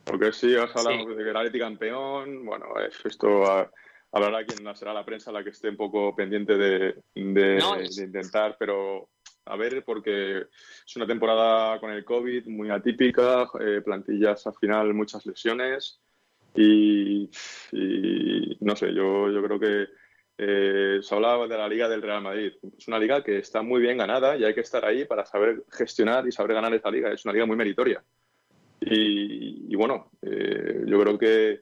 [0.05, 1.15] Porque sí, os hablamos Sí.
[1.15, 2.67] de que el Atleti campeón, bueno,
[3.03, 3.69] esto
[4.11, 7.95] hablará quien será la prensa la que esté un poco pendiente de, de- No, es-
[7.95, 9.09] de intentar, pero
[9.45, 10.37] a ver, porque
[10.85, 15.99] es una temporada con el COVID muy atípica, eh, plantillas al final muchas lesiones
[16.55, 17.29] y,
[17.71, 19.87] y no sé, yo, yo creo que
[20.37, 22.51] eh, se hablaba de la Liga del Real Madrid.
[22.77, 25.63] Es una liga que está muy bien ganada y hay que estar ahí para saber
[25.71, 27.11] gestionar y saber ganar esa liga.
[27.11, 28.03] Es una liga muy meritoria.
[28.79, 31.61] Y, y bueno, eh, yo creo que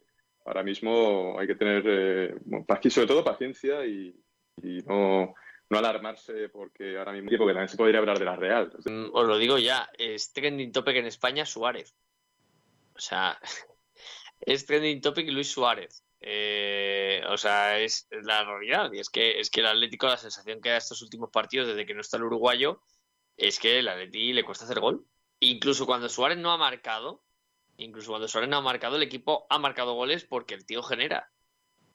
[0.50, 2.36] ahora mismo hay que tener, eh,
[2.90, 4.16] sobre todo paciencia y,
[4.88, 5.36] no,
[5.70, 8.72] alarmarse porque ahora mismo, porque también se podría hablar de la Real.
[8.84, 11.96] Mm, Os lo digo ya, es trending topic en España Suárez.
[12.96, 13.40] O sea,
[14.42, 16.04] es trending topic Luis Suárez.
[16.20, 18.92] Eh, o sea, es la realidad.
[18.92, 21.86] Y es que, es que el Atlético, la sensación que da estos últimos partidos desde
[21.86, 22.82] que no está el uruguayo,
[23.38, 25.06] es que el Atleti le cuesta hacer gol.
[25.42, 27.24] Incluso cuando Suárez no ha marcado,
[27.80, 31.32] incluso cuando Suárez no ha marcado, el equipo ha marcado goles porque el tío genera.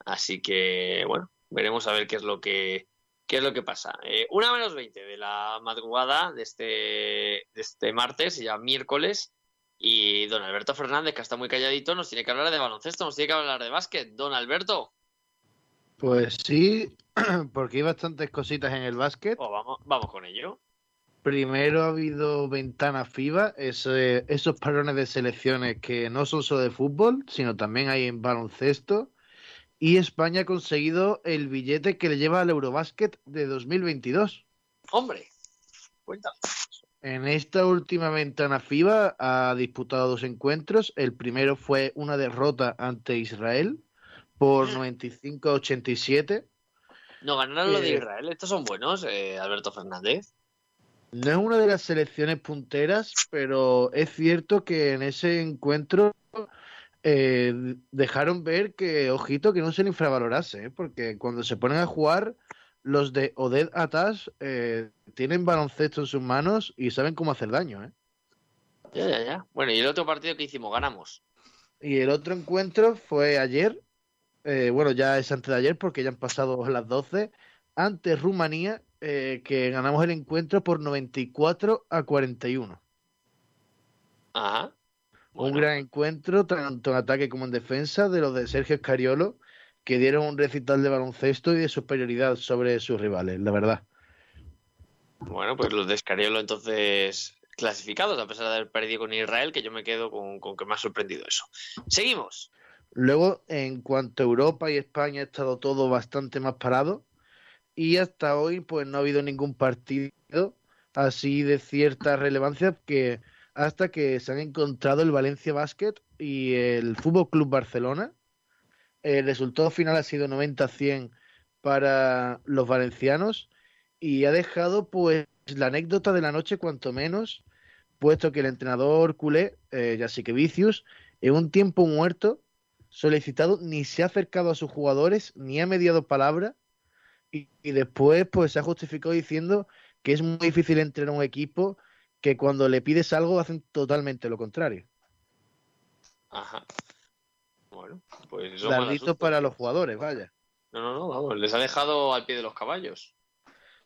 [0.05, 2.89] Así que, bueno, veremos a ver qué es lo que,
[3.27, 3.99] qué es lo que pasa.
[4.03, 9.33] Eh, una menos 20 de la madrugada de este, de este martes, ya miércoles,
[9.79, 13.17] y don Alberto Fernández, que está muy calladito, nos tiene que hablar de baloncesto, nos
[13.17, 14.15] tiene que hablar de básquet.
[14.15, 14.93] Don Alberto,
[15.97, 16.97] Pues sí,
[17.53, 19.37] porque hay bastantes cositas en el básquet.
[19.39, 20.61] oh, vamos, vamos con ello.
[21.25, 26.71] Primero ha habido ventana FIBA, ese- esos parones de selecciones que no son solo de
[26.71, 29.11] fútbol, sino también hay en baloncesto.
[29.79, 34.45] Y España ha conseguido el billete que le lleva al Eurobásquet de 2022.
[34.93, 35.27] Hombre,
[36.05, 36.37] cuéntame.
[37.01, 40.93] En esta última ventana FIBA ha disputado dos encuentros.
[40.95, 43.83] El primero fue una derrota ante Israel
[44.37, 46.47] por 95 a 87.
[47.23, 48.29] No ganaron lo de Eh, Israel.
[48.29, 50.35] Estos son buenos, eh, Alberto Fernández.
[51.15, 56.13] No es una de las selecciones punteras, pero es cierto que en ese encuentro
[57.05, 60.71] eh, dejaron ver que, ojito, que no se le infravalorase, ¿eh?
[60.71, 62.35] porque cuando se ponen a jugar,
[62.83, 67.85] los de Oded Atas eh, tienen baloncesto en sus manos y saben cómo hacer daño.
[67.85, 67.93] ¿eh?
[68.93, 69.47] Ya, ya, ya.
[69.55, 71.23] Bueno, y el otro partido que hicimos, ganamos.
[71.81, 73.81] Y el otro encuentro fue ayer,
[74.43, 77.31] eh, bueno, ya es antes de ayer porque ya han pasado las 12,
[77.77, 82.81] ante Rumanía, eh, que ganamos el encuentro por 94 a 41.
[84.33, 84.73] Ajá.
[85.35, 89.37] Un gran encuentro, tanto en ataque como en defensa, de los de Sergio Escariolo,
[89.85, 93.83] que dieron un recital de baloncesto y de superioridad sobre sus rivales, la verdad.
[95.19, 99.63] Bueno, pues los de Escariolo entonces clasificados, a pesar de haber perdido con Israel, que
[99.63, 101.45] yo me quedo con, con que me ha sorprendido eso.
[101.89, 102.51] Seguimos.
[102.93, 107.05] Luego, en cuanto a Europa y España, ha estado todo bastante más parado.
[107.75, 110.13] Y hasta hoy, pues no ha habido ningún partido
[110.95, 113.21] así de cierta relevancia que
[113.55, 118.13] hasta que se han encontrado el Valencia Basket y el Fútbol Club Barcelona.
[119.03, 121.11] El resultado final ha sido 90-100
[121.61, 123.49] para los valencianos
[124.01, 127.45] y ha dejado pues la anécdota de la noche cuanto menos,
[127.99, 130.85] puesto que el entrenador culé, eh, Jasique Vicius,
[131.21, 132.41] en un tiempo muerto,
[132.89, 136.55] solicitado, ni se ha acercado a sus jugadores, ni ha mediado palabra,
[137.35, 139.67] y, y después pues se ha justificado diciendo
[140.03, 141.79] que es muy difícil entrenar un equipo
[142.21, 144.87] que cuando le pides algo hacen totalmente lo contrario.
[146.31, 146.65] Ajá.
[147.71, 148.01] Bueno,
[148.31, 149.19] pues eso mala Dardito suerte.
[149.19, 150.33] para los jugadores, vaya.
[150.73, 153.15] No, no, no, vamos, les ha dejado al pie de los caballos.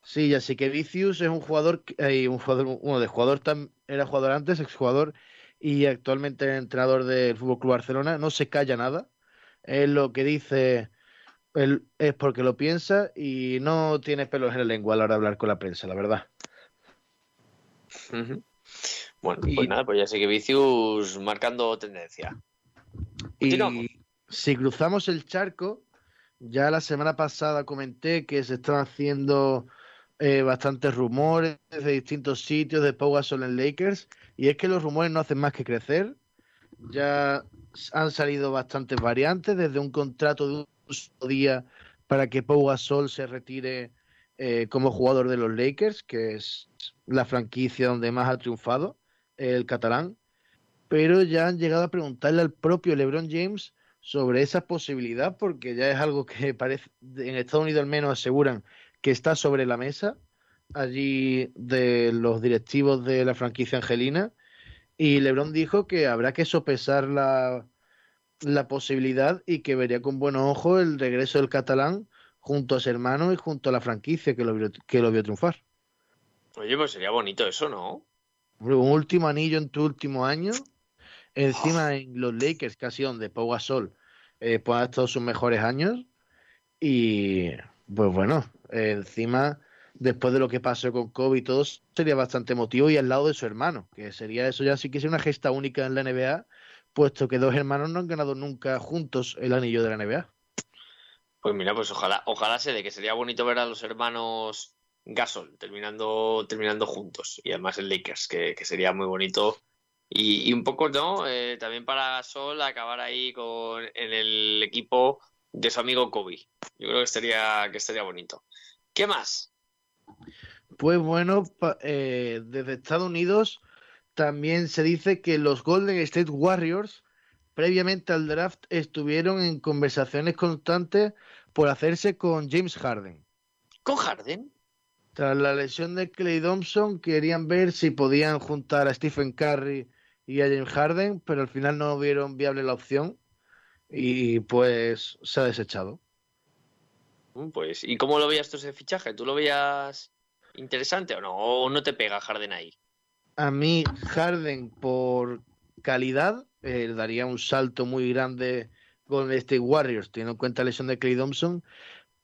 [0.02, 3.40] Sí, así que Vicius es un jugador, eh, un jugador, uno de jugador
[3.86, 5.14] era jugador antes, exjugador
[5.58, 9.08] y actualmente entrenador del Fútbol Club Barcelona, no se calla nada.
[9.62, 10.90] Es lo que dice,
[11.54, 15.14] él es porque lo piensa y no tiene pelos en la lengua a la hora
[15.14, 16.26] de hablar con la prensa, la verdad.
[19.22, 22.36] Bueno, Y- pues nada, pues ya sé que Vicius marcando tendencia.
[23.40, 23.84] Continuamos.
[23.84, 25.82] Y si cruzamos el charco,
[26.38, 29.66] ya la semana pasada comenté que se están haciendo
[30.20, 34.82] eh, bastantes rumores de distintos sitios de Pau Gasol en Lakers, y es que los
[34.82, 36.14] rumores no hacen más que crecer.
[36.90, 37.44] Ya
[37.92, 40.66] han salido bastantes variantes, desde un contrato de un
[41.26, 41.64] día
[42.06, 43.92] para que Pau Gasol se retire
[44.38, 46.68] eh, como jugador de los Lakers, que es
[47.06, 48.98] la franquicia donde más ha triunfado,
[49.36, 50.16] el catalán.
[50.88, 55.90] Pero ya han llegado a preguntarle al propio LeBron James sobre esa posibilidad, porque ya
[55.90, 58.64] es algo que parece, en Estados Unidos al menos aseguran
[59.00, 60.16] que está sobre la mesa,
[60.74, 64.32] allí de los directivos de la franquicia angelina,
[64.96, 67.66] y LeBron dijo que habrá que sopesar la,
[68.40, 72.08] la posibilidad y que vería con buenos ojos el regreso del catalán
[72.40, 75.22] junto a su hermano y junto a la franquicia que lo vio, que lo vio
[75.22, 75.56] triunfar.
[76.56, 78.04] Oye, pues sería bonito eso, ¿no?
[78.58, 80.52] Hombre, un último anillo en tu último año
[81.38, 83.92] Encima en los Lakers, casi donde Pau Gasol
[84.40, 86.04] eh, pues ha estado sus mejores años.
[86.80, 87.50] Y
[87.94, 89.60] pues bueno, eh, encima,
[89.94, 93.28] después de lo que pasó con Kobe y todo, sería bastante emotivo y al lado
[93.28, 96.02] de su hermano, que sería eso ya sí que es una gesta única en la
[96.02, 96.46] NBA,
[96.98, 100.34] puesto que dos hermanos no han ganado nunca juntos el anillo de la NBA.
[101.40, 105.56] Pues mira, pues ojalá, ojalá se dé, que sería bonito ver a los hermanos Gasol
[105.58, 107.40] terminando, terminando juntos.
[107.44, 109.58] Y además el Lakers, que, que sería muy bonito.
[110.08, 111.24] Y, y un poco, ¿no?
[111.28, 115.20] Eh, también para Gasol acabar ahí con, en el equipo
[115.52, 116.48] de su amigo Kobe.
[116.80, 118.42] Yo creo que estaría, que estaría bonito.
[118.92, 119.54] ¿Qué más?
[120.76, 121.44] Pues bueno,
[121.80, 123.60] eh, desde Estados Unidos
[124.18, 127.04] también se dice que los Golden State Warriors,
[127.54, 131.12] previamente al draft, estuvieron en conversaciones constantes
[131.52, 133.24] por hacerse con James Harden.
[133.84, 134.52] ¿Con Harden?
[135.14, 139.88] Tras la lesión de Clay Thompson, querían ver si podían juntar a Stephen Curry
[140.26, 143.20] y a James Harden, pero al final no vieron viable la opción
[143.88, 146.00] y pues se ha desechado.
[147.34, 149.14] Mm, Pues, ¿y cómo lo veías tú ese fichaje?
[149.14, 150.12] ¿Tú lo veías
[150.54, 151.36] interesante o no?
[151.36, 152.72] ¿O no te pega Harden ahí?
[153.38, 155.44] A mí, Harden, por
[155.82, 158.68] calidad, eh, daría un salto muy grande
[159.06, 161.62] con este Warriors, teniendo en cuenta la lesión de Clay Thompson,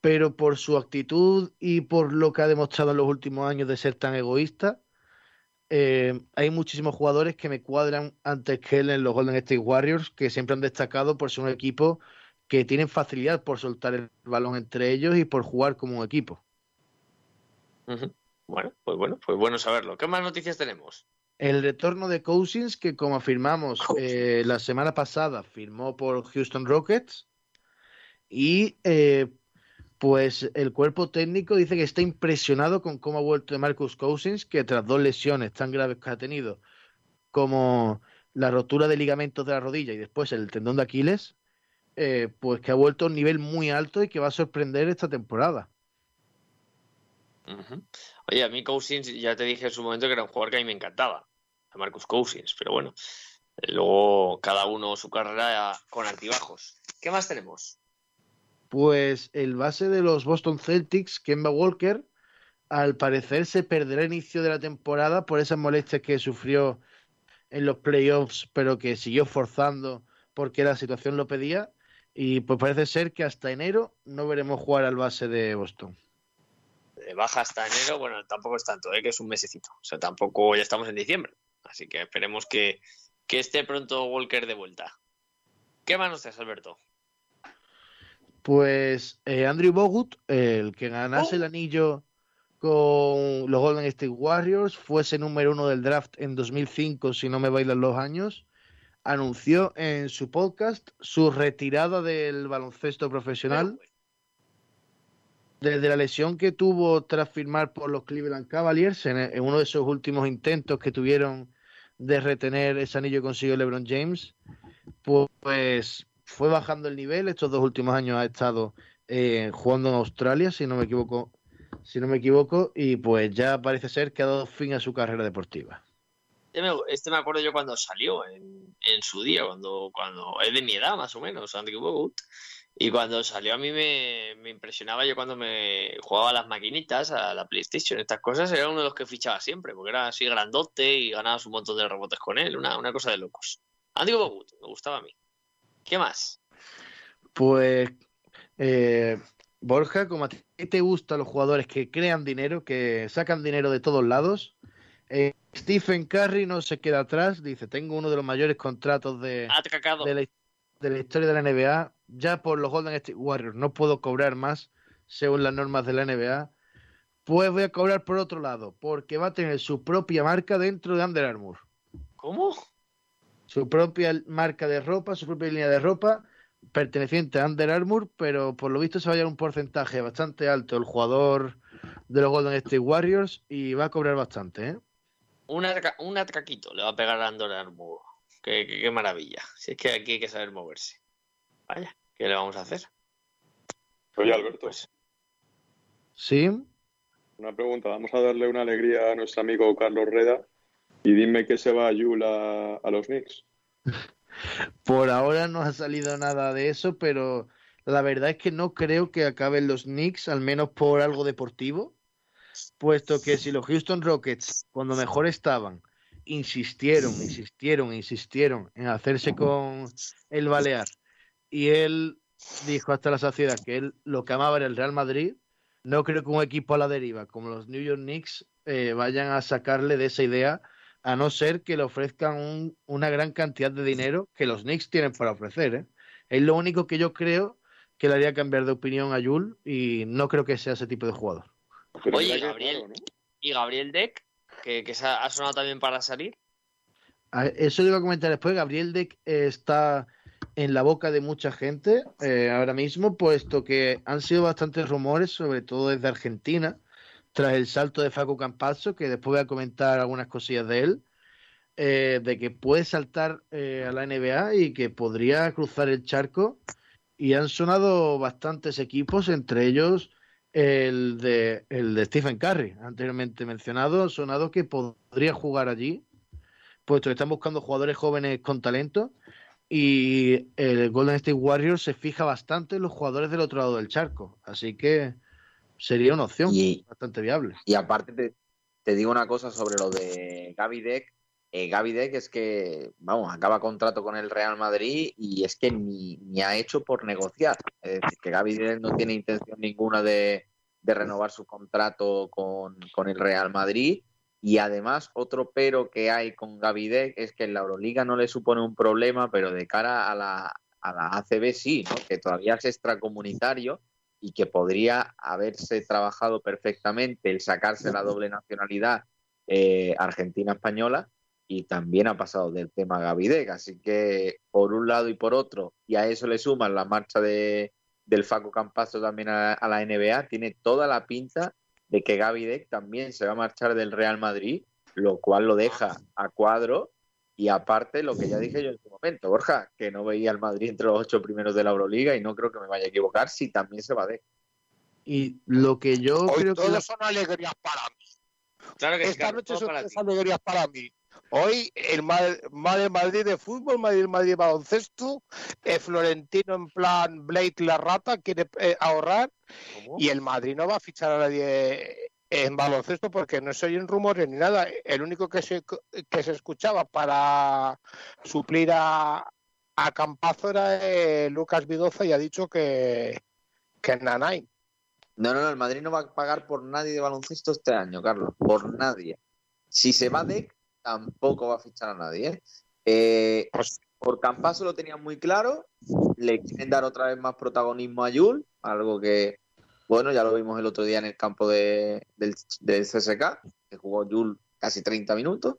[0.01, 3.77] pero por su actitud y por lo que ha demostrado en los últimos años de
[3.77, 4.81] ser tan egoísta,
[5.71, 10.11] eh, hay muchísimos jugadores que me cuadran antes que él en los Golden State Warriors,
[10.11, 12.01] que siempre han destacado por ser un equipo
[12.49, 16.43] que tienen facilidad por soltar el balón entre ellos y por jugar como un equipo.
[18.47, 19.97] Bueno, pues bueno, pues bueno saberlo.
[19.97, 21.07] ¿Qué más noticias tenemos?
[21.39, 27.29] El retorno de Cousins, que como afirmamos eh, la semana pasada, firmó por Houston Rockets.
[28.29, 29.29] Y eh,
[29.99, 34.45] pues el cuerpo técnico dice que está impresionado con cómo ha vuelto de Marcus Cousins,
[34.45, 36.61] que tras dos lesiones tan graves que ha tenido,
[37.31, 38.03] como
[38.33, 41.37] la rotura de ligamentos de la rodilla y después el tendón de Aquiles,
[41.97, 44.89] eh, pues que ha vuelto a un nivel muy alto y que va a sorprender
[44.89, 45.71] esta temporada.
[48.27, 50.57] Oye, a mí Cousins, ya te dije en su momento que era un jugador que
[50.57, 51.29] a mí me encantaba,
[51.71, 52.95] a Marcus Cousins, pero bueno,
[53.59, 56.81] eh, luego cada uno su carrera con altibajos.
[57.01, 57.79] ¿Qué más tenemos?
[58.69, 62.05] Pues el base de los Boston Celtics, Kemba Walker,
[62.69, 66.81] al parecer se perderá el inicio de la temporada por esas molestias que sufrió
[67.51, 70.03] en los playoffs, pero que siguió forzando
[70.33, 71.73] porque la situación lo pedía.
[72.15, 75.97] Y pues parece ser que hasta enero no veremos jugar al base de Boston.
[77.13, 79.03] Baja hasta enero, bueno, tampoco es tanto, ¿eh?
[79.03, 82.81] que es un mesecito, o sea, tampoco ya estamos en diciembre, así que esperemos que,
[83.27, 84.99] que esté pronto Walker de vuelta.
[85.85, 86.79] ¿Qué más nos traes, Alberto?
[88.43, 92.05] Pues eh, Andrew Bogut, el que ganase el anillo
[92.59, 97.51] con los Golden State Warriors, fuese número uno del draft en 2005, si no me
[97.51, 98.47] bailan los años,
[99.03, 103.79] anunció en su podcast su retirada del baloncesto profesional
[105.65, 109.65] desde la lesión que tuvo tras firmar por los Cleveland Cavaliers en, en uno de
[109.65, 111.53] esos últimos intentos que tuvieron
[111.99, 114.35] de retener ese anillo que consiguió LeBron James,
[115.41, 117.29] pues fue bajando el nivel.
[117.29, 118.75] Estos dos últimos años ha estado
[119.09, 121.31] eh, jugando en Australia, si no me equivoco,
[121.83, 124.93] si no me equivoco, y pues ya parece ser que ha dado fin a su
[124.93, 125.85] carrera deportiva.
[126.53, 130.63] Este me, este acuerdo yo cuando salió en, en su día, cuando, cuando es de
[130.63, 132.15] mi edad más o menos, Andrew Bogut.
[132.77, 137.13] Y cuando salió a mí me, me impresionaba yo cuando me jugaba a las maquinitas,
[137.13, 140.25] a la PlayStation, estas cosas, era uno de los que fichaba siempre, porque era así
[140.25, 143.61] grandote y ganabas un montón de rebotes con él, una, una cosa de locos.
[143.95, 145.15] Andrew Bogut, me gustaba a mí.
[145.85, 146.41] ¿Qué más?
[147.33, 147.91] Pues
[148.59, 149.21] eh,
[149.61, 153.81] Borja, como a ti te gustan los jugadores que crean dinero, que sacan dinero de
[153.81, 154.57] todos lados,
[155.09, 159.47] eh, Stephen Curry no se queda atrás, dice, tengo uno de los mayores contratos de,
[159.49, 160.27] la,
[160.81, 164.35] de la historia de la NBA, ya por los Golden State Warriors no puedo cobrar
[164.35, 164.71] más
[165.07, 166.51] según las normas de la NBA,
[167.25, 170.97] pues voy a cobrar por otro lado, porque va a tener su propia marca dentro
[170.97, 171.59] de Under Armour.
[172.17, 172.55] ¿Cómo?
[173.47, 176.25] Su propia marca de ropa, su propia línea de ropa,
[176.73, 180.49] perteneciente a Under Armour, pero por lo visto se va a llevar un porcentaje bastante
[180.49, 181.59] alto el jugador
[182.09, 184.79] de los Golden State Warriors y va a cobrar bastante, ¿eh?
[185.47, 188.01] Un, atraca- un atraquito le va a pegar a Andor Armour.
[188.43, 189.43] Qué, qué- qué maravilla.
[189.57, 191.01] Si es que aquí hay que saber moverse.
[191.75, 192.83] Vaya, ¿qué le vamos a hacer?
[194.17, 194.89] Oye, Alberto, Pues
[196.15, 196.49] Sí,
[197.37, 197.89] una pregunta.
[197.89, 200.47] Vamos a darle una alegría a nuestro amigo Carlos Reda
[201.03, 203.45] y dime que se va a Yul a, a los Knicks.
[204.85, 207.49] por ahora no ha salido nada de eso, pero
[207.87, 211.97] la verdad es que no creo que acaben los Knicks, al menos por algo deportivo,
[212.79, 215.83] puesto que si los Houston Rockets, cuando mejor estaban,
[216.25, 219.87] insistieron, insistieron, insistieron en hacerse con
[220.31, 220.87] el Balear
[221.55, 222.19] y él
[222.67, 225.37] dijo hasta la saciedad que él lo que amaba era el Real Madrid,
[225.85, 229.29] no creo que un equipo a la deriva como los New York Knicks eh, vayan
[229.31, 230.63] a sacarle de esa idea,
[231.05, 234.91] a no ser que le ofrezcan un- una gran cantidad de dinero que los Knicks
[234.91, 235.75] tienen para ofrecer.
[235.77, 235.87] ¿eh?
[236.29, 237.61] Es lo único que yo creo
[237.99, 241.07] que le haría cambiar de opinión a Yul y no creo que sea ese tipo
[241.07, 241.45] de jugador.
[242.03, 242.83] Pero Oye, Gabriel.
[243.41, 244.25] Y Gabriel Deck,
[244.65, 246.37] que, que se ha, sonado también para salir.
[247.31, 248.57] A- Eso lo iba a comentar después.
[248.57, 250.09] Gabriel Deck eh, está
[250.57, 255.31] en la boca de mucha gente eh, ahora mismo, puesto que han sido bastantes rumores,
[255.31, 256.79] sobre todo desde Argentina,
[257.33, 261.03] tras el salto de Facu Campazzo, que después voy a comentar algunas cosillas de él,
[261.77, 266.61] eh, de que puede saltar eh, a la NBA y que podría cruzar el charco.
[267.17, 270.11] Y han sonado bastantes equipos, entre ellos
[270.53, 276.05] el de, el de Stephen Curry, anteriormente mencionado, sonado que podría jugar allí
[276.85, 279.13] puesto que están buscando jugadores jóvenes con talento
[279.77, 283.89] y el Golden State Warriors se fija bastante en los jugadores del otro lado del
[283.89, 285.15] charco, así que
[285.79, 287.57] sería una opción Y, bastante viable.
[287.65, 288.37] y aparte te,
[288.85, 291.13] te digo una cosa sobre lo de Gaby Deck.
[291.51, 295.73] Eh, Gaby Deck es que, vamos, acaba contrato con el Real Madrid y es que
[295.73, 297.57] ni, ni ha hecho por negociar.
[297.83, 300.47] Es decir, que Gaby Deck no tiene intención ninguna de,
[300.83, 304.05] de renovar su contrato con, con el Real Madrid.
[304.47, 308.15] Y además, otro pero que hay con Gaby Deck es que en la Euroliga no
[308.15, 312.57] le supone un problema, pero de cara a la, a la ACB sí, que todavía
[312.57, 313.81] es extracomunitario
[314.21, 319.05] y que podría haberse trabajado perfectamente el sacarse la doble nacionalidad
[319.47, 321.09] eh, argentina-española
[321.49, 323.49] y también ha pasado del tema Gavidec.
[323.49, 327.23] Así que por un lado y por otro, y a eso le suman la marcha
[327.23, 327.73] de,
[328.05, 331.55] del Facu Campazo también a, a la NBA, tiene toda la pinta
[331.89, 336.01] de que Gavidec también se va a marchar del Real Madrid, lo cual lo deja
[336.17, 336.91] a cuadro.
[337.37, 340.39] Y aparte, lo que ya dije yo en su momento, Borja, que no veía al
[340.39, 342.89] Madrid entre los ocho primeros de la Euroliga y no creo que me vaya a
[342.89, 344.23] equivocar si también se va de.
[345.05, 348.05] Y lo que yo Hoy creo que todos la- son alegrías para mí.
[348.79, 350.91] Claro que sí, Esta noche son para alegrías para mí.
[351.31, 352.39] Hoy el Madrid,
[352.91, 355.23] Madrid de fútbol, Madrid, Madrid baloncesto,
[355.65, 359.31] eh, Florentino en plan Blake la rata, quiere eh, ahorrar
[359.99, 363.89] y el Madrid no va a fichar a nadie en baloncesto porque no se oyen
[363.89, 364.67] rumores ni nada.
[364.85, 365.63] El único que se,
[366.09, 367.79] que se escuchaba para
[368.25, 369.25] suplir a,
[369.77, 373.23] a Campazo era eh, Lucas Vidoza y ha dicho que,
[373.81, 374.49] que Nanay.
[375.17, 378.03] No, no, no, el Madrid no va a pagar por nadie de baloncesto este año,
[378.03, 379.19] Carlos, por nadie.
[379.69, 380.49] Si se va de,
[380.85, 382.29] tampoco va a fichar a nadie.
[382.29, 382.43] ¿eh?
[382.85, 383.51] Eh,
[383.99, 385.67] por Campaso lo tenían muy claro,
[386.17, 389.39] le quieren dar otra vez más protagonismo a Yul, algo que,
[389.89, 393.41] bueno, ya lo vimos el otro día en el campo de, del, del CSK,
[393.71, 395.57] que jugó Yul casi 30 minutos.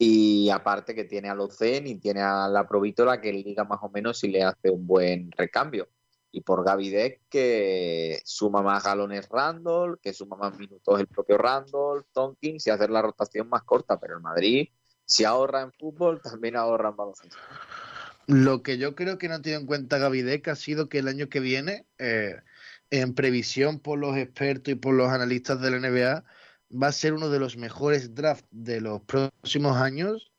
[0.00, 3.88] Y aparte que tiene a Locen y tiene a la Provítola que liga más o
[3.88, 5.88] menos si le hace un buen recambio
[6.30, 12.04] y por Gavidec que suma más galones Randall, que suma más minutos el propio Randall,
[12.12, 14.68] Tompkins y hacer la rotación más corta, pero el Madrid
[15.08, 17.38] si ahorra en fútbol también ahorra en baloncesto.
[18.26, 21.30] Lo que yo creo que no tiene en cuenta Gavidec ha sido que el año
[21.30, 22.36] que viene, eh,
[22.90, 26.24] en previsión por los expertos y por los analistas de la NBA,
[26.70, 30.30] va a ser uno de los mejores drafts de los próximos años,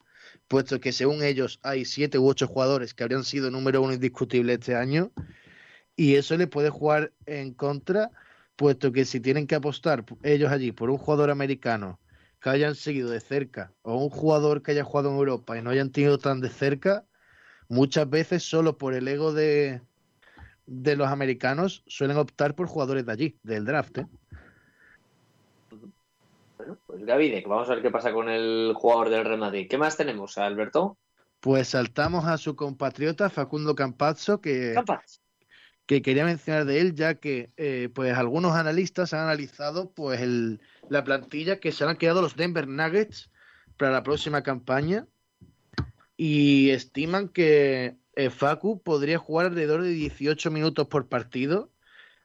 [0.46, 4.52] puesto que según ellos hay siete u ocho jugadores que habrían sido número uno indiscutible
[4.52, 5.10] este año,
[5.96, 8.10] y eso le puede jugar en contra,
[8.56, 11.98] puesto que si tienen que apostar ellos allí por un jugador americano
[12.40, 15.70] que hayan seguido de cerca o un jugador que haya jugado en Europa y no
[15.70, 17.04] hayan tenido tan de cerca,
[17.68, 19.82] muchas veces solo por el ego de,
[20.66, 23.98] de los americanos suelen optar por jugadores de allí, del draft.
[23.98, 24.06] ¿eh?
[26.56, 29.66] Bueno, pues Gavidec, vamos a ver qué pasa con el jugador del Real Madrid.
[29.68, 30.96] ¿Qué más tenemos, Alberto?
[31.40, 35.20] Pues saltamos a su compatriota Facundo Campazzo, que, Campaz.
[35.90, 40.60] Que quería mencionar de él, ya que eh, pues algunos analistas han analizado pues el,
[40.88, 43.28] la plantilla que se han quedado los Denver Nuggets
[43.76, 45.08] para la próxima campaña
[46.16, 51.72] y estiman que eh, Facu podría jugar alrededor de 18 minutos por partido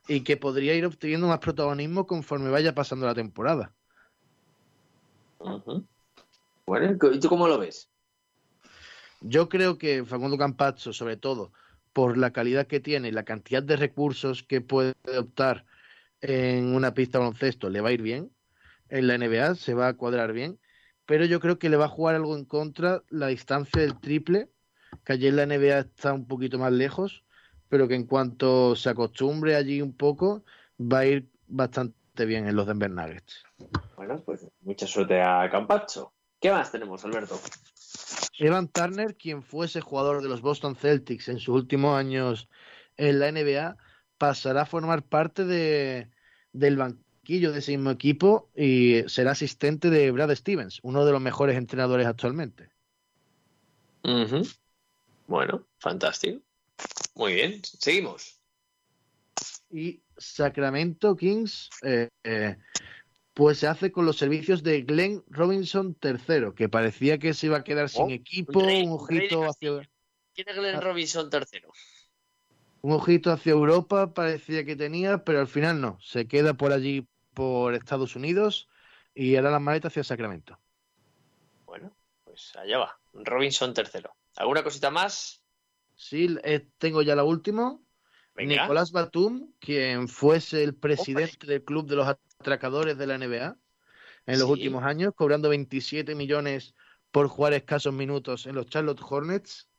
[0.07, 3.73] y que podría ir obteniendo más protagonismo conforme vaya pasando la temporada.
[6.67, 7.89] Bueno, ¿y tú cómo lo ves?
[9.21, 11.51] Yo creo que Facundo Campazzo, sobre todo
[11.95, 15.63] por la calidad que tiene y la cantidad de recursos que puede optar
[16.19, 18.33] en una pista baloncesto, le va a ir bien.
[18.89, 20.59] En la NBA se va a cuadrar bien.
[21.05, 24.49] Pero yo creo que le va a jugar algo en contra la distancia del triple,
[25.05, 27.23] que en la NBA está un poquito más lejos,
[27.69, 30.43] pero que en cuanto se acostumbre allí un poco,
[30.77, 33.45] va a ir bastante bien en los Denver Nuggets.
[33.95, 36.11] Bueno, pues mucha suerte a Campacho.
[36.41, 37.39] ¿Qué más tenemos, Alberto?
[38.37, 42.49] Evan Turner, quien fuese jugador de los Boston Celtics en sus últimos años
[42.97, 43.77] en la NBA,
[44.17, 46.09] pasará a formar parte de,
[46.51, 51.21] del banquillo de ese mismo equipo y será asistente de Brad Stevens, uno de los
[51.21, 52.69] mejores entrenadores actualmente.
[55.27, 56.41] Bueno, fantástico.
[57.15, 58.39] Muy bien, seguimos.
[59.71, 62.57] Y Sacramento Kings, eh, eh,
[63.35, 67.57] pues se hace con los servicios de Glenn Robinson III, que parecía que se iba
[67.59, 69.89] a quedar sin Oh, equipo, un rey- un ojito hacia,
[70.33, 70.81] ¿Quién es Glenn Ah.
[70.81, 71.71] Robinson tercero?
[72.81, 77.07] un ojito hacia Europa, parecía que tenía, pero al final no, se queda por allí
[77.33, 78.69] por Estados Unidos
[79.13, 80.59] y hará las maletas hacia Sacramento.
[81.65, 82.99] Bueno, pues allá va.
[83.13, 84.15] Robinson tercero.
[84.35, 85.43] ¿Alguna cosita más?
[85.95, 87.79] Sí, eh, tengo ya la última.
[88.35, 88.63] Venga.
[88.63, 93.55] Nicolás Batum, quien fuese el presidente del club de los atracadores de la NBA
[94.25, 94.51] en los Sí.
[94.51, 96.75] últimos años, cobrando 27 millones
[97.11, 99.69] por jugar escasos minutos en los Charlotte Hornets,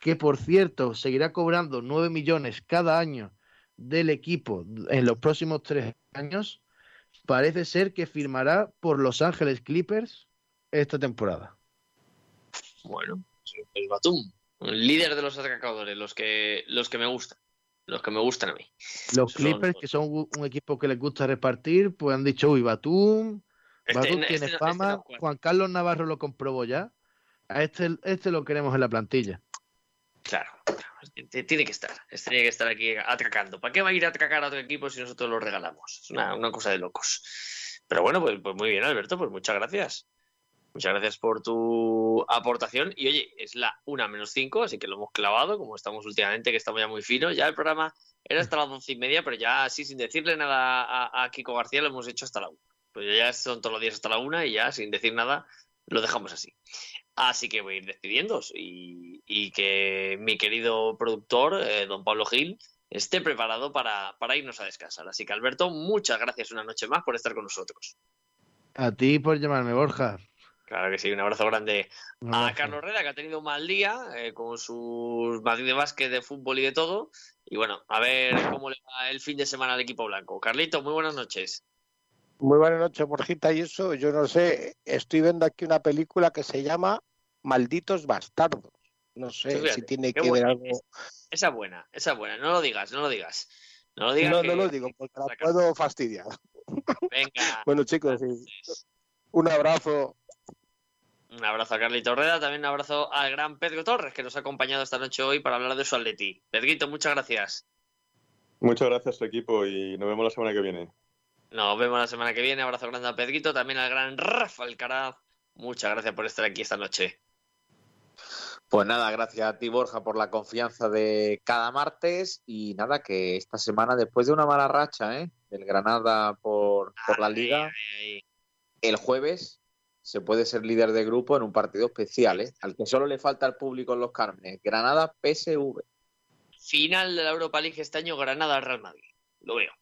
[0.00, 3.32] que por cierto seguirá cobrando 9 millones cada año
[3.76, 6.60] del equipo en los próximos tres años,
[7.24, 10.28] parece ser que firmará por Los Ángeles Clippers
[10.70, 11.56] esta temporada.
[12.84, 13.22] Bueno,
[13.74, 14.30] el Batum,
[14.60, 17.38] líder de los atracadores, los que, los que me gustan.
[17.86, 18.66] Los que me gustan a mí.
[19.16, 22.62] Los Son- Clippers, que son un equipo que les gusta repartir, pues han dicho, uy,
[22.62, 23.42] Batum,
[23.84, 25.04] Este- Batum este tiene este fama, no.
[25.18, 26.92] Juan Carlos Navarro lo comprobó ya.
[27.48, 29.40] A este, este lo queremos en la plantilla.
[30.22, 30.50] Claro,
[31.46, 31.90] tiene que estar.
[32.08, 33.60] Este Tiene que estar aquí atracando.
[33.60, 36.00] ¿Para qué va a ir a atracar a otro equipo si nosotros lo regalamos?
[36.04, 37.82] Es una, una cosa de locos.
[37.88, 40.06] Pero bueno, pues, pues muy bien, Alberto, pues muchas gracias.
[40.72, 42.92] Muchas gracias por tu aportación.
[42.96, 46.50] Y oye, es la una menos cinco, así que lo hemos clavado, como estamos últimamente,
[46.50, 47.36] que estamos ya muy finos.
[47.36, 47.92] Ya el programa
[48.24, 51.82] era hasta las once y media, pero ya así, sin decirle nada a, Kiko García,
[51.82, 52.60] lo hemos hecho hasta la una.
[52.92, 55.46] Pues ya son todos los días hasta la una y ya, sin decir nada,
[55.86, 56.54] lo dejamos así.
[57.16, 62.24] Así que voy a ir despidiéndos y, y que mi querido productor, eh, don Pablo
[62.24, 65.08] Gil, esté preparado para, para irnos a descansar.
[65.08, 67.96] Así que Alberto, muchas gracias una noche más por estar con nosotros.
[68.74, 70.18] A ti por llamarme, Borja.
[70.70, 71.90] Claro que sí, un abrazo grande
[72.20, 72.54] Un a.
[72.54, 76.22] Carlos Reda, que ha tenido un mal día eh, con sus Madrid de básquet, de
[76.22, 77.10] fútbol y de todo.
[77.44, 80.38] Y bueno, a ver cómo le va el fin de semana al equipo blanco.
[80.38, 81.64] Carlito, muy buenas noches.
[82.38, 83.52] Muy buenas noches, Borjita.
[83.52, 87.02] Y eso, yo no sé, estoy viendo aquí una película que se llama
[87.42, 88.70] Malditos Bastardos.
[89.16, 90.66] No sé Fíjate, si tiene que buena ver algo.
[90.66, 90.82] es.
[91.30, 92.36] Esa es buena, esa es buena.
[92.36, 93.48] No lo digas, no lo digas.
[93.96, 94.30] No lo digas.
[94.30, 96.26] No, que- no lo digo, porque la puedo fastidiar.
[97.10, 97.30] Venga.
[97.66, 98.48] Bueno, chicos, sí,
[99.32, 100.16] un abrazo.
[101.30, 104.40] Un abrazo a Carlito Reda, también un abrazo al gran Pedro Torres, que nos ha
[104.40, 106.42] acompañado esta noche hoy para hablar de su Atleti.
[106.50, 107.66] Pedrito, muchas gracias.
[108.58, 110.90] Muchas gracias, equipo, y nos vemos la semana que viene.
[111.52, 112.62] Nos vemos la semana que viene.
[112.62, 115.16] Abrazo grande a Pedrito, también al gran Rafa Alcaraz.
[115.54, 117.20] Muchas gracias por estar aquí esta noche.
[118.68, 122.42] Pues nada, gracias a ti, Borja, por la confianza de cada martes.
[122.44, 125.30] Y nada, que esta semana, después de una mala racha ¿eh?
[125.48, 128.24] del Granada por, por la Liga, ay, ay.
[128.82, 129.60] el jueves
[130.02, 132.52] se puede ser líder de grupo en un partido especial, ¿eh?
[132.62, 134.60] al que solo le falta al público en los Cármenes.
[134.62, 135.80] Granada PSV.
[136.58, 139.04] Final de la Europa League este año, Granada Real Madrid.
[139.40, 139.72] Lo veo.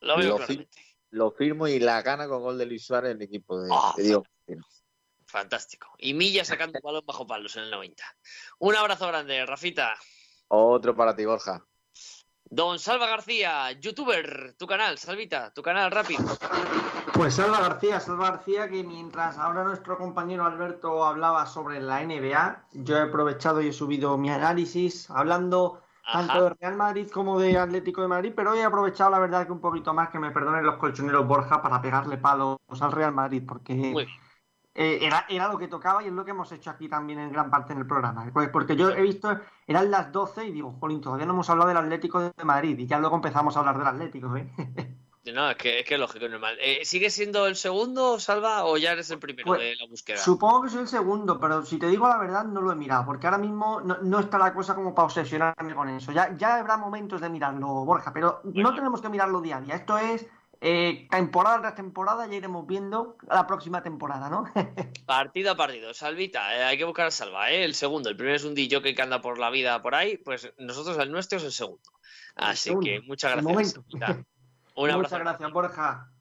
[0.00, 0.80] Lo veo Lo claramente.
[1.10, 3.94] Lo firmo y la gana con gol de Luis Suárez el equipo de, Ah.
[3.96, 4.84] de Martínez.
[5.26, 5.88] Fantástico.
[5.98, 8.02] Y Milla sacando balón bajo palos en el 90.
[8.58, 9.94] Un abrazo grande, Rafita.
[10.48, 11.64] Otro para ti, Borja.
[12.50, 16.24] Don Salva García, youtuber, tu canal, Salvita, tu canal rápido.
[17.12, 22.64] Pues Salva García, Salva García, que mientras ahora nuestro compañero Alberto hablaba sobre la NBA,
[22.72, 27.58] yo he aprovechado y he subido mi análisis hablando tanto de Real Madrid como de
[27.58, 30.30] Atlético de Madrid, pero hoy he aprovechado la verdad que un poquito más que me
[30.30, 34.27] perdonen los colchoneros Borja para pegarle palos al Real Madrid, porque Muy bien.
[34.80, 37.32] Eh, era, era lo que tocaba y es lo que hemos hecho aquí también en
[37.32, 38.30] gran parte en el programa.
[38.32, 39.36] Pues porque yo he visto,
[39.66, 42.86] eran las 12 y digo, jolín, todavía no hemos hablado del Atlético de Madrid y
[42.86, 44.48] ya luego empezamos a hablar del Atlético, ¿eh?
[45.34, 46.56] No, es que es que es lógico, normal.
[46.58, 50.16] Eh, ¿Sigue siendo el segundo, Salva, o ya eres el primero Pues, de la búsqueda?
[50.16, 53.04] Supongo que soy el segundo, pero si te digo la verdad, no lo he mirado,
[53.04, 56.12] porque ahora mismo no, no está la cosa como para obsesionarme con eso.
[56.12, 58.70] Ya, ya habrá momentos de mirarlo, Borja, pero Bueno.
[58.70, 59.74] no tenemos que mirarlo día a día.
[59.74, 60.26] Esto es
[60.60, 64.44] eh, temporada tras temporada, ya iremos viendo la próxima temporada, ¿no?
[65.06, 65.94] Partido a partido.
[65.94, 67.64] Salvita, eh, hay que buscar a Salva, ¿eh?
[67.64, 68.08] El segundo.
[68.08, 70.16] El primero es un DJ que anda por la vida por ahí.
[70.16, 71.90] Pues nosotros, el nuestro es el segundo.
[72.34, 73.80] Así segundo, que muchas gracias.
[74.74, 75.16] Un abrazo.
[75.16, 76.12] Muchas gracias, Borja.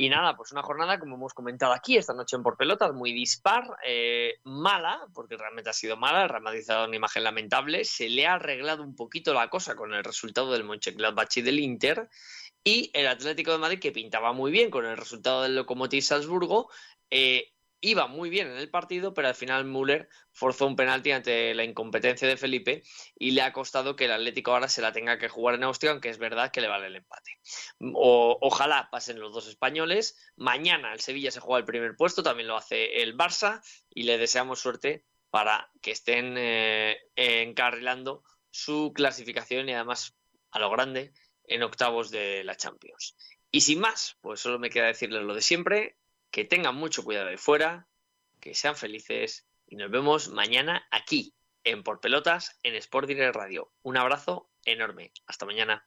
[0.00, 3.12] Y nada, pues una jornada, como hemos comentado aquí esta noche en Por Pelotas, muy
[3.12, 7.24] dispar, eh, mala, porque realmente ha sido mala, el Real Madrid ha dado una imagen
[7.24, 11.42] lamentable, se le ha arreglado un poquito la cosa con el resultado del Mönchengladbach y
[11.42, 12.08] del Inter,
[12.68, 16.70] y el Atlético de Madrid, que pintaba muy bien con el resultado del Lokomotiv Salzburgo,
[17.10, 21.54] eh, iba muy bien en el partido, pero al final Müller forzó un penalti ante
[21.54, 22.82] la incompetencia de Felipe
[23.18, 25.92] y le ha costado que el Atlético ahora se la tenga que jugar en Austria,
[25.92, 27.38] aunque es verdad que le vale el empate.
[27.80, 30.18] Ojalá pasen los dos españoles.
[30.36, 34.18] Mañana el Sevilla se juega el primer puesto, también lo hace el Barça y le
[34.18, 40.14] deseamos suerte para que estén eh, encarrilando su clasificación y además
[40.50, 41.12] a lo grande
[41.48, 43.16] en octavos de la Champions.
[43.50, 45.96] Y sin más, pues solo me queda decirles lo de siempre,
[46.30, 47.88] que tengan mucho cuidado de fuera,
[48.40, 51.34] que sean felices y nos vemos mañana aquí
[51.64, 53.72] en Por Pelotas en Sport Direct Radio.
[53.82, 55.12] Un abrazo enorme.
[55.26, 55.86] Hasta mañana.